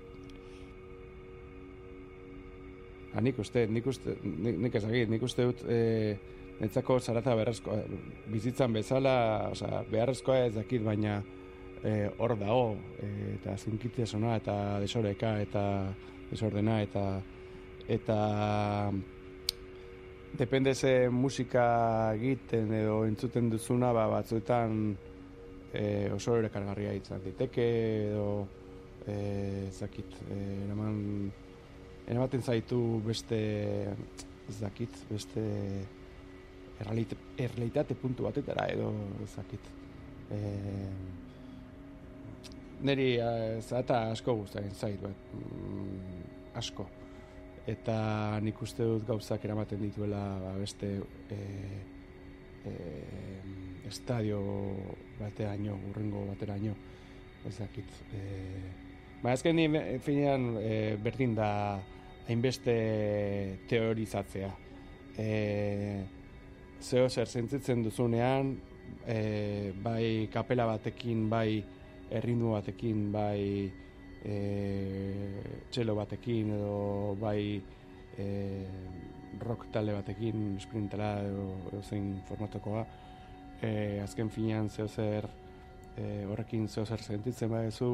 ba, 3.17 3.25
nik 3.25 3.41
uste, 3.41 3.65
nik 3.73 3.89
uste, 3.89 4.19
nik, 4.23 4.61
nik 4.69 4.77
ezagit, 4.77 5.09
nik 5.09 5.25
uste 5.25 5.49
dut, 5.49 5.65
e, 5.65 5.81
netzako 6.61 7.01
zarata 7.01 7.35
beharrezkoa, 7.37 7.81
bizitzan 8.29 8.77
bezala, 8.77 9.17
oza, 9.57 9.81
beharrezkoa 9.91 10.45
ez 10.51 10.55
dakit, 10.61 10.85
baina, 10.85 11.23
e, 11.83 12.11
hor 12.19 12.37
dago 12.39 12.77
e, 13.01 13.09
eta 13.37 13.57
zinkitzea 13.57 14.07
zona 14.07 14.37
eta 14.41 14.57
desoreka 14.83 15.37
eta 15.43 15.65
desordena 16.31 16.81
eta 16.83 17.05
eta 17.89 18.19
depende 20.37 20.75
ze 20.75 21.09
musika 21.11 22.13
egiten 22.17 22.73
edo 22.75 23.05
entzuten 23.07 23.51
duzuna 23.51 23.93
ba, 23.93 24.07
batzuetan 24.11 24.97
e, 25.73 26.11
oso 26.13 26.37
ere 26.37 26.51
kargarria 26.51 26.93
izan 26.93 27.23
diteke 27.25 27.67
edo 28.11 28.47
e, 29.07 29.71
zakit 29.71 30.19
e, 30.31 30.41
eraman 30.67 31.33
eramaten 32.07 32.43
zaitu 32.43 32.81
beste 33.07 33.39
ez 34.49 34.59
dakit 34.61 34.99
beste 35.11 35.43
errealitate 36.79 37.97
puntu 37.99 38.29
batetara 38.29 38.67
edo 38.71 38.93
zakit 39.27 39.71
e, 40.31 40.41
niri 42.85 43.17
uh, 43.21 43.59
zata 43.63 44.11
asko 44.13 44.37
guztain 44.43 44.71
zait, 44.75 45.01
bat, 45.01 45.35
mm, 45.35 46.57
asko. 46.61 46.87
Eta 47.67 48.39
nik 48.45 48.61
uste 48.63 48.85
dut 48.87 49.07
gauzak 49.09 49.45
eramaten 49.45 49.81
dituela 49.83 50.21
ba, 50.39 50.53
beste 50.61 50.93
e, 51.35 51.39
e, 52.63 52.75
estadio 53.89 54.39
bateraino, 55.19 55.75
urrengo 55.91 56.23
bateraino, 56.29 56.77
ezakit. 57.49 57.91
E, 58.15 58.21
ba, 59.25 59.33
ezken 59.33 59.59
ni 59.59 59.67
finean 60.05 60.53
e, 60.61 60.77
berdin 61.03 61.35
da 61.35 61.51
hainbeste 62.29 62.77
teorizatzea. 63.69 64.51
E, 65.17 65.31
zeo 66.83 67.09
zer 67.09 67.29
zentzitzen 67.29 67.83
duzunean, 67.85 68.57
e, 69.07 69.73
bai 69.83 70.29
kapela 70.33 70.67
batekin, 70.67 71.29
bai 71.31 71.63
erritmo 72.11 72.53
batekin, 72.57 73.09
bai 73.13 73.41
e, 74.25 74.37
txelo 75.71 75.97
batekin 75.99 76.53
edo 76.59 77.17
bai 77.21 77.41
e, 78.19 78.29
rock 79.41 79.71
talde 79.73 79.97
batekin, 79.97 80.57
sprintela 80.63 81.17
edo, 81.25 81.49
edo 81.71 81.83
zein 81.83 82.15
formatokoa, 82.29 82.87
e, 83.63 84.01
azken 84.05 84.31
finean 84.33 84.71
zeo 84.71 84.89
zer 84.89 85.29
e, 85.97 86.25
horrekin 86.29 86.69
zeo 86.69 86.87
zer 86.87 87.03
sentitzen 87.03 87.53
badezu 87.53 87.91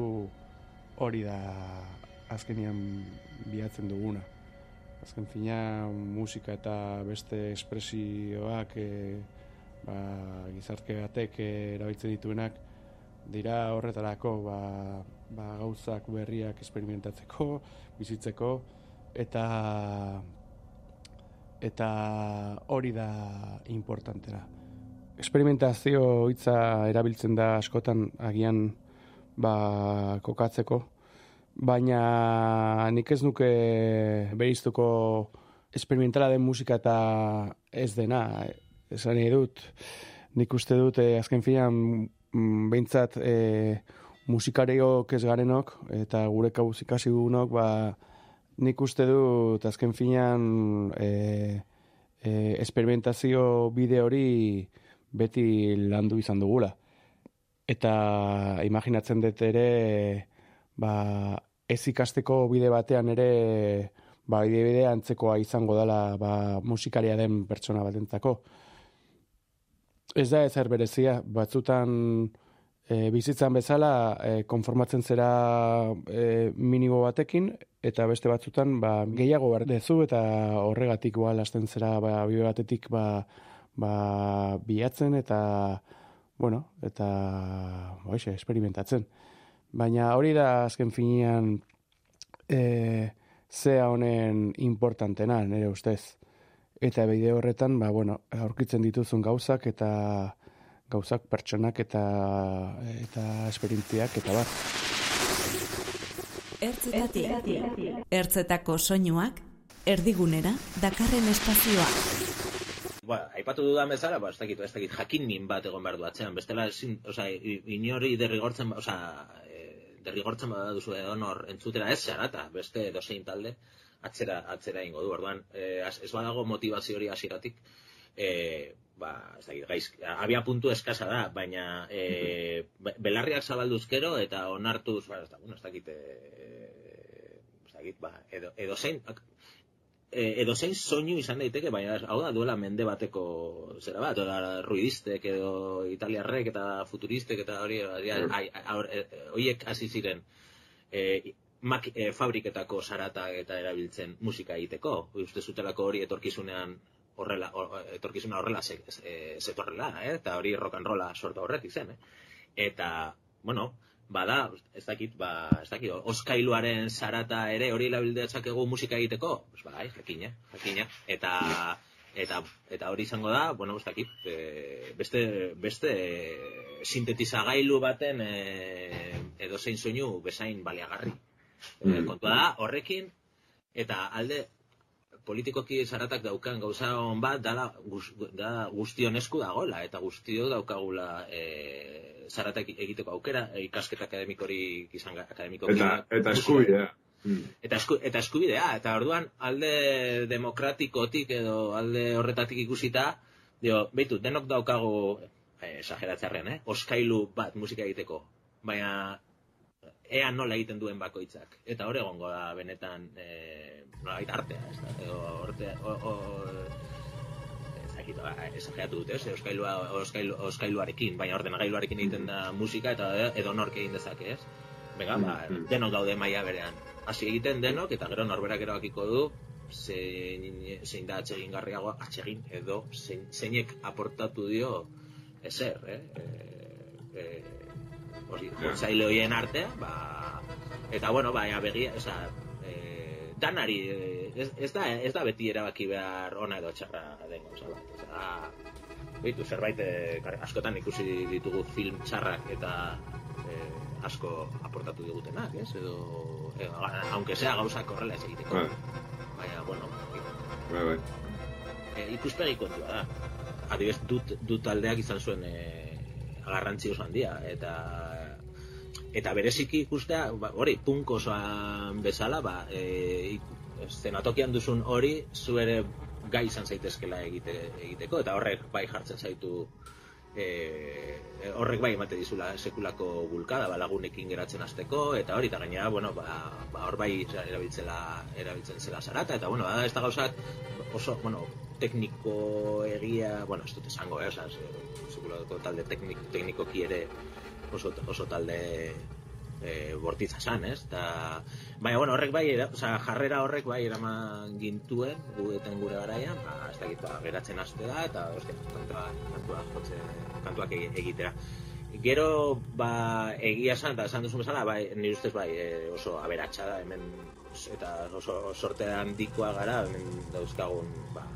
hori 1.03 1.23
da 1.25 1.37
azkenian 2.33 2.79
bilatzen 3.45 3.89
duguna. 3.91 4.21
Azken 5.03 5.25
fina 5.27 5.87
musika 5.91 6.53
eta 6.55 6.75
beste 7.03 7.51
espresioak 7.51 8.77
e, 8.79 8.89
ba, 9.83 9.97
gizartke 10.55 11.01
batek 11.01 11.39
erabiltzen 11.43 12.15
dituenak 12.15 12.61
dira 13.31 13.73
horretarako 13.75 14.31
ba, 14.43 14.59
ba 15.35 15.49
gauzak 15.59 16.07
berriak 16.11 16.59
experimentatzeko, 16.59 17.49
bizitzeko 17.99 18.53
eta 19.13 19.43
eta 21.63 21.89
hori 22.75 22.91
da 22.91 23.09
importantera. 23.71 24.41
Experimentazio 25.17 26.27
hitza 26.31 26.89
erabiltzen 26.89 27.35
da 27.37 27.55
askotan 27.59 28.09
agian 28.19 28.65
ba, 29.37 30.19
kokatzeko, 30.25 30.81
baina 31.55 32.89
nik 32.91 33.11
ez 33.11 33.21
nuke 33.23 33.49
beriztuko 34.35 35.31
experimentala 35.73 36.29
den 36.29 36.41
musika 36.41 36.77
eta 36.77 36.95
ez 37.71 37.93
dena, 37.95 38.45
esan 38.93 39.17
nahi 39.17 39.29
dut, 39.33 39.61
nik 40.37 40.53
uste 40.53 40.77
dut 40.77 40.99
eh, 41.01 41.17
azken 41.19 41.41
finan 41.41 41.73
mm, 42.33 42.69
behintzat 42.69 43.17
eh, 43.21 43.81
musikariok 44.27 45.13
ez 45.13 45.23
garenok 45.25 45.75
eta 45.91 46.25
gure 46.31 46.51
kabuz 46.53 46.81
ikasi 46.85 47.11
dugunok, 47.11 47.51
ba, 47.57 47.67
nik 48.63 48.81
uste 48.81 49.05
dut 49.09 49.65
azken 49.65 49.93
finan 49.97 50.91
eh, 50.97 51.61
eh, 52.21 52.53
experimentazio 52.59 53.71
bide 53.75 54.01
hori 54.01 54.67
beti 55.11 55.75
landu 55.89 56.17
izan 56.21 56.39
dugula. 56.39 56.71
Eta 57.67 58.59
imaginatzen 58.65 59.21
dut 59.23 59.41
ere, 59.41 59.67
ba, 60.75 61.37
ez 61.67 61.81
ikasteko 61.87 62.47
bide 62.51 62.69
batean 62.73 63.09
ere, 63.13 63.29
ba, 64.27 64.43
bide 64.47 64.85
antzekoa 64.89 65.37
izango 65.41 65.77
dela 65.77 66.17
ba, 66.17 66.59
musikaria 66.63 67.15
den 67.19 67.43
pertsona 67.49 67.83
batentzako. 67.83 68.37
Ez 70.15 70.29
da 70.29 70.43
ezer 70.45 70.69
berezia, 70.69 71.17
batzutan 71.25 71.93
e, 72.87 73.09
bizitzan 73.13 73.53
bezala 73.57 73.93
e, 74.21 74.33
konformatzen 74.49 75.01
zera 75.01 75.29
e, 76.07 76.51
minimo 76.55 77.01
batekin, 77.01 77.49
eta 77.83 78.05
beste 78.07 78.29
batzutan 78.29 78.77
ba, 78.83 78.93
gehiago 79.07 79.49
behar 79.51 79.65
dezu, 79.69 80.01
eta 80.05 80.21
horregatik 80.61 81.17
ba, 81.17 81.33
lasten 81.33 81.67
zera 81.67 81.97
ba, 82.03 82.19
bide 82.29 82.45
batetik 82.45 82.89
ba, 82.93 83.25
ba, 83.75 83.93
bilatzen, 84.67 85.17
eta 85.17 85.39
bueno, 86.37 86.65
eta 86.83 87.07
hoxe, 88.05 88.33
experimentatzen. 88.33 89.05
Baina 89.73 90.13
hori 90.15 90.33
da 90.37 90.65
azken 90.65 90.91
finean 90.93 91.55
e, 92.47 93.09
zea 93.49 93.89
honen 93.89 94.51
importantena, 94.57 95.41
nire 95.49 95.67
ustez. 95.71 96.15
Eta 96.83 97.05
bide 97.09 97.31
horretan, 97.33 97.79
ba, 97.79 97.89
bueno, 97.95 98.19
aurkitzen 98.37 98.83
dituzun 98.83 99.21
gauzak 99.25 99.67
eta 99.71 99.89
gauzak 100.93 101.25
pertsonak 101.31 101.79
eta 101.79 102.03
eta 102.93 103.23
esperientziak 103.49 104.17
eta 104.21 104.35
bat. 104.35 104.57
Ertzetatik. 106.63 108.05
Ertzetako 108.11 108.77
soinuak 108.77 109.41
erdigunera 109.89 110.53
dakarren 110.81 111.27
espazioa. 111.31 111.87
Ba, 113.03 113.17
aipatu 113.35 113.65
dudan 113.67 113.89
bezala, 113.91 114.19
ba, 114.23 114.29
ez 114.31 114.39
dakit, 114.39 114.61
ez 114.63 114.71
dakit, 114.71 114.93
jakin 114.95 115.25
min 115.27 115.47
bat 115.47 115.65
egon 115.67 115.83
behar 115.83 115.97
du 115.99 116.05
atzean. 116.07 116.35
Bestela, 116.37 116.69
ezin, 116.71 116.95
oza, 117.09 117.25
inori 117.27 118.13
derrigortzen, 118.19 118.71
oza, 118.79 118.95
e, 119.43 119.52
derrigortzen 120.05 120.51
bada 120.53 120.73
duzu 120.75 120.95
edonor 120.97 121.45
entzutera 121.53 121.89
ez 121.91 121.99
zarata, 122.03 122.47
beste 122.53 122.91
dozein 122.95 123.23
talde, 123.27 123.55
atzera, 124.03 124.39
atzera 124.55 124.83
ingo 124.83 125.01
du, 125.03 125.11
orduan, 125.15 125.43
e, 125.53 125.81
ez 125.89 126.11
badago 126.11 126.45
motivazio 126.45 126.97
hori 126.99 127.09
hasieratik, 127.13 127.59
e, 128.15 128.29
ba, 128.99 129.13
ez 129.39 129.45
dakit, 129.47 129.67
gaiz, 129.69 129.85
abia 130.17 130.43
puntu 130.45 130.71
eskasa 130.73 131.07
da, 131.09 131.21
baina 131.33 131.65
e, 131.89 132.65
be- 132.79 132.95
belarriak 133.07 133.43
zabalduzkero 133.43 134.17
eta 134.21 134.47
onartuz, 134.53 135.05
ba, 135.07 135.23
ez 135.23 135.29
da, 135.31 135.39
bueno, 135.39 135.55
ez 135.55 135.63
dakit, 135.63 135.87
e, 135.87 136.69
ez 137.65 137.73
dakit, 137.73 137.99
ba, 138.03 138.13
edo, 138.31 138.53
edo 138.57 138.77
zein, 138.77 139.01
e, 140.13 140.41
edo 140.43 140.55
zein 140.55 140.75
soinu 140.75 141.17
izan 141.17 141.41
daiteke, 141.43 141.71
baina 141.73 141.97
hau 142.07 142.19
da 142.21 142.31
duela 142.31 142.55
mende 142.55 142.85
bateko 142.87 143.23
zera 143.81 143.99
bat, 143.99 144.17
da 144.17 144.61
ruidistek 144.61 145.25
edo 145.33 145.85
italiarrek 145.89 146.51
eta 146.53 146.85
futuristek 146.89 147.43
eta 147.45 147.61
hori 147.63 147.81
hori- 147.83 148.11
ai- 148.11 148.49
ai- 148.53 148.65
aur- 148.75 148.89
e, 148.89 149.05
e, 149.09 149.23
horiek 149.33 149.67
hasi 149.67 149.89
ziren 149.89 150.23
e, 150.91 151.33
mak, 151.61 151.89
e, 151.95 152.11
fabriketako 152.11 152.81
sarata 152.81 153.29
eta 153.31 153.59
erabiltzen 153.59 154.17
musika 154.21 154.57
egiteko. 154.59 155.09
Uste 155.25 155.41
zutelako 155.41 155.85
hori 155.91 156.03
etorkizunean 156.05 156.77
horrela, 157.15 157.49
or, 157.53 157.79
etorkizuna 157.93 158.39
horrela 158.39 158.61
ze, 158.61 158.79
ze, 158.89 159.37
zetorrela, 159.39 159.89
eh? 160.03 160.15
eta 160.15 160.37
hori 160.37 160.55
rock 160.55 160.75
and 160.79 160.87
rolla 160.87 161.13
sortu 161.15 161.41
horretik 161.41 161.71
zen. 161.71 161.91
Eh? 161.91 161.97
Eta, 162.67 163.15
bueno, 163.43 163.73
bada, 164.13 164.37
ez 164.77 164.85
dakit, 164.85 165.15
ba, 165.19 165.31
ez 165.61 165.69
dakit, 165.71 165.91
oskailuaren 166.13 166.89
sarata 166.89 167.47
ere 167.53 167.71
hori 167.73 167.89
erabildetzakegu 167.91 168.65
musika 168.69 168.99
egiteko, 168.99 169.33
pues 169.51 169.65
bai, 169.65 169.89
jakina, 169.95 170.31
jakina, 170.53 170.87
eta 171.07 171.33
eta 172.15 172.43
eta 172.69 172.91
hori 172.93 173.07
izango 173.07 173.31
da, 173.33 173.51
bueno, 173.57 173.77
ez 173.77 173.85
dakit, 173.87 174.09
e, 174.29 174.93
beste 174.97 175.23
beste 175.57 175.93
sintetizagailu 176.85 177.79
baten 177.81 178.21
e, 178.21 178.33
edozein 179.47 179.77
soinu 179.77 180.19
bezain 180.25 180.63
baliagarri. 180.63 181.13
E, 181.81 182.03
kontua 182.05 182.29
da, 182.29 182.49
horrekin 182.63 183.09
eta 183.73 184.05
alde 184.19 184.43
politikoki 185.25 185.85
zaratak 185.85 186.23
daukan 186.23 186.59
gauza 186.59 186.93
on 186.99 187.21
bat 187.23 187.41
dala, 187.41 187.69
guz, 187.85 188.11
da 188.35 188.69
guztion 188.71 189.15
esku 189.15 189.39
dagola 189.39 189.83
eta 189.83 190.01
guztio 190.03 190.49
daukagula 190.51 191.25
e, 191.31 191.43
zaratak 192.29 192.73
egiteko 192.75 193.15
aukera 193.15 193.47
ikasketa 193.61 194.07
akademikorik 194.09 194.93
izan 194.93 195.17
akademikoki 195.19 195.77
Eta, 195.77 196.05
eta 196.09 196.35
eskubidea. 196.35 196.89
Mm. 197.23 197.43
eta, 197.63 197.77
esku, 197.79 197.97
eta 198.03 198.19
eskubidea, 198.19 198.65
eta 198.75 198.97
orduan 198.99 199.29
alde 199.39 200.25
demokratikotik 200.27 201.29
edo 201.31 201.71
alde 201.77 202.09
horretatik 202.19 202.59
ikusita, 202.65 203.05
dio, 203.63 203.85
beitu, 203.95 204.19
denok 204.19 204.49
daukagu, 204.49 204.97
eh, 205.63 205.77
esageratzearren, 205.79 206.49
eh, 206.51 206.57
oskailu 206.65 207.21
bat 207.35 207.55
musika 207.55 207.85
egiteko, 207.85 208.19
baina 208.67 209.21
ea 210.09 210.31
nola 210.31 210.55
egiten 210.55 210.79
duen 210.79 210.99
bakoitzak. 210.99 211.59
Eta 211.65 211.87
hor 211.87 211.97
egongo 211.97 212.29
da 212.29 212.53
benetan, 212.57 213.09
eh, 213.17 213.83
nolabait 214.01 214.29
artea, 214.29 214.61
ez 214.71 214.79
da, 214.81 214.95
edo 215.03 215.19
orte, 215.43 215.69
o, 215.83 215.93
o, 216.11 216.13
ez 217.85 217.93
dakit, 217.95 218.17
ba, 218.17 218.33
esageratu 218.55 218.99
dute, 219.03 219.15
ez, 219.15 219.27
oskailua, 219.33 219.77
oskailu, 220.01 220.35
oskailuarekin, 220.49 221.17
baina 221.17 221.37
ordenagailuarekin 221.39 222.03
egiten 222.03 222.27
da 222.27 222.51
musika, 222.51 222.91
eta 222.91 223.31
edo 223.39 223.53
nork 223.53 223.77
egin 223.77 223.95
dezake, 223.95 224.33
ez? 224.35 224.39
Venga, 224.97 225.17
ba, 225.17 225.37
Mm. 225.49 225.65
denok 225.69 225.91
daude 225.91 226.15
maila 226.15 226.43
berean. 226.43 226.75
Hasi 227.05 227.27
egiten 227.27 227.61
denok, 227.61 227.91
eta 227.91 228.07
gero 228.11 228.25
norberak 228.25 228.61
erabakiko 228.61 229.05
du, 229.07 229.23
zein, 229.71 230.61
zein 230.83 231.07
da 231.07 231.17
atsegin 231.17 231.51
garriago, 231.51 231.95
atsegin, 231.99 232.43
edo 232.51 232.85
zein, 232.93 233.25
zeinek 233.31 233.73
aportatu 233.81 234.47
dio 234.47 234.85
ezer, 235.43 235.79
eh? 235.87 236.01
E, 237.15 237.19
e, 237.19 237.43
hori, 238.33 238.49
jotzaile 238.61 239.05
horien 239.05 239.33
artean, 239.33 239.71
ba, 239.79 240.41
eta 240.91 241.09
bueno, 241.11 241.31
baina 241.33 241.59
begia, 241.63 241.93
oza, 241.97 242.15
e, 242.65 243.33
danari, 243.39 243.77
e, 243.89 244.31
ez, 244.35 244.49
ez, 244.57 244.71
da, 244.73 244.87
ez 244.93 245.13
da 245.13 245.23
beti 245.23 245.49
erabaki 245.53 245.87
behar 245.89 246.37
ona 246.37 246.57
edo 246.61 246.71
txarra 246.73 247.03
den 247.29 247.43
gauza 247.49 247.69
bat, 247.73 247.97
oza, 247.97 248.51
Bitu, 249.23 249.45
zerbait, 249.47 249.77
eh, 249.79 250.17
kar- 250.23 250.35
askotan 250.43 250.75
ikusi 250.81 251.03
ditugu 251.29 251.61
film 251.75 251.95
txarrak 252.03 252.49
eta 252.51 252.71
eh, 253.47 253.69
asko 254.03 254.49
aportatu 254.67 255.05
digutenak, 255.05 255.53
ez? 255.61 255.69
Edo, 255.79 256.51
eh, 256.59 256.67
aunque 257.13 257.35
sea 257.39 257.53
gauzak 257.55 257.89
horrela 257.93 258.15
ez 258.17 258.23
egiteko. 258.25 258.55
Bai. 258.55 258.67
Baina, 259.37 259.61
bueno, 259.67 259.87
Bai, 260.73 260.83
bai. 260.89 260.97
e, 261.95 262.09
ikuspegi 262.17 262.57
kontua 262.59 262.83
da. 262.89 263.05
Adibidez, 263.69 264.01
dut, 264.09 264.33
dut 264.41 264.63
taldeak 264.65 264.99
izan 264.99 265.19
zuen 265.23 265.45
e, 265.47 265.55
garrantzi 266.45 266.91
oso 266.93 267.03
handia, 267.03 267.37
eta 267.49 267.73
eta 269.13 269.33
bereziki 269.37 269.83
ikustea, 269.85 270.31
ba, 270.41 270.51
hori, 270.57 270.77
punk 270.85 271.11
osoan 271.17 272.01
bezala, 272.05 272.41
ba, 272.41 272.55
e, 272.69 273.37
zenatokian 273.89 274.53
duzun 274.53 274.81
hori, 274.85 275.15
zu 275.33 275.59
ere 275.61 275.83
gai 276.33 276.47
izan 276.47 276.65
zaitezkela 276.65 277.21
egite, 277.27 277.53
egiteko, 277.81 278.23
eta 278.23 278.33
horrek 278.39 278.65
bai 278.73 278.87
jartzen 278.89 279.19
zaitu 279.19 279.67
e, 280.35 280.47
horrek 281.53 281.81
bai 281.83 281.93
emate 281.93 282.17
dizula 282.17 282.53
sekulako 282.57 283.27
bulkada, 283.31 283.67
ba, 283.69 283.77
lagunekin 283.77 284.31
geratzen 284.33 284.63
hasteko 284.65 285.03
eta 285.19 285.37
hori, 285.37 285.51
eta 285.51 285.61
gainera, 285.61 285.89
bueno, 285.93 286.13
ba, 286.17 286.25
ba, 286.73 286.87
hor 286.87 286.97
bai 286.97 287.11
erabiltzela, 287.25 287.97
erabiltzen 288.39 288.79
zela 288.79 289.01
zarata, 289.01 289.37
eta 289.37 289.51
bueno, 289.51 289.67
bada 289.69 289.85
ez 289.85 289.93
da 289.93 290.01
gauzak 290.07 290.41
oso, 290.93 291.19
bueno, 291.23 291.45
tekniko 291.79 292.35
egia, 292.85 293.45
bueno, 293.45 293.63
ez 293.65 293.73
dut 293.75 293.87
esango, 293.87 294.21
eh, 294.21 294.27
oza, 294.31 294.47
sekulako 295.09 295.59
talde 295.59 295.83
teknik, 295.89 296.27
teknikoki 296.31 296.83
ere 296.87 297.01
oso, 297.71 297.93
oso 298.07 298.27
talde 298.27 298.59
e, 299.63 299.95
bortitza 299.95 300.39
san, 300.39 300.63
ez? 300.65 300.85
Ta, 300.91 301.03
baina, 301.79 301.97
bueno, 301.97 302.13
horrek 302.13 302.31
bai, 302.35 302.45
era, 302.53 302.67
oza, 302.73 302.93
jarrera 303.05 303.41
horrek 303.45 303.65
bai 303.69 303.81
eraman 303.87 304.57
gintuen, 304.61 305.19
gueten 305.37 305.79
gure 305.81 305.95
garaian, 306.01 306.39
ba, 306.43 306.57
ez 306.71 306.77
dakit, 306.81 307.01
ba, 307.03 307.19
geratzen 307.23 307.59
haste 307.63 307.87
da, 307.89 308.03
eta, 308.09 308.27
ostia, 308.37 308.55
kantua, 308.73 309.05
kantua 309.31 309.63
jotze, 309.73 309.99
kantuak 310.43 310.75
egi- 310.77 310.91
egitera. 311.03 311.33
Gero, 312.03 312.27
ba, 312.73 312.89
egia 313.37 313.75
esan, 313.77 313.93
eta 313.93 314.07
esan 314.09 314.23
duzun 314.25 314.41
bezala, 314.41 314.63
bai, 314.65 314.81
nire 314.97 315.13
ustez 315.13 315.33
bai, 315.35 315.49
e, 315.53 315.67
oso 315.93 316.17
aberatsa 316.19 316.65
da, 316.71 316.79
hemen, 316.81 317.05
eta 317.71 317.93
oso 318.17 318.37
sorte 318.53 318.89
handikoa 318.91 319.53
gara, 319.53 319.83
hemen 319.87 320.31
dauzkagun, 320.33 320.89
ba, 321.13 321.27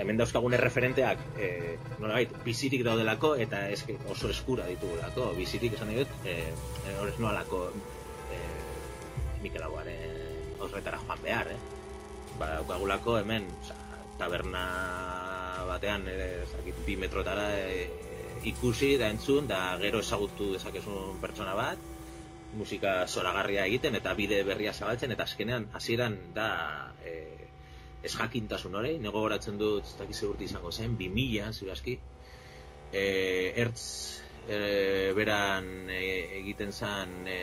da 0.00 0.06
hemen 0.06 0.16
dauzkagun 0.16 0.54
erreferenteak, 0.56 1.20
e, 1.36 1.76
nola 2.00 2.14
bait, 2.16 2.30
bizirik 2.44 2.80
daudelako, 2.86 3.34
eta 3.44 3.66
eske 3.68 3.98
oso 4.08 4.30
eskura 4.32 4.64
ditugulako, 4.70 5.26
bizirik 5.36 5.76
esan 5.76 5.92
dut, 5.92 6.14
e, 6.24 6.36
e, 6.88 6.94
horrez 6.96 7.18
noalako, 7.20 7.66
e, 8.32 8.38
Mikel 9.42 9.66
Aguaren 9.66 10.56
horretara 10.64 11.00
joan 11.02 11.20
behar, 11.24 11.52
eh? 11.52 11.58
Ba, 12.38 12.48
daukagulako 12.54 13.18
hemen, 13.20 13.44
oza, 13.60 13.76
taberna 14.16 14.64
batean, 15.68 16.08
e, 16.08 16.30
zakit, 16.48 16.80
bi 16.86 16.96
metrotara 16.96 17.50
e, 17.58 17.84
ikusi 18.48 18.94
da 18.96 19.10
entzun, 19.12 19.50
da 19.52 19.76
gero 19.84 20.00
ezagutu 20.00 20.54
dezakezun 20.54 21.20
pertsona 21.20 21.52
bat, 21.58 21.88
musika 22.56 23.04
zoragarria 23.06 23.68
egiten 23.68 24.00
eta 24.00 24.16
bide 24.16 24.40
berria 24.48 24.72
zabaltzen 24.72 25.12
eta 25.12 25.28
azkenean 25.28 25.68
hasieran 25.76 26.16
da 26.34 26.48
e, 27.04 27.39
ez 28.02 28.14
jakintasun 28.14 28.74
hori, 28.80 28.96
nego 28.98 29.20
goratzen 29.24 29.58
dut 29.60 29.84
ez 29.84 29.96
dakiz 29.98 30.22
urte 30.28 30.46
izango 30.46 30.72
zen, 30.72 30.96
2000 30.98 31.52
ziur 31.52 31.72
aski. 31.74 31.98
E, 32.92 33.04
ertz 33.62 33.84
e, 34.48 35.12
beran 35.16 35.90
e, 35.90 36.00
egiten 36.40 36.72
zen 36.72 37.28
e, 37.28 37.38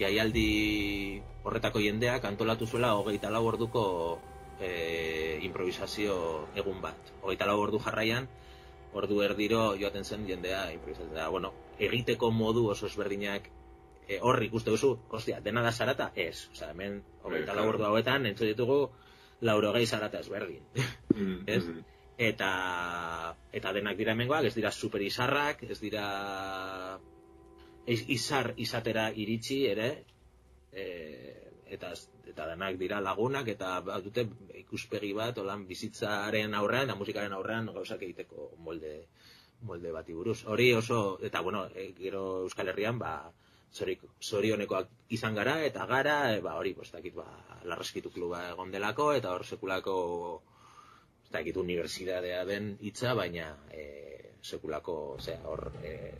jaialdi 0.00 1.22
horretako 1.44 1.80
jendeak 1.80 2.26
antolatu 2.28 2.66
zuela 2.66 2.94
hogeita 2.98 3.30
lau 3.30 3.44
orduko 3.48 3.84
e, 4.60 5.38
improvisazio 5.48 6.16
egun 6.56 6.82
bat. 6.82 7.14
Hogeita 7.22 7.48
lau 7.48 7.58
ordu 7.62 7.80
jarraian 7.82 8.28
ordu 8.92 9.22
erdiro 9.24 9.72
joaten 9.80 10.04
zen 10.04 10.26
jendea 10.28 10.66
improvisatzen. 10.74 11.14
Da, 11.16 11.28
bueno, 11.32 11.52
egiteko 11.80 12.30
modu 12.30 12.66
oso 12.74 12.86
ezberdinak 12.90 13.48
e, 14.06 14.18
horri 14.20 14.50
ikuste 14.50 14.74
duzu, 14.74 14.96
ostia, 15.10 15.40
dena 15.40 15.62
da 15.64 15.72
zarata? 15.72 16.10
Ez, 16.14 16.48
oza, 16.52 16.70
hemen, 16.70 17.00
hogeita 17.22 17.56
lau 17.56 17.68
ordu 17.70 17.86
hauetan, 17.88 18.26
entzu 18.28 18.48
ditugu, 18.50 18.82
lauro 19.42 19.72
gehi 19.74 19.86
zarata 19.86 20.20
ezberdin. 20.22 20.62
ez? 21.46 21.64
Eta, 22.22 22.50
eta 23.52 23.72
denak 23.74 23.96
dira 23.98 24.14
hemengoak, 24.14 24.46
ez 24.46 24.54
dira 24.54 24.70
super 24.70 25.02
izarrak, 25.02 25.64
ez 25.64 25.78
dira 25.82 26.06
iz- 27.86 28.06
izar 28.08 28.52
izatera 28.56 29.10
iritsi 29.10 29.64
ere, 29.66 29.90
e, 30.72 30.86
eta 31.72 31.92
eta 32.32 32.46
denak 32.52 32.78
dira 32.80 33.00
lagunak 33.04 33.48
eta 33.48 33.80
dute 34.04 34.26
ikuspegi 34.60 35.12
bat 35.16 35.38
holan 35.38 35.66
bizitzaren 35.68 36.54
aurrean 36.54 36.88
eta 36.88 36.96
musikaren 36.96 37.32
aurrean 37.36 37.68
gauzak 37.74 38.02
egiteko 38.06 38.52
molde 38.58 39.08
molde 39.62 39.92
bati 39.94 40.14
buruz. 40.14 40.44
Hori 40.46 40.72
oso 40.74 41.18
eta 41.22 41.40
bueno, 41.40 41.66
e, 41.74 41.92
gero 41.98 42.42
Euskal 42.46 42.68
Herrian 42.72 42.98
ba 42.98 43.32
zorionekoak 43.72 44.88
izan 45.16 45.34
gara 45.34 45.56
eta 45.64 45.86
gara 45.86 46.16
e, 46.34 46.40
ba 46.44 46.56
hori 46.60 46.74
pues 46.74 46.90
dakit 46.92 47.14
ba 47.14 47.26
Larraskitu 47.64 48.10
kluba 48.10 48.48
egon 48.50 48.70
delako 48.70 49.12
eta 49.16 49.32
hor 49.32 49.46
sekulako 49.46 49.96
ez 51.24 51.30
dakit 51.32 51.56
unibertsitatea 51.56 52.44
den 52.44 52.76
hitza 52.80 53.14
baina 53.14 53.56
e, 53.72 54.02
sekulako, 54.42 54.94
osea, 55.16 55.38
hor 55.46 55.70
e, 55.86 56.12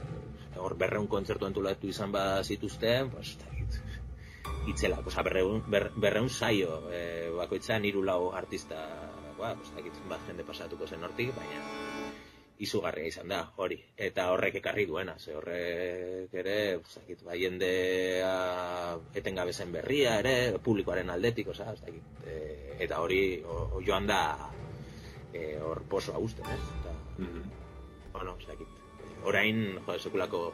hor 0.63 0.77
berreun 0.79 1.09
kontzertu 1.11 1.49
antolatu 1.49 1.91
izan 1.91 2.13
ba 2.15 2.43
zituzten, 2.45 3.11
pues 3.11 3.37
ez 3.59 3.81
itzela, 4.71 5.01
oza, 5.05 5.25
berreun, 5.27 5.65
ber, 5.71 5.91
berreun 5.97 6.31
saio, 6.31 6.83
e, 6.95 7.31
bakoitzan 7.37 7.85
hiru 7.89 8.05
lau 8.07 8.31
artista, 8.43 8.85
ba, 9.39 9.57
pues, 9.59 9.73
dakit, 9.75 10.05
bat 10.13 10.23
jende 10.29 10.47
pasatuko 10.47 10.87
zen 10.87 11.03
hortik, 11.09 11.35
baina 11.35 11.92
izugarria 12.63 13.11
izan 13.11 13.33
da, 13.33 13.41
hori. 13.63 13.79
Eta 14.07 14.29
horrek 14.33 14.61
ekarri 14.61 14.85
duena, 14.87 15.17
ze 15.19 15.35
horrek 15.35 16.35
ere, 16.43 16.57
dakit, 16.95 17.25
ba, 17.27 17.35
jendea 17.39 18.33
etengabe 19.19 19.53
zen 19.53 19.73
berria 19.75 20.19
ere, 20.23 20.35
publikoaren 20.63 21.11
aldetik, 21.11 21.51
oza, 21.55 21.73
ez 21.73 21.81
dakit, 21.83 22.23
e, 22.27 22.37
eta 22.87 23.01
hori 23.03 23.23
o, 23.43 23.81
joan 23.87 24.07
da 24.07 24.21
e, 25.33 25.57
hor 25.61 25.83
poso 25.91 26.15
austen, 26.15 26.47
ez? 26.55 26.61
Eta, 26.81 26.95
bueno, 28.13 28.37
ez 28.39 28.47
dakit, 28.47 28.79
orain, 29.27 29.65
jo, 29.87 29.99
sekulako 29.99 30.45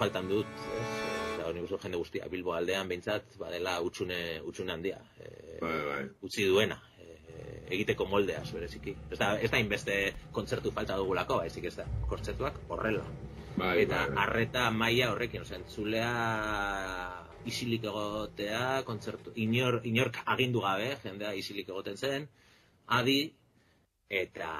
faltan 0.00 0.32
dut, 0.32 0.48
ez? 0.80 0.88
Eta 1.36 1.50
hori 1.50 1.60
uste 1.66 1.82
jende 1.84 2.00
guztia, 2.00 2.28
Bilbo 2.32 2.56
aldean 2.56 2.88
behintzat, 2.88 3.36
badela 3.40 3.76
utxune, 3.84 4.40
utxune 4.48 4.72
handia. 4.72 5.02
E, 5.20 5.58
Bai, 5.60 5.76
bai. 5.90 6.02
utzi 6.24 6.44
duena, 6.48 6.76
e, 6.95 6.95
egiteko 7.66 8.06
moldeaz 8.10 8.48
bereziki. 8.52 8.96
Ez 9.10 9.18
da, 9.18 9.34
ez 9.38 9.50
da 9.50 9.60
inbeste 9.62 9.96
kontzertu 10.32 10.72
falta 10.74 10.96
dugulako, 11.00 11.40
baizik 11.44 11.68
ez 11.70 11.76
da, 11.78 11.86
kontzertuak 12.10 12.60
horrela. 12.68 13.04
Bai, 13.56 13.76
eta 13.86 14.02
bai, 14.08 14.18
arreta 14.26 14.66
maila 14.70 15.12
horrekin, 15.14 15.46
osea, 15.46 15.60
entzulea 15.62 16.10
isilik 17.46 17.84
egotea, 17.88 18.82
kontzertu, 18.86 19.32
inor, 19.40 19.80
inork 19.88 20.18
agindu 20.34 20.60
gabe, 20.64 20.90
jendea 21.04 21.32
isilik 21.38 21.68
egoten 21.70 21.96
zen, 21.96 22.26
adi, 22.98 23.20
eta 24.10 24.50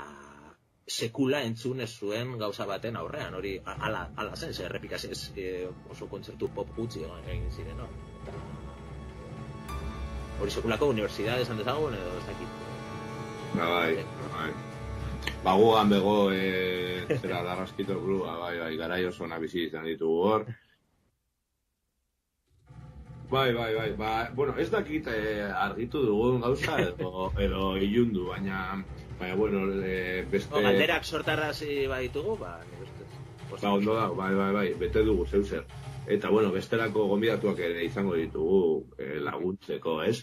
sekula 0.87 1.43
entzun 1.43 1.83
ez 1.83 1.91
zuen 1.99 2.37
gauza 2.39 2.67
baten 2.71 2.97
aurrean, 2.97 3.35
hori 3.35 3.57
ala, 3.75 4.07
ala 4.17 4.37
zen, 4.37 4.55
ze 4.55 4.65
errepikaz 4.69 5.05
ez 5.11 5.19
e, 5.35 5.67
oso 5.91 6.07
kontzertu 6.07 6.49
pop 6.55 6.71
gutxi 6.77 7.03
egin 7.03 7.51
ziren, 7.51 7.83
no? 7.83 7.91
Eta, 8.23 8.39
hori 10.41 10.55
sekulako 10.55 10.93
unibertsitate 10.95 11.43
esan 11.43 11.59
dezagun, 11.63 11.99
edo 11.99 12.17
ez 12.21 12.25
dakit. 12.31 12.66
Ba, 13.57 13.67
bai, 13.73 13.97
bai. 14.37 14.51
Ba, 15.45 15.53
gugan 15.57 15.89
bego, 15.89 16.31
e, 16.33 17.07
zera, 17.23 17.41
darraskito 17.43 17.97
klua, 18.03 18.37
bai, 18.37 18.59
bai, 18.61 18.77
garai 18.77 19.05
oso 19.09 19.25
ona 19.25 19.39
bizi 19.41 19.63
izan 19.65 19.87
ditugu 19.89 20.19
hor. 20.29 20.45
Bai, 23.31 23.55
bai, 23.55 23.71
bai, 23.75 23.89
ba, 23.97 24.11
bueno, 24.37 24.59
ez 24.61 24.69
dakit 24.71 25.09
eh, 25.09 25.49
argitu 25.49 26.05
dugun 26.05 26.45
gauza 26.45 26.77
edo, 26.85 27.33
edo 27.43 27.73
ilundu, 27.81 28.29
baina, 28.29 28.85
baina, 29.19 29.35
bueno, 29.41 29.65
eh, 29.83 30.27
beste... 30.31 30.53
O, 30.55 30.63
galderak 30.63 31.09
sortarrazi 31.09 31.87
baditugu, 31.91 32.37
ba, 32.45 32.59
nire 32.69 32.87
ustez. 32.87 33.09
Ba, 33.57 33.73
ondo 33.73 33.97
da, 33.97 34.07
bai, 34.21 34.35
bai, 34.37 34.53
bai, 34.61 34.69
bete 34.79 35.03
dugu 35.09 35.27
zeu 35.27 35.43
zer. 35.43 35.65
Eta, 36.07 36.29
bueno, 36.31 36.53
bestelako 36.55 37.09
gonbidatuak 37.11 37.59
ere 37.59 37.89
izango 37.89 38.15
ditugu 38.21 38.61
eh, 39.01 39.17
laguntzeko, 39.25 40.03
ez? 40.05 40.21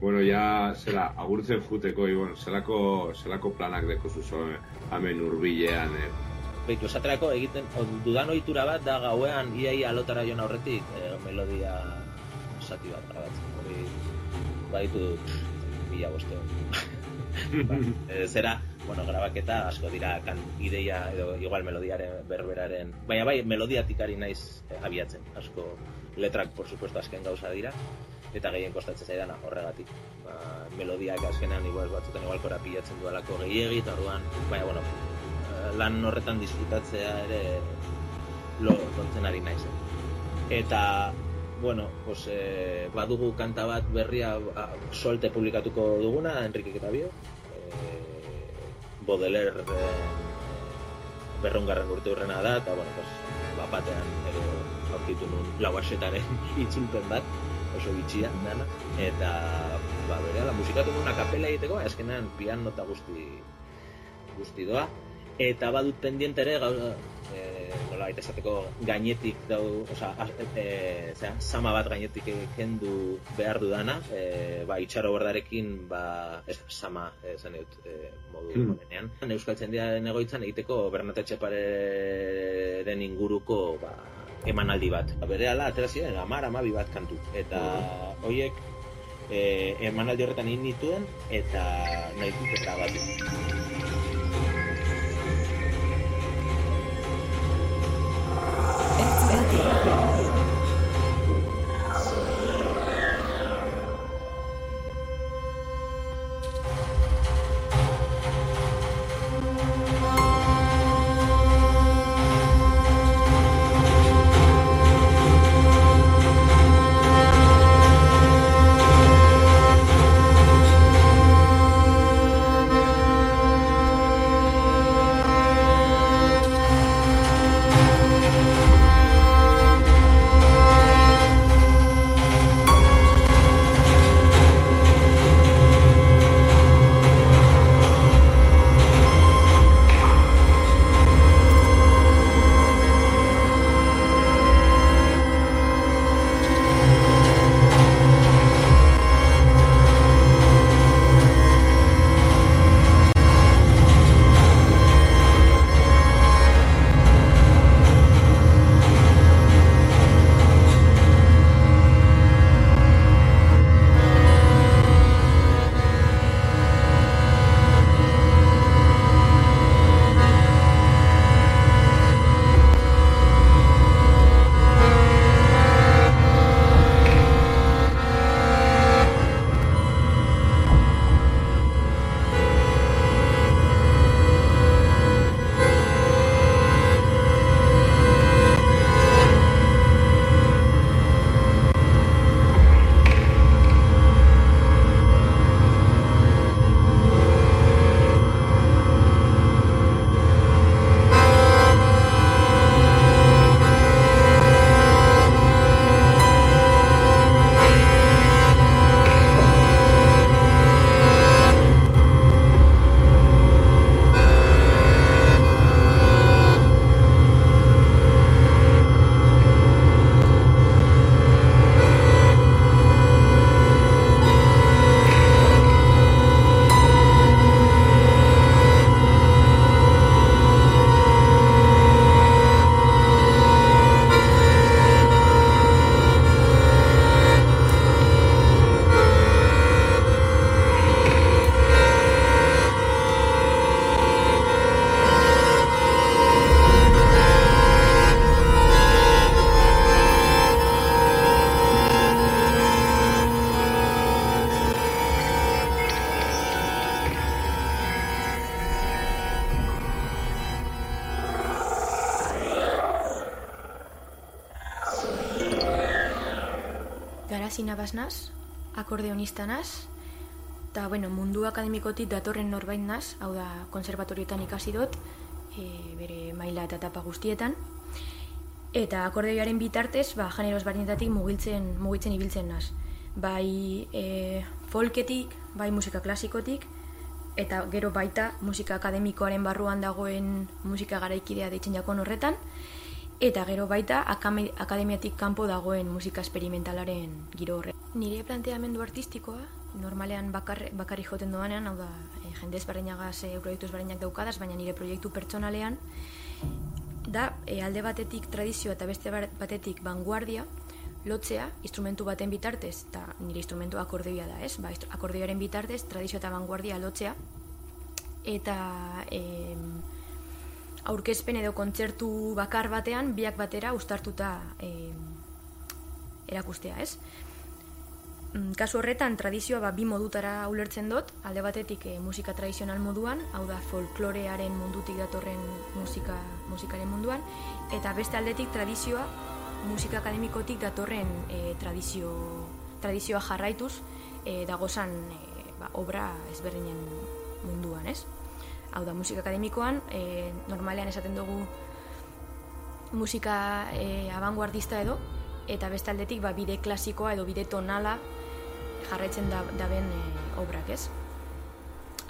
Bueno, 0.00 0.20
ja, 0.20 0.74
zera, 0.76 1.06
agurtzen 1.16 1.62
juteko, 1.62 2.08
i, 2.08 2.14
bueno, 2.14 2.36
zelako, 2.36 3.12
zelako 3.14 3.54
planak 3.56 3.86
deko 3.88 4.10
zuzo, 4.10 4.42
eh, 4.50 4.58
hemen 4.92 5.22
urbilean, 5.22 5.94
eh, 5.96 6.10
Beitu, 6.64 6.88
esaterako 6.88 7.28
egiten, 7.34 7.66
o, 7.76 7.82
dudan 8.06 8.30
ohitura 8.32 8.62
bat 8.64 8.84
da 8.86 8.96
gauean 9.02 9.50
iaia 9.60 9.90
alotara 9.90 10.22
joan 10.24 10.40
aurretik, 10.40 10.94
e, 10.96 11.10
melodia 11.26 11.74
zati 12.64 12.88
bat 12.88 13.10
grabatzen. 13.10 13.50
Hori, 13.60 13.82
baditu 14.72 15.10
mila 15.90 16.12
boste. 16.14 16.38
ba, 17.68 17.76
e, 18.08 18.24
zera, 18.26 18.54
bueno, 18.86 19.04
grabaketa 19.04 19.58
asko 19.68 19.92
dira 19.92 20.14
kan 20.24 20.40
ideia 20.60 21.02
edo 21.12 21.34
igual 21.42 21.68
melodiaren 21.68 22.24
berberaren, 22.30 22.96
baina 23.08 23.28
bai 23.28 23.42
melodiatik 23.44 24.00
ari 24.00 24.16
naiz 24.16 24.40
eh, 24.70 24.80
abiatzen, 24.80 25.24
asko 25.36 25.66
letrak 26.16 26.52
por 26.56 26.68
supuesto 26.70 27.00
azken 27.00 27.24
gauza 27.26 27.50
dira 27.52 27.72
eta 28.34 28.50
gehien 28.54 28.72
kostatzen 28.74 29.06
zaidana 29.06 29.38
horregatik. 29.46 29.90
Ba, 30.24 30.36
melodiak 30.78 31.22
azkenean 31.30 31.66
igual 31.70 31.90
batzutan 31.92 32.26
igual 32.26 32.40
korapilatzen 32.42 33.02
duelako 33.02 33.38
gehiegi 33.44 33.82
eta 33.84 33.94
orduan, 33.96 34.24
baina 34.50 34.70
bueno, 34.70 34.84
lan 35.78 36.00
horretan 36.04 36.40
disfrutatzea 36.42 37.12
ere 37.26 37.42
lo 38.60 38.74
kontzen 38.96 39.26
ari 39.26 39.40
naiz. 39.40 39.62
Eta 40.50 41.12
bueno, 41.64 41.88
pues, 42.04 42.26
eh, 42.28 42.90
badugu 42.94 43.32
kanta 43.38 43.64
bat 43.66 43.86
berria 43.92 44.34
a, 44.36 44.68
solte 44.92 45.30
publikatuko 45.30 45.98
duguna, 46.02 46.44
Enrique 46.44 46.74
eta 46.76 46.90
Bio. 46.90 47.06
Eh, 47.06 48.50
Baudelaire 49.06 49.64
eh, 49.64 50.04
berrongarren 51.42 51.90
urte 51.90 52.12
hurrena 52.12 52.42
da, 52.42 52.58
eta 52.60 52.74
bueno, 52.74 52.90
pues, 52.98 53.08
bapatean 53.58 54.12
ere 54.30 54.44
aurkitu 54.92 55.28
nun 55.30 55.50
lauasetaren 55.64 56.28
itzulpen 56.66 57.08
bat, 57.08 57.34
oso 57.78 57.94
bitxia 57.96 58.30
dana, 58.44 58.66
eta 58.98 59.30
ba, 60.08 60.20
bere 60.28 60.52
musikatu 60.58 60.92
nun 60.94 61.10
kapela 61.16 61.50
egiteko, 61.50 61.80
azkenean 61.82 62.30
piano 62.38 62.70
eta 62.74 62.86
guzti 62.88 63.26
guzti 64.38 64.66
doa, 64.66 64.86
eta 65.38 65.70
badut 65.74 65.98
pendiente 66.02 66.42
ere 66.42 66.58
gauza, 66.62 66.94
e, 67.34 67.40
nola 67.90 68.06
baita 68.06 68.22
esateko 68.22 68.54
gainetik 68.86 69.46
dau, 69.50 69.82
oza, 69.90 70.12
e, 70.54 70.66
zera, 71.14 71.34
sama 71.40 71.72
bat 71.74 71.88
gainetik 71.90 72.28
kendu 72.56 73.18
behar 73.38 73.60
dudana, 73.62 73.98
e, 74.14 74.64
ba, 74.68 74.78
itxaro 74.82 75.12
bordarekin, 75.14 75.88
ba, 75.90 76.42
ez, 76.46 76.58
sama, 76.68 77.08
esan 77.34 77.58
dut, 77.58 77.78
e, 77.86 78.10
modu 78.32 78.54
Hmm. 78.54 78.74
honenean. 78.74 79.10
Euskaltzen 79.34 79.70
diaren 79.74 80.06
egoitzan 80.06 80.42
egiteko 80.46 80.90
Bernate 80.90 81.24
Txeparen 81.24 83.02
inguruko, 83.02 83.78
ba, 83.82 83.94
emanaldi 84.50 84.90
bat. 84.92 85.14
Ba, 85.20 85.28
Bere 85.30 85.48
ala, 85.52 85.70
atera 85.72 85.88
ziren, 85.88 86.16
amar, 86.20 86.44
amabi 86.48 86.74
bat 86.76 86.90
kantu. 86.94 87.18
Eta 87.34 87.60
hoiek 88.24 88.60
e, 89.30 89.40
emanaldi 89.90 90.26
horretan 90.26 90.50
egin 90.52 90.68
nituen, 90.68 91.08
eta 91.42 91.64
nahi 92.20 92.32
dut 92.38 92.62
grabatu. 92.62 93.83
Asina 267.54 267.76
baznaz, 267.78 268.32
akordeonista 268.74 269.44
naz, 269.46 269.86
eta 270.72 270.88
bueno, 270.90 271.06
mundu 271.06 271.44
akademikotik 271.46 272.08
datorren 272.10 272.48
norbait 272.50 272.82
naz, 272.82 273.14
hau 273.22 273.28
da, 273.30 273.44
konservatorioetan 273.70 274.42
ikasi 274.42 274.72
dut, 274.74 274.96
e, 275.54 275.68
bere 275.94 276.16
maila 276.34 276.64
eta 276.66 276.80
etapa 276.82 277.04
guztietan, 277.04 277.54
eta 278.74 279.04
akordeoaren 279.06 279.62
bitartez, 279.62 280.16
ba, 280.18 280.26
genero 280.34 280.58
ezberdinetatik 280.58 281.14
mugitzen, 281.14 281.68
mugitzen 281.78 282.16
ibiltzen 282.18 282.50
naz. 282.50 282.72
Bai 283.14 283.86
e, 283.94 284.42
folketik, 284.74 285.38
bai 285.54 285.70
musika 285.70 286.02
klasikotik, 286.02 286.66
eta 287.38 287.68
gero 287.70 287.92
baita 287.94 288.32
musika 288.40 288.82
akademikoaren 288.82 289.46
barruan 289.46 289.86
dagoen 289.86 290.48
musika 290.64 290.98
garaikidea 291.06 291.54
deitzen 291.54 291.78
jakon 291.78 292.02
horretan, 292.02 292.34
eta 293.24 293.44
gero 293.48 293.64
baita 293.64 294.02
akademiatik 294.04 295.14
kanpo 295.16 295.46
dagoen 295.48 295.88
musika 295.88 296.20
esperimentalaren 296.20 297.12
giro 297.32 297.56
horre. 297.56 297.72
Nire 297.96 298.24
planteamendu 298.28 298.82
artistikoa, 298.84 299.40
normalean 299.80 300.28
bakar, 300.32 300.60
bakarri 300.76 301.06
joten 301.08 301.32
doanean, 301.32 301.66
hau 301.70 301.76
da, 301.78 301.88
e, 302.20 302.34
jende 302.36 302.60
ezberdinagaz 302.60 303.24
e, 303.24 303.30
proiektu 303.40 303.70
ezberdinak 303.70 304.02
daukadaz, 304.02 304.36
baina 304.42 304.58
nire 304.58 304.74
proiektu 304.76 305.08
pertsonalean, 305.14 305.78
da, 307.08 307.30
e, 307.46 307.62
alde 307.64 307.80
batetik 307.86 308.28
tradizioa 308.34 308.76
eta 308.76 308.90
beste 308.90 309.14
batetik 309.40 309.80
vanguardia, 309.86 310.44
lotzea 311.08 311.48
instrumentu 311.62 312.04
baten 312.04 312.28
bitartez, 312.28 312.76
eta 312.90 313.06
nire 313.24 313.40
instrumentu 313.40 313.80
akordeoia 313.80 314.28
da, 314.28 314.42
ez? 314.44 314.58
Ba, 314.60 314.74
akordeoaren 314.98 315.40
bitartez, 315.40 315.80
tradizio 315.88 316.20
eta 316.20 316.32
vanguardia 316.34 316.76
lotzea, 316.82 317.16
eta 318.36 318.60
e, 319.08 319.24
aurkezpen 320.84 321.40
edo 321.40 321.54
kontzertu 321.56 322.08
bakar 322.36 322.68
batean, 322.72 323.14
biak 323.16 323.36
batera 323.40 323.72
ustartuta 323.76 324.36
e, 324.60 324.90
erakustea, 326.28 326.76
ez? 326.80 326.98
Mm, 328.34 328.52
kasu 328.58 328.80
horretan, 328.80 329.16
tradizioa 329.16 329.60
ba, 329.62 329.70
bi 329.70 329.84
modutara 329.86 330.48
ulertzen 330.50 330.88
dut, 330.90 331.12
alde 331.24 331.44
batetik 331.44 331.86
e, 331.86 331.98
musika 332.02 332.34
tradizional 332.34 332.80
moduan, 332.82 333.22
hau 333.32 333.44
da 333.46 333.60
folklorearen 333.70 334.52
mundutik 334.58 334.98
datorren 334.98 335.40
musika, 335.78 336.18
musikaren 336.50 336.90
munduan, 336.90 337.22
eta 337.72 337.94
beste 337.94 338.18
aldetik 338.18 338.50
tradizioa 338.52 339.06
musika 339.70 340.02
akademikotik 340.02 340.58
datorren 340.60 341.08
e, 341.30 341.54
tradizio, 341.62 342.10
tradizioa 342.82 343.22
jarraituz 343.22 343.72
e, 344.26 344.42
dagozan 344.50 344.92
e, 345.14 345.48
ba, 345.60 345.70
obra 345.80 346.10
ezberdinen 346.34 346.84
munduan, 347.46 347.86
ez? 347.86 348.02
Hau 348.74 348.82
da, 348.82 348.92
musika 348.94 349.22
akademikoan, 349.22 349.78
e, 349.94 350.32
normalean 350.50 350.88
esaten 350.90 351.14
dugu 351.14 351.44
musika 352.94 353.36
e, 353.70 354.10
abanguardista 354.10 354.80
edo, 354.82 354.96
eta 355.46 355.68
bestaldetik 355.70 356.22
ba, 356.22 356.32
bide 356.34 356.56
klasikoa 356.62 357.12
edo 357.14 357.26
bide 357.28 357.44
tonala 357.46 357.98
jarraitzen 358.88 359.30
da, 359.30 359.44
da 359.58 359.68
ben 359.70 359.86
e, 359.86 360.00
obrak, 360.42 360.70
ez? 360.74 360.88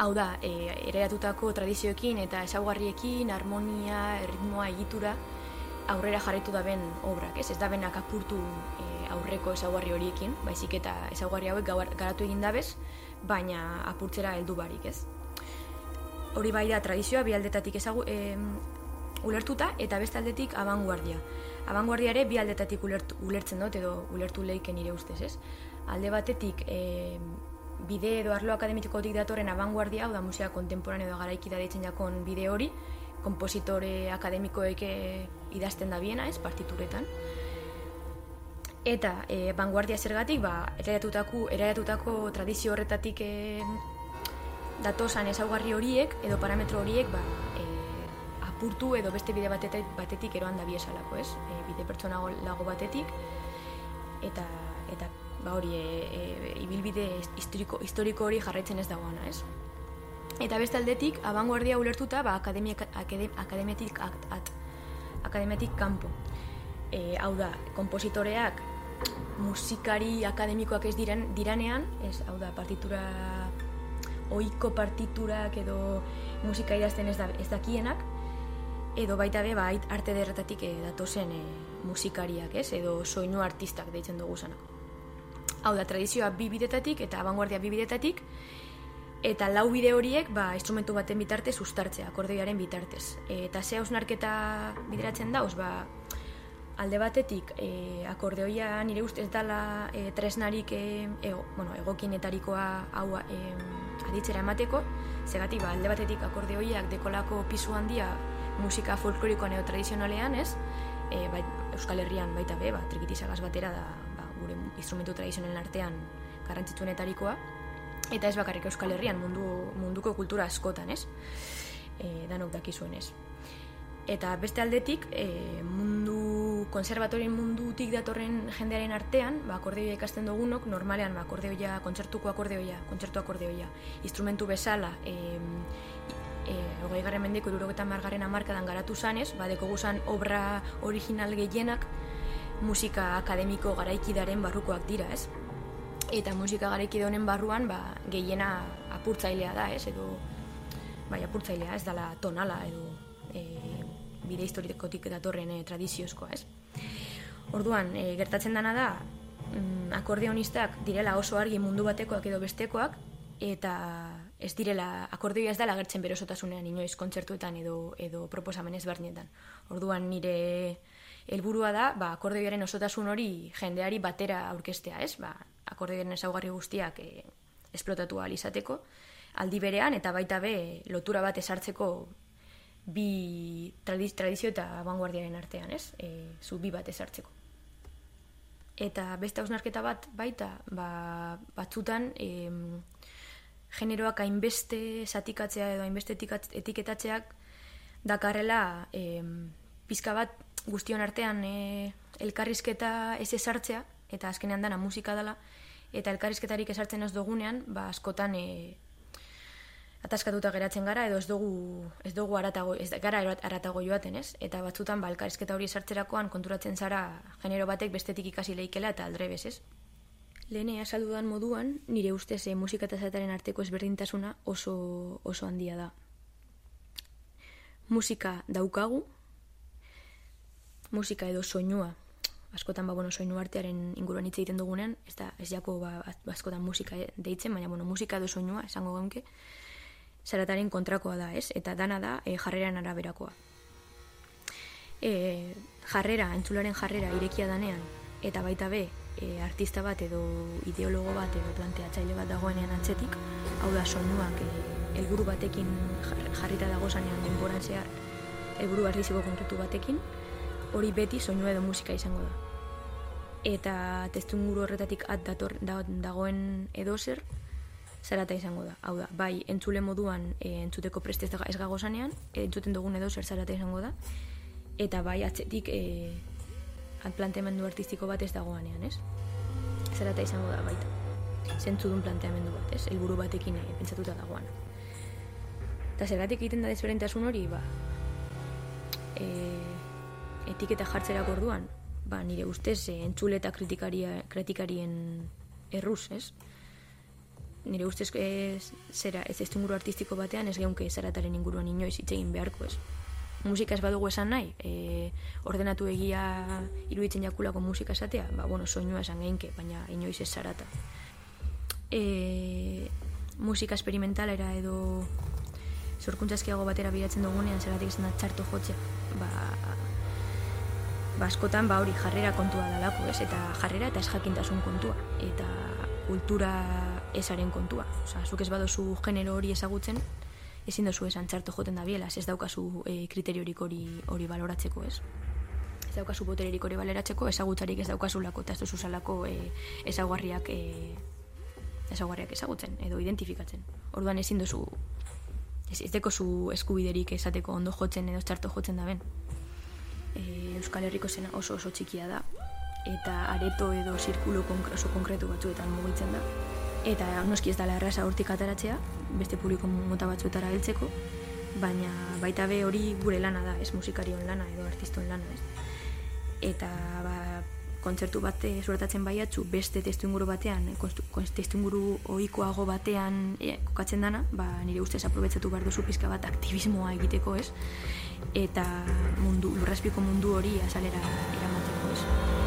Hau 0.01 0.11
da, 0.17 0.39
e, 0.43 0.73
ereatutako 0.89 1.53
tradizioekin 1.53 2.19
eta 2.25 2.43
ezaugarriekin, 2.49 3.31
harmonia, 3.31 4.01
ritmoa, 4.25 4.71
egitura, 4.73 5.13
aurrera 5.93 6.21
jarraitu 6.25 6.55
da 6.55 6.63
ben 6.65 6.81
obrak, 7.05 7.37
ez? 7.39 7.51
Ez 7.53 7.59
da 7.61 7.69
benak 7.69 7.99
apurtu 8.01 8.41
e, 8.81 8.89
aurreko 9.13 9.53
ezaugarri 9.53 9.93
horiekin, 9.93 10.33
baizik 10.49 10.79
eta 10.81 10.97
ezaugarri 11.13 11.53
hauek 11.53 11.69
garatu 11.69 12.25
egin 12.25 12.41
dabez, 12.41 12.71
baina 13.29 13.85
apurtzera 13.93 14.33
heldu 14.39 14.57
barik, 14.57 14.89
ez? 14.89 15.03
Hori 16.35 16.53
bai 16.53 16.69
da 16.69 16.81
tradizioa 16.83 17.23
bi 17.23 17.35
aldetatik 17.35 17.77
ezagu, 17.77 18.05
e, 18.07 18.37
ulertuta 19.25 19.73
eta 19.79 19.99
beste 19.99 20.19
aldetik 20.19 20.55
abanguardia. 20.59 21.19
Abanguardia 21.71 22.11
ere 22.11 22.25
bi 22.29 22.39
aldetatik 22.39 22.83
ulertu, 22.85 23.17
ulertzen 23.23 23.63
dut 23.65 23.77
edo 23.81 23.95
ulertu 24.13 24.43
leiken 24.43 24.77
nire 24.77 24.93
ustez, 24.93 25.21
ez? 25.23 25.33
Alde 25.87 26.11
batetik 26.11 26.65
e, 26.67 27.19
bide 27.89 28.21
edo 28.21 28.35
arlo 28.35 28.53
akademikotik 28.55 29.15
datorren 29.17 29.49
abanguardia, 29.49 30.07
hau 30.07 30.13
da 30.13 30.21
musika 30.25 30.51
kontemporaneo 30.53 31.09
edo 31.09 31.19
garaiki 31.19 31.51
da 31.53 31.61
deitzen 31.61 31.85
jakon 31.85 32.23
bide 32.25 32.49
hori, 32.49 32.71
kompositore 33.25 34.11
akademikoek 34.13 34.85
eh, 34.85 35.27
idazten 35.57 35.91
da 35.91 35.99
biena, 36.01 36.29
ez, 36.29 36.39
partituretan. 36.39 37.09
Eta, 38.85 39.15
e, 39.33 39.55
vanguardia 39.57 39.97
zergatik, 39.97 40.43
ba, 40.45 40.59
eraiatutako, 40.83 41.47
eraiatutako 41.57 42.17
tradizio 42.37 42.75
horretatik 42.75 43.23
e, 43.25 43.63
datosan 44.85 45.29
ezaugarri 45.33 45.73
horiek, 45.75 46.15
edo 46.23 46.39
parametro 46.41 46.81
horiek, 46.83 47.09
ba, 47.13 47.21
e, 47.59 47.65
apurtu 48.49 48.95
edo 48.99 49.13
beste 49.15 49.35
bide 49.37 49.49
batetik, 49.53 49.89
batetik 49.97 50.37
eroan 50.41 50.59
da 50.61 50.67
biesalako, 50.69 51.17
ez? 51.21 51.29
E, 51.49 51.61
bide 51.71 51.87
pertsona 51.89 52.21
lago 52.45 52.67
batetik, 52.69 53.13
eta, 54.23 54.45
eta 54.93 55.09
ba, 55.45 55.55
hori, 55.55 55.75
e, 55.77 55.85
e, 56.09 56.55
ibilbide 56.65 57.07
historiko, 57.37 57.81
historiko 57.85 58.29
hori 58.29 58.41
jarraitzen 58.45 58.81
ez 58.83 58.89
dagoana, 58.91 59.25
ez? 59.29 59.41
Eta 60.43 60.59
beste 60.59 60.81
aldetik, 60.81 61.21
abanguardia 61.23 61.79
ulertuta, 61.79 62.23
ba, 62.27 62.37
akademia, 62.41 62.77
akademiatik, 63.39 64.01
at, 64.03 64.31
at, 64.35 64.51
akademiatik 65.25 65.77
kanpo. 65.79 66.11
E, 66.91 67.17
hau 67.23 67.35
da, 67.39 67.53
kompositoreak 67.77 68.61
musikari 69.45 70.25
akademikoak 70.25 70.89
ez 70.91 70.95
diren, 70.99 71.29
diranean, 71.37 71.87
ez, 72.09 72.17
hau 72.29 72.37
da, 72.39 72.51
partitura, 72.57 73.01
oiko 74.31 74.71
partiturak 74.75 75.57
edo 75.61 76.03
musika 76.45 76.77
idazten 76.77 77.09
ez, 77.09 77.17
da, 77.19 77.29
ez 77.41 77.49
dakienak, 77.51 78.01
edo 78.97 79.17
baita 79.17 79.43
be, 79.43 79.55
ba, 79.59 79.69
arte 79.91 80.15
derretatik 80.15 80.63
e, 80.63 80.73
datozen 80.85 81.33
e, 81.35 81.41
musikariak, 81.85 82.55
ez, 82.55 82.71
edo 82.77 83.03
soinu 83.05 83.43
artistak 83.43 83.91
deitzen 83.93 84.19
dugu 84.19 84.37
zanak. 84.37 84.71
Hau 85.65 85.75
da, 85.77 85.85
tradizioa 85.89 86.31
bi 86.37 86.49
bidetatik 86.53 87.01
eta 87.05 87.21
abanguardia 87.21 87.59
bi 87.59 87.73
bidetatik, 87.73 88.23
eta 89.25 89.49
lau 89.49 89.67
bide 89.73 89.95
horiek 89.97 90.29
ba, 90.37 90.53
instrumentu 90.55 90.95
baten 90.95 91.19
bitartez 91.19 91.57
ustartzea, 91.65 92.11
akordeoiaren 92.13 92.59
bitartez. 92.61 93.17
E, 93.29 93.47
eta 93.49 93.63
ze 93.63 93.81
hausnarketa 93.81 94.75
bideratzen 94.91 95.33
dauz, 95.33 95.55
ba, 95.59 95.87
alde 96.77 96.99
batetik 96.99 97.53
e, 97.59 98.05
akordeoia 98.11 98.83
nire 98.85 99.03
ustez 99.03 99.29
dala 99.31 99.91
e, 99.95 100.11
tresnarik 100.13 100.73
e, 100.73 101.09
ego, 101.23 101.45
bueno, 101.57 101.75
egokienetarikoa 101.79 102.65
hau 102.93 103.09
e, 103.19 103.41
aditzera 104.09 104.43
emateko, 104.43 104.83
zegatik 105.27 105.63
ba, 105.63 105.73
alde 105.73 105.89
batetik 105.89 106.23
akordeoiak 106.27 106.91
dekolako 106.91 107.45
pisu 107.51 107.75
handia 107.75 108.09
musika 108.63 108.97
folklorikoan 108.97 109.55
edo 109.55 109.65
tradizionalean, 109.67 110.35
ez? 110.35 110.55
E, 111.11 111.29
bai, 111.31 111.45
Euskal 111.75 112.01
Herrian 112.03 112.35
baita 112.35 112.57
be, 112.59 112.73
ba, 112.75 112.83
trikitizagaz 112.91 113.41
batera 113.45 113.71
da 113.75 113.85
ba, 114.19 114.27
gure 114.41 114.57
instrumentu 114.79 115.15
tradizionalen 115.15 115.61
artean 115.63 115.99
garrantzitsuenetarikoa 116.49 117.37
eta 118.13 118.29
ez 118.29 118.37
bakarrik 118.37 118.67
Euskal 118.69 118.93
Herrian 118.93 119.21
mundu, 119.21 119.47
munduko 119.81 120.15
kultura 120.15 120.49
askotan, 120.51 120.91
ez? 120.91 121.07
E, 121.99 122.27
danok 122.31 122.51
dakizuen 122.53 122.99
ez. 122.99 123.13
Eta 124.07 124.35
beste 124.37 124.61
aldetik, 124.61 125.07
e, 125.13 125.63
mundu 125.65 126.67
konservatorien 126.71 127.33
mundutik 127.33 127.93
datorren 127.93 128.51
jendearen 128.59 128.93
artean, 128.93 129.39
ba, 129.49 129.57
akordeoia 129.57 129.95
ikasten 129.97 130.27
dugunok, 130.29 130.67
normalean 130.69 131.15
ba, 131.17 131.23
akordeoia, 131.25 131.79
kontzertuko 131.85 132.29
akordeoia, 132.29 132.77
kontzertu 132.91 133.23
akordeoia, 133.23 133.69
instrumentu 134.03 134.49
bezala, 134.51 134.93
e, 135.09 135.15
e, 136.51 136.57
hogei 136.85 137.01
garren 137.07 137.25
mendeko 137.25 137.49
irurogetan 137.53 137.89
margarren 137.89 138.27
amarkadan 138.27 138.69
garatu 138.69 138.95
zanez, 138.95 139.31
ba, 139.39 139.49
deko 139.49 139.71
guzan 139.73 140.03
obra 140.07 140.61
original 140.83 141.33
gehienak 141.39 141.87
musika 142.61 143.17
akademiko 143.17 143.73
garaikidaren 143.79 144.43
barrukoak 144.45 144.85
dira, 144.87 145.09
ez? 145.13 145.29
eta 146.13 146.35
musika 146.35 146.69
garekide 146.71 147.07
honen 147.07 147.25
barruan 147.27 147.67
ba, 147.69 147.95
gehiena 148.11 148.51
apurtzailea 148.99 149.55
da, 149.57 149.71
ez, 149.73 149.87
edo 149.89 150.13
bai, 151.11 151.23
apurtzailea, 151.25 151.75
ez 151.75 151.85
dala 151.87 152.13
tonala, 152.21 152.61
edo 152.69 152.85
bide 154.29 154.47
historikotik 154.47 155.09
datorren 155.13 155.51
e, 155.51 155.63
tradiziozkoa, 155.65 156.31
ez. 156.35 156.45
Orduan, 157.55 157.95
e, 157.97 158.15
gertatzen 158.19 158.55
dana 158.55 158.75
da, 158.75 158.89
mm, 159.53 159.93
akordeonistak 160.01 160.81
direla 160.87 161.17
oso 161.19 161.39
argi 161.39 161.59
mundu 161.59 161.85
batekoak 161.85 162.27
edo 162.27 162.41
bestekoak, 162.41 162.97
eta 163.41 163.75
ez 164.39 164.55
direla, 164.57 165.09
akordeoia 165.13 165.53
ez 165.53 165.59
dela 165.59 165.77
gertzen 165.77 166.03
berosotasunean 166.03 166.67
inoiz 166.67 166.95
kontzertuetan 166.97 167.57
edo, 167.57 167.95
edo 167.99 168.27
proposamen 168.29 168.75
ezberdinetan. 168.75 169.29
Orduan, 169.75 170.09
nire 170.11 170.81
helburua 171.27 171.73
da, 171.73 171.93
ba, 171.99 172.13
akordeoiaren 172.19 172.63
osotasun 172.63 173.09
hori 173.09 173.53
jendeari 173.59 173.99
batera 173.99 174.49
aurkestea, 174.51 175.01
ez? 175.01 175.17
Ba, 175.21 175.35
akordeen 175.73 176.13
ezaugarri 176.13 176.51
guztiak 176.53 177.01
e, 177.01 177.25
esplotatu 177.75 178.21
izateko, 178.31 178.81
aldi 179.43 179.61
berean 179.61 179.95
eta 179.95 180.13
baita 180.13 180.39
be 180.41 180.83
lotura 180.87 181.21
bat 181.21 181.39
esartzeko 181.39 182.09
bi 182.87 183.73
tradiz, 183.85 184.13
tradizio 184.15 184.51
eta 184.51 184.83
vanguardiaren 184.85 185.37
artean, 185.37 185.71
ez? 185.73 185.95
E, 185.99 186.37
zu 186.43 186.59
bi 186.61 186.71
bat 186.71 186.89
esartzeko. 186.89 187.31
Eta 188.77 189.15
beste 189.23 189.41
hausnarketa 189.41 189.83
bat 189.83 190.09
baita, 190.19 190.51
ba, 190.75 191.39
batzutan 191.57 192.11
e, 192.19 192.51
generoak 193.79 194.21
hainbeste 194.21 195.07
zatikatzea 195.07 195.73
edo 195.75 195.85
hainbeste 195.87 196.17
etiketatzeak 196.17 197.35
dakarrela 198.05 198.89
e, 198.93 199.23
pizka 199.87 200.15
bat 200.15 200.35
guztion 200.67 201.01
artean 201.01 201.45
e, 201.45 201.93
elkarrizketa 202.21 203.17
ez 203.21 203.33
esartzea, 203.35 203.85
eta 204.11 204.29
azkenean 204.29 204.63
dana 204.63 204.79
musika 204.79 205.15
dela, 205.17 205.37
eta 205.93 206.11
elkarrizketarik 206.11 206.71
esartzen 206.71 207.03
ez 207.03 207.13
dugunean, 207.15 207.63
ba, 207.67 207.89
askotan 207.89 208.35
e, 208.35 208.77
ataskatuta 210.05 210.51
geratzen 210.53 210.85
gara, 210.85 211.07
edo 211.09 211.17
ez 211.19 211.27
dugu, 211.27 211.89
ez 212.05 212.13
dugu 212.15 212.37
aratago, 212.37 212.75
ez 212.77 212.91
gara 213.01 213.23
aratago 213.49 213.81
joaten, 213.81 214.19
ez? 214.21 214.35
Eta 214.45 214.61
batzutan, 214.63 215.01
ba, 215.01 215.09
elkarrizketa 215.09 215.57
hori 215.57 215.65
esartzerakoan 215.71 216.29
konturatzen 216.29 216.77
zara 216.77 217.01
genero 217.43 217.67
batek 217.67 217.93
bestetik 217.93 218.29
ikasi 218.29 218.55
leikela 218.59 218.93
eta 218.93 219.07
aldrebez, 219.09 219.47
ez? 219.49 219.57
Lehene 220.53 220.83
asaldudan 220.83 221.25
moduan, 221.25 221.79
nire 221.89 222.13
ustez 222.13 222.43
e, 222.47 222.55
musika 222.55 222.85
eta 222.85 223.01
zataren 223.01 223.33
arteko 223.33 223.65
ezberdintasuna 223.65 224.37
oso, 224.45 224.77
oso 225.25 225.49
handia 225.49 225.77
da. 225.81 225.91
Musika 227.89 228.43
daukagu, 228.47 229.07
musika 230.91 231.29
edo 231.33 231.43
soinua, 231.43 231.95
askotan 232.53 232.87
ba, 232.87 232.93
bueno, 232.93 233.11
soinu 233.11 233.41
artearen 233.41 233.95
inguruan 233.97 234.29
hitz 234.29 234.37
egiten 234.37 234.61
dugunean, 234.61 234.99
ez 235.09 235.17
da, 235.17 235.33
ez 235.39 235.49
jako 235.49 235.79
ba, 235.81 235.97
askotan 236.29 236.61
musika 236.63 237.01
deitzen, 237.17 237.57
baina 237.57 237.73
bueno, 237.73 237.89
musika 237.89 238.21
edo 238.21 238.29
soinua, 238.29 238.69
esango 238.69 238.93
gaunke, 238.93 239.25
zarataren 240.25 240.71
kontrakoa 240.71 241.17
da, 241.17 241.33
ez? 241.35 241.51
Eta 241.55 241.75
dana 241.75 242.01
da 242.01 242.19
e, 242.25 242.37
jarreran 242.39 242.79
araberakoa. 242.81 243.33
E, 245.03 245.55
jarrera, 245.93 246.31
entzularen 246.35 246.75
jarrera 246.75 247.13
irekia 247.17 247.47
danean, 247.47 247.81
eta 248.23 248.43
baita 248.43 248.71
be, 248.73 248.87
e, 249.21 249.41
artista 249.45 249.83
bat 249.83 250.01
edo 250.03 250.23
ideologo 250.67 251.13
bat 251.15 251.37
edo 251.37 251.53
planteatzaile 251.59 252.17
bat 252.17 252.31
dagoenean 252.31 252.73
antzetik, 252.79 253.19
hau 253.63 253.71
da 253.75 253.85
soinuak 253.85 254.41
e, 254.41 254.49
helburu 255.01 255.27
batekin 255.29 255.69
jarrita 256.41 256.71
dago 256.71 256.89
zanean 256.89 257.23
denboran 257.27 257.61
zehar, 257.61 257.87
helburu 258.59 258.89
artistiko 258.89 259.23
konkretu 259.27 259.59
batekin, 259.61 260.01
hori 260.75 260.91
beti 260.93 261.21
soinua 261.21 261.53
edo 261.53 261.63
musika 261.63 261.95
izango 261.95 262.25
da. 262.25 262.33
Eta 263.45 263.75
testunguru 264.13 264.65
horretatik 264.65 265.05
at 265.13 265.27
dator, 265.27 265.59
dagoen 265.61 266.71
edo 266.73 266.97
zer, 266.97 267.21
zarata 268.05 268.35
izango 268.35 268.65
da. 268.65 268.77
Hau 268.83 268.97
da, 268.99 269.09
bai, 269.17 269.43
entzule 269.49 269.81
moduan 269.81 270.35
e, 270.39 270.61
entzuteko 270.63 271.01
prestez 271.01 271.31
ez 271.33 271.57
gago 271.57 271.79
zanean, 271.79 272.13
entzuten 272.35 272.77
dugun 272.77 272.97
edo 272.97 273.09
zer 273.11 273.25
zarata 273.25 273.57
izango 273.57 273.81
da, 273.81 273.93
eta 274.79 275.03
bai, 275.03 275.23
atzetik 275.25 275.71
e, 275.73 276.13
planteamendu 277.17 277.65
artistiko 277.65 278.07
bat 278.07 278.23
ez 278.23 278.33
dagoanean, 278.33 278.85
ez? 278.85 278.99
Zarata 279.97 280.23
izango 280.23 280.51
da, 280.53 280.61
baita. 280.67 280.93
Zentzu 281.59 281.89
duen 281.89 282.03
planteamendu 282.03 282.53
bat, 282.53 282.77
ez? 282.77 282.87
Elburu 282.93 283.17
batekin 283.17 283.57
e, 283.57 283.65
pentsatuta 283.81 284.17
dagoan. 284.21 284.47
Eta 285.95 286.07
zergatik 286.07 286.43
egiten 286.43 286.65
da 286.65 286.73
desberentasun 286.73 287.29
hori, 287.29 287.47
ba, 287.49 287.61
e, 289.17 289.29
etiketa 290.53 290.85
jartzerak 290.93 291.29
orduan, 291.37 291.69
ba, 292.05 292.21
nire 292.25 292.45
ustez, 292.45 292.83
e, 292.93 292.99
entzule 293.07 293.41
eta 293.41 293.53
kritikarien 293.55 294.99
erruz, 295.73 296.11
ez? 296.13 296.27
Nire 297.65 297.87
ustez 297.87 298.11
ez, 298.15 298.73
zera, 298.93 299.23
ez 299.23 299.41
ez 299.41 299.51
artistiko 299.73 300.17
batean 300.17 300.49
ez 300.49 300.59
geunke 300.59 300.89
zarataren 300.91 301.35
inguruan 301.35 301.69
inoiz 301.69 301.99
hitz 301.99 302.13
egin 302.13 302.33
beharko 302.33 302.65
ez. 302.65 302.77
Musika 303.45 303.75
ez 303.75 303.81
badugu 303.81 304.09
esan 304.09 304.31
nahi, 304.31 304.55
e, 304.59 305.13
ordenatu 305.45 305.87
egia 305.87 306.47
iruditzen 306.89 307.23
jakulako 307.23 307.61
musika 307.61 307.93
esatea, 307.93 308.27
ba, 308.37 308.47
bueno, 308.47 308.67
soinua 308.67 309.01
esan 309.01 309.21
geinke, 309.21 309.53
baina 309.57 309.85
inoiz 309.89 310.21
ez 310.21 310.29
zarata. 310.29 310.65
E, 311.91 312.89
musika 313.39 313.75
esperimentalera 313.75 314.55
edo 314.55 315.05
zorkuntzazkiago 316.01 316.65
batera 316.65 316.91
biratzen 316.91 317.23
dugunean 317.23 317.61
zeratik 317.61 317.89
izan 317.89 318.09
da 318.09 318.17
txarto 318.17 318.45
jotzea, 318.51 318.77
ba, 319.21 319.29
ba 321.19 321.27
askotan 321.27 321.69
ba 321.69 321.79
hori 321.81 321.93
jarrera 322.03 322.33
kontua 322.37 322.67
dalako, 322.77 323.07
ez? 323.11 323.21
Eta 323.23 323.39
jarrera 323.61 323.89
eta 323.93 324.01
ez 324.01 324.09
jakintasun 324.09 324.61
kontua. 324.67 324.95
Eta 325.23 325.47
kultura 326.07 326.51
esaren 327.15 327.51
kontua. 327.51 327.87
Osa, 328.05 328.25
zuk 328.27 328.41
ez 328.41 328.49
badozu 328.51 328.97
genero 329.05 329.35
hori 329.39 329.53
ezagutzen, 329.53 329.99
ezin 330.67 330.89
dozu 330.89 331.07
esan 331.07 331.27
txarto 331.27 331.53
joten 331.53 331.75
da 331.79 331.85
biela, 331.85 332.09
ez 332.09 332.27
daukazu 332.27 332.85
e, 332.87 333.07
kriteriorik 333.13 333.61
hori 333.61 333.83
hori 334.13 334.27
baloratzeko, 334.27 334.85
ez? 334.85 335.01
Ez 335.89 335.95
daukazu 335.97 336.25
botererik 336.25 336.65
hori 336.65 336.77
baloratzeko, 336.81 337.29
ezagutzarik 337.29 337.85
ez 337.85 337.89
daukazu 337.89 338.21
lako, 338.21 338.45
eta 338.47 338.57
ez 338.57 338.61
dozu 338.65 338.77
salako 338.77 339.25
e, 339.27 339.37
ezaguarriak 339.93 340.49
e, 340.51 340.61
ezaguarriak 341.93 342.33
ezagutzen, 342.33 342.79
edo 342.87 342.99
identifikatzen. 342.99 343.65
Orduan 343.93 344.19
ezin 344.19 344.41
dozu 344.41 344.65
ez, 345.71 345.81
ez 345.83 345.91
deko 345.93 346.11
zu 346.11 346.27
eskubiderik 346.55 347.13
esateko 347.13 347.53
ondo 347.53 347.73
jotzen 347.73 348.09
edo 348.09 348.23
txarto 348.23 348.51
jotzen 348.55 348.81
da 348.81 348.89
ben. 348.89 349.03
E, 350.15 350.25
Euskal 350.61 350.87
Herriko 350.89 351.09
zena 351.09 351.31
oso 351.35 351.59
oso 351.59 351.71
txikia 351.75 352.09
da, 352.09 352.23
eta 352.87 353.33
areto 353.33 353.73
edo 353.73 353.97
zirkulo 353.99 354.45
oso 354.75 354.89
konkretu 354.93 355.29
batzuetan 355.29 355.71
mugitzen 355.71 356.13
da 356.13 356.21
eta 356.85 357.25
noski 357.25 357.51
ez 357.51 357.57
dela 357.57 357.79
erraza 357.79 358.05
hortik 358.05 358.31
ataratzea, 358.31 358.77
beste 359.19 359.39
publiko 359.41 359.69
mota 359.69 360.07
batzuetara 360.07 360.51
heltzeko, 360.53 360.89
baina 361.61 361.91
baita 362.21 362.47
be 362.51 362.63
hori 362.65 362.95
gure 363.03 363.21
lana 363.21 363.43
da, 363.45 363.57
ez 363.61 363.73
musikarion 363.75 364.21
lana 364.29 364.47
edo 364.53 364.67
artiston 364.69 365.09
lana, 365.09 365.25
ez. 365.33 365.41
Eta 366.51 366.69
ba, 367.05 367.17
kontzertu 367.85 368.21
bate 368.21 368.51
suertatzen 368.63 369.05
baiatzu 369.05 369.45
beste 369.49 369.83
testuinguru 369.85 370.29
batean, 370.29 370.71
testuinguru 371.37 371.99
ohikoago 372.17 372.65
batean 372.69 373.37
e, 373.41 373.59
kokatzen 373.71 374.05
dana, 374.05 374.25
ba, 374.33 374.47
nire 374.65 374.85
ustez 374.85 375.05
aprobetzatu 375.09 375.53
behar 375.53 375.65
duzu 375.65 375.85
pizka 375.89 376.09
bat 376.13 376.25
aktivismoa 376.29 376.93
egiteko, 376.99 377.37
ez? 377.41 377.51
Eta 378.35 378.65
mundu, 379.21 379.53
lurraspiko 379.61 380.05
mundu 380.05 380.37
hori 380.41 380.59
azalera 380.65 381.05
eramateko, 381.39 381.93
ez? 381.93 382.44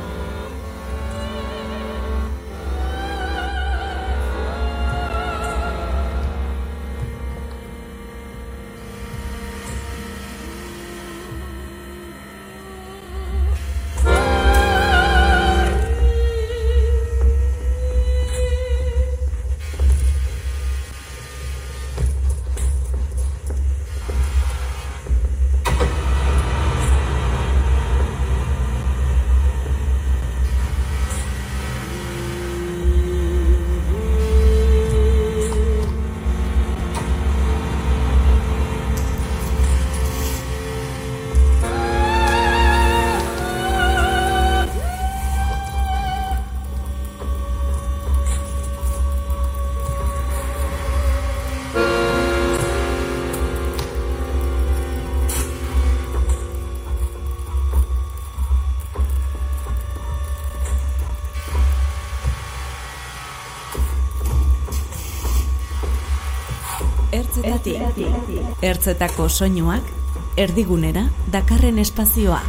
Ertzetako 68.61 69.29
soinuak 69.29 69.83
erdigunera 70.37 71.07
dakarren 71.33 71.79
espazioa. 71.83 72.41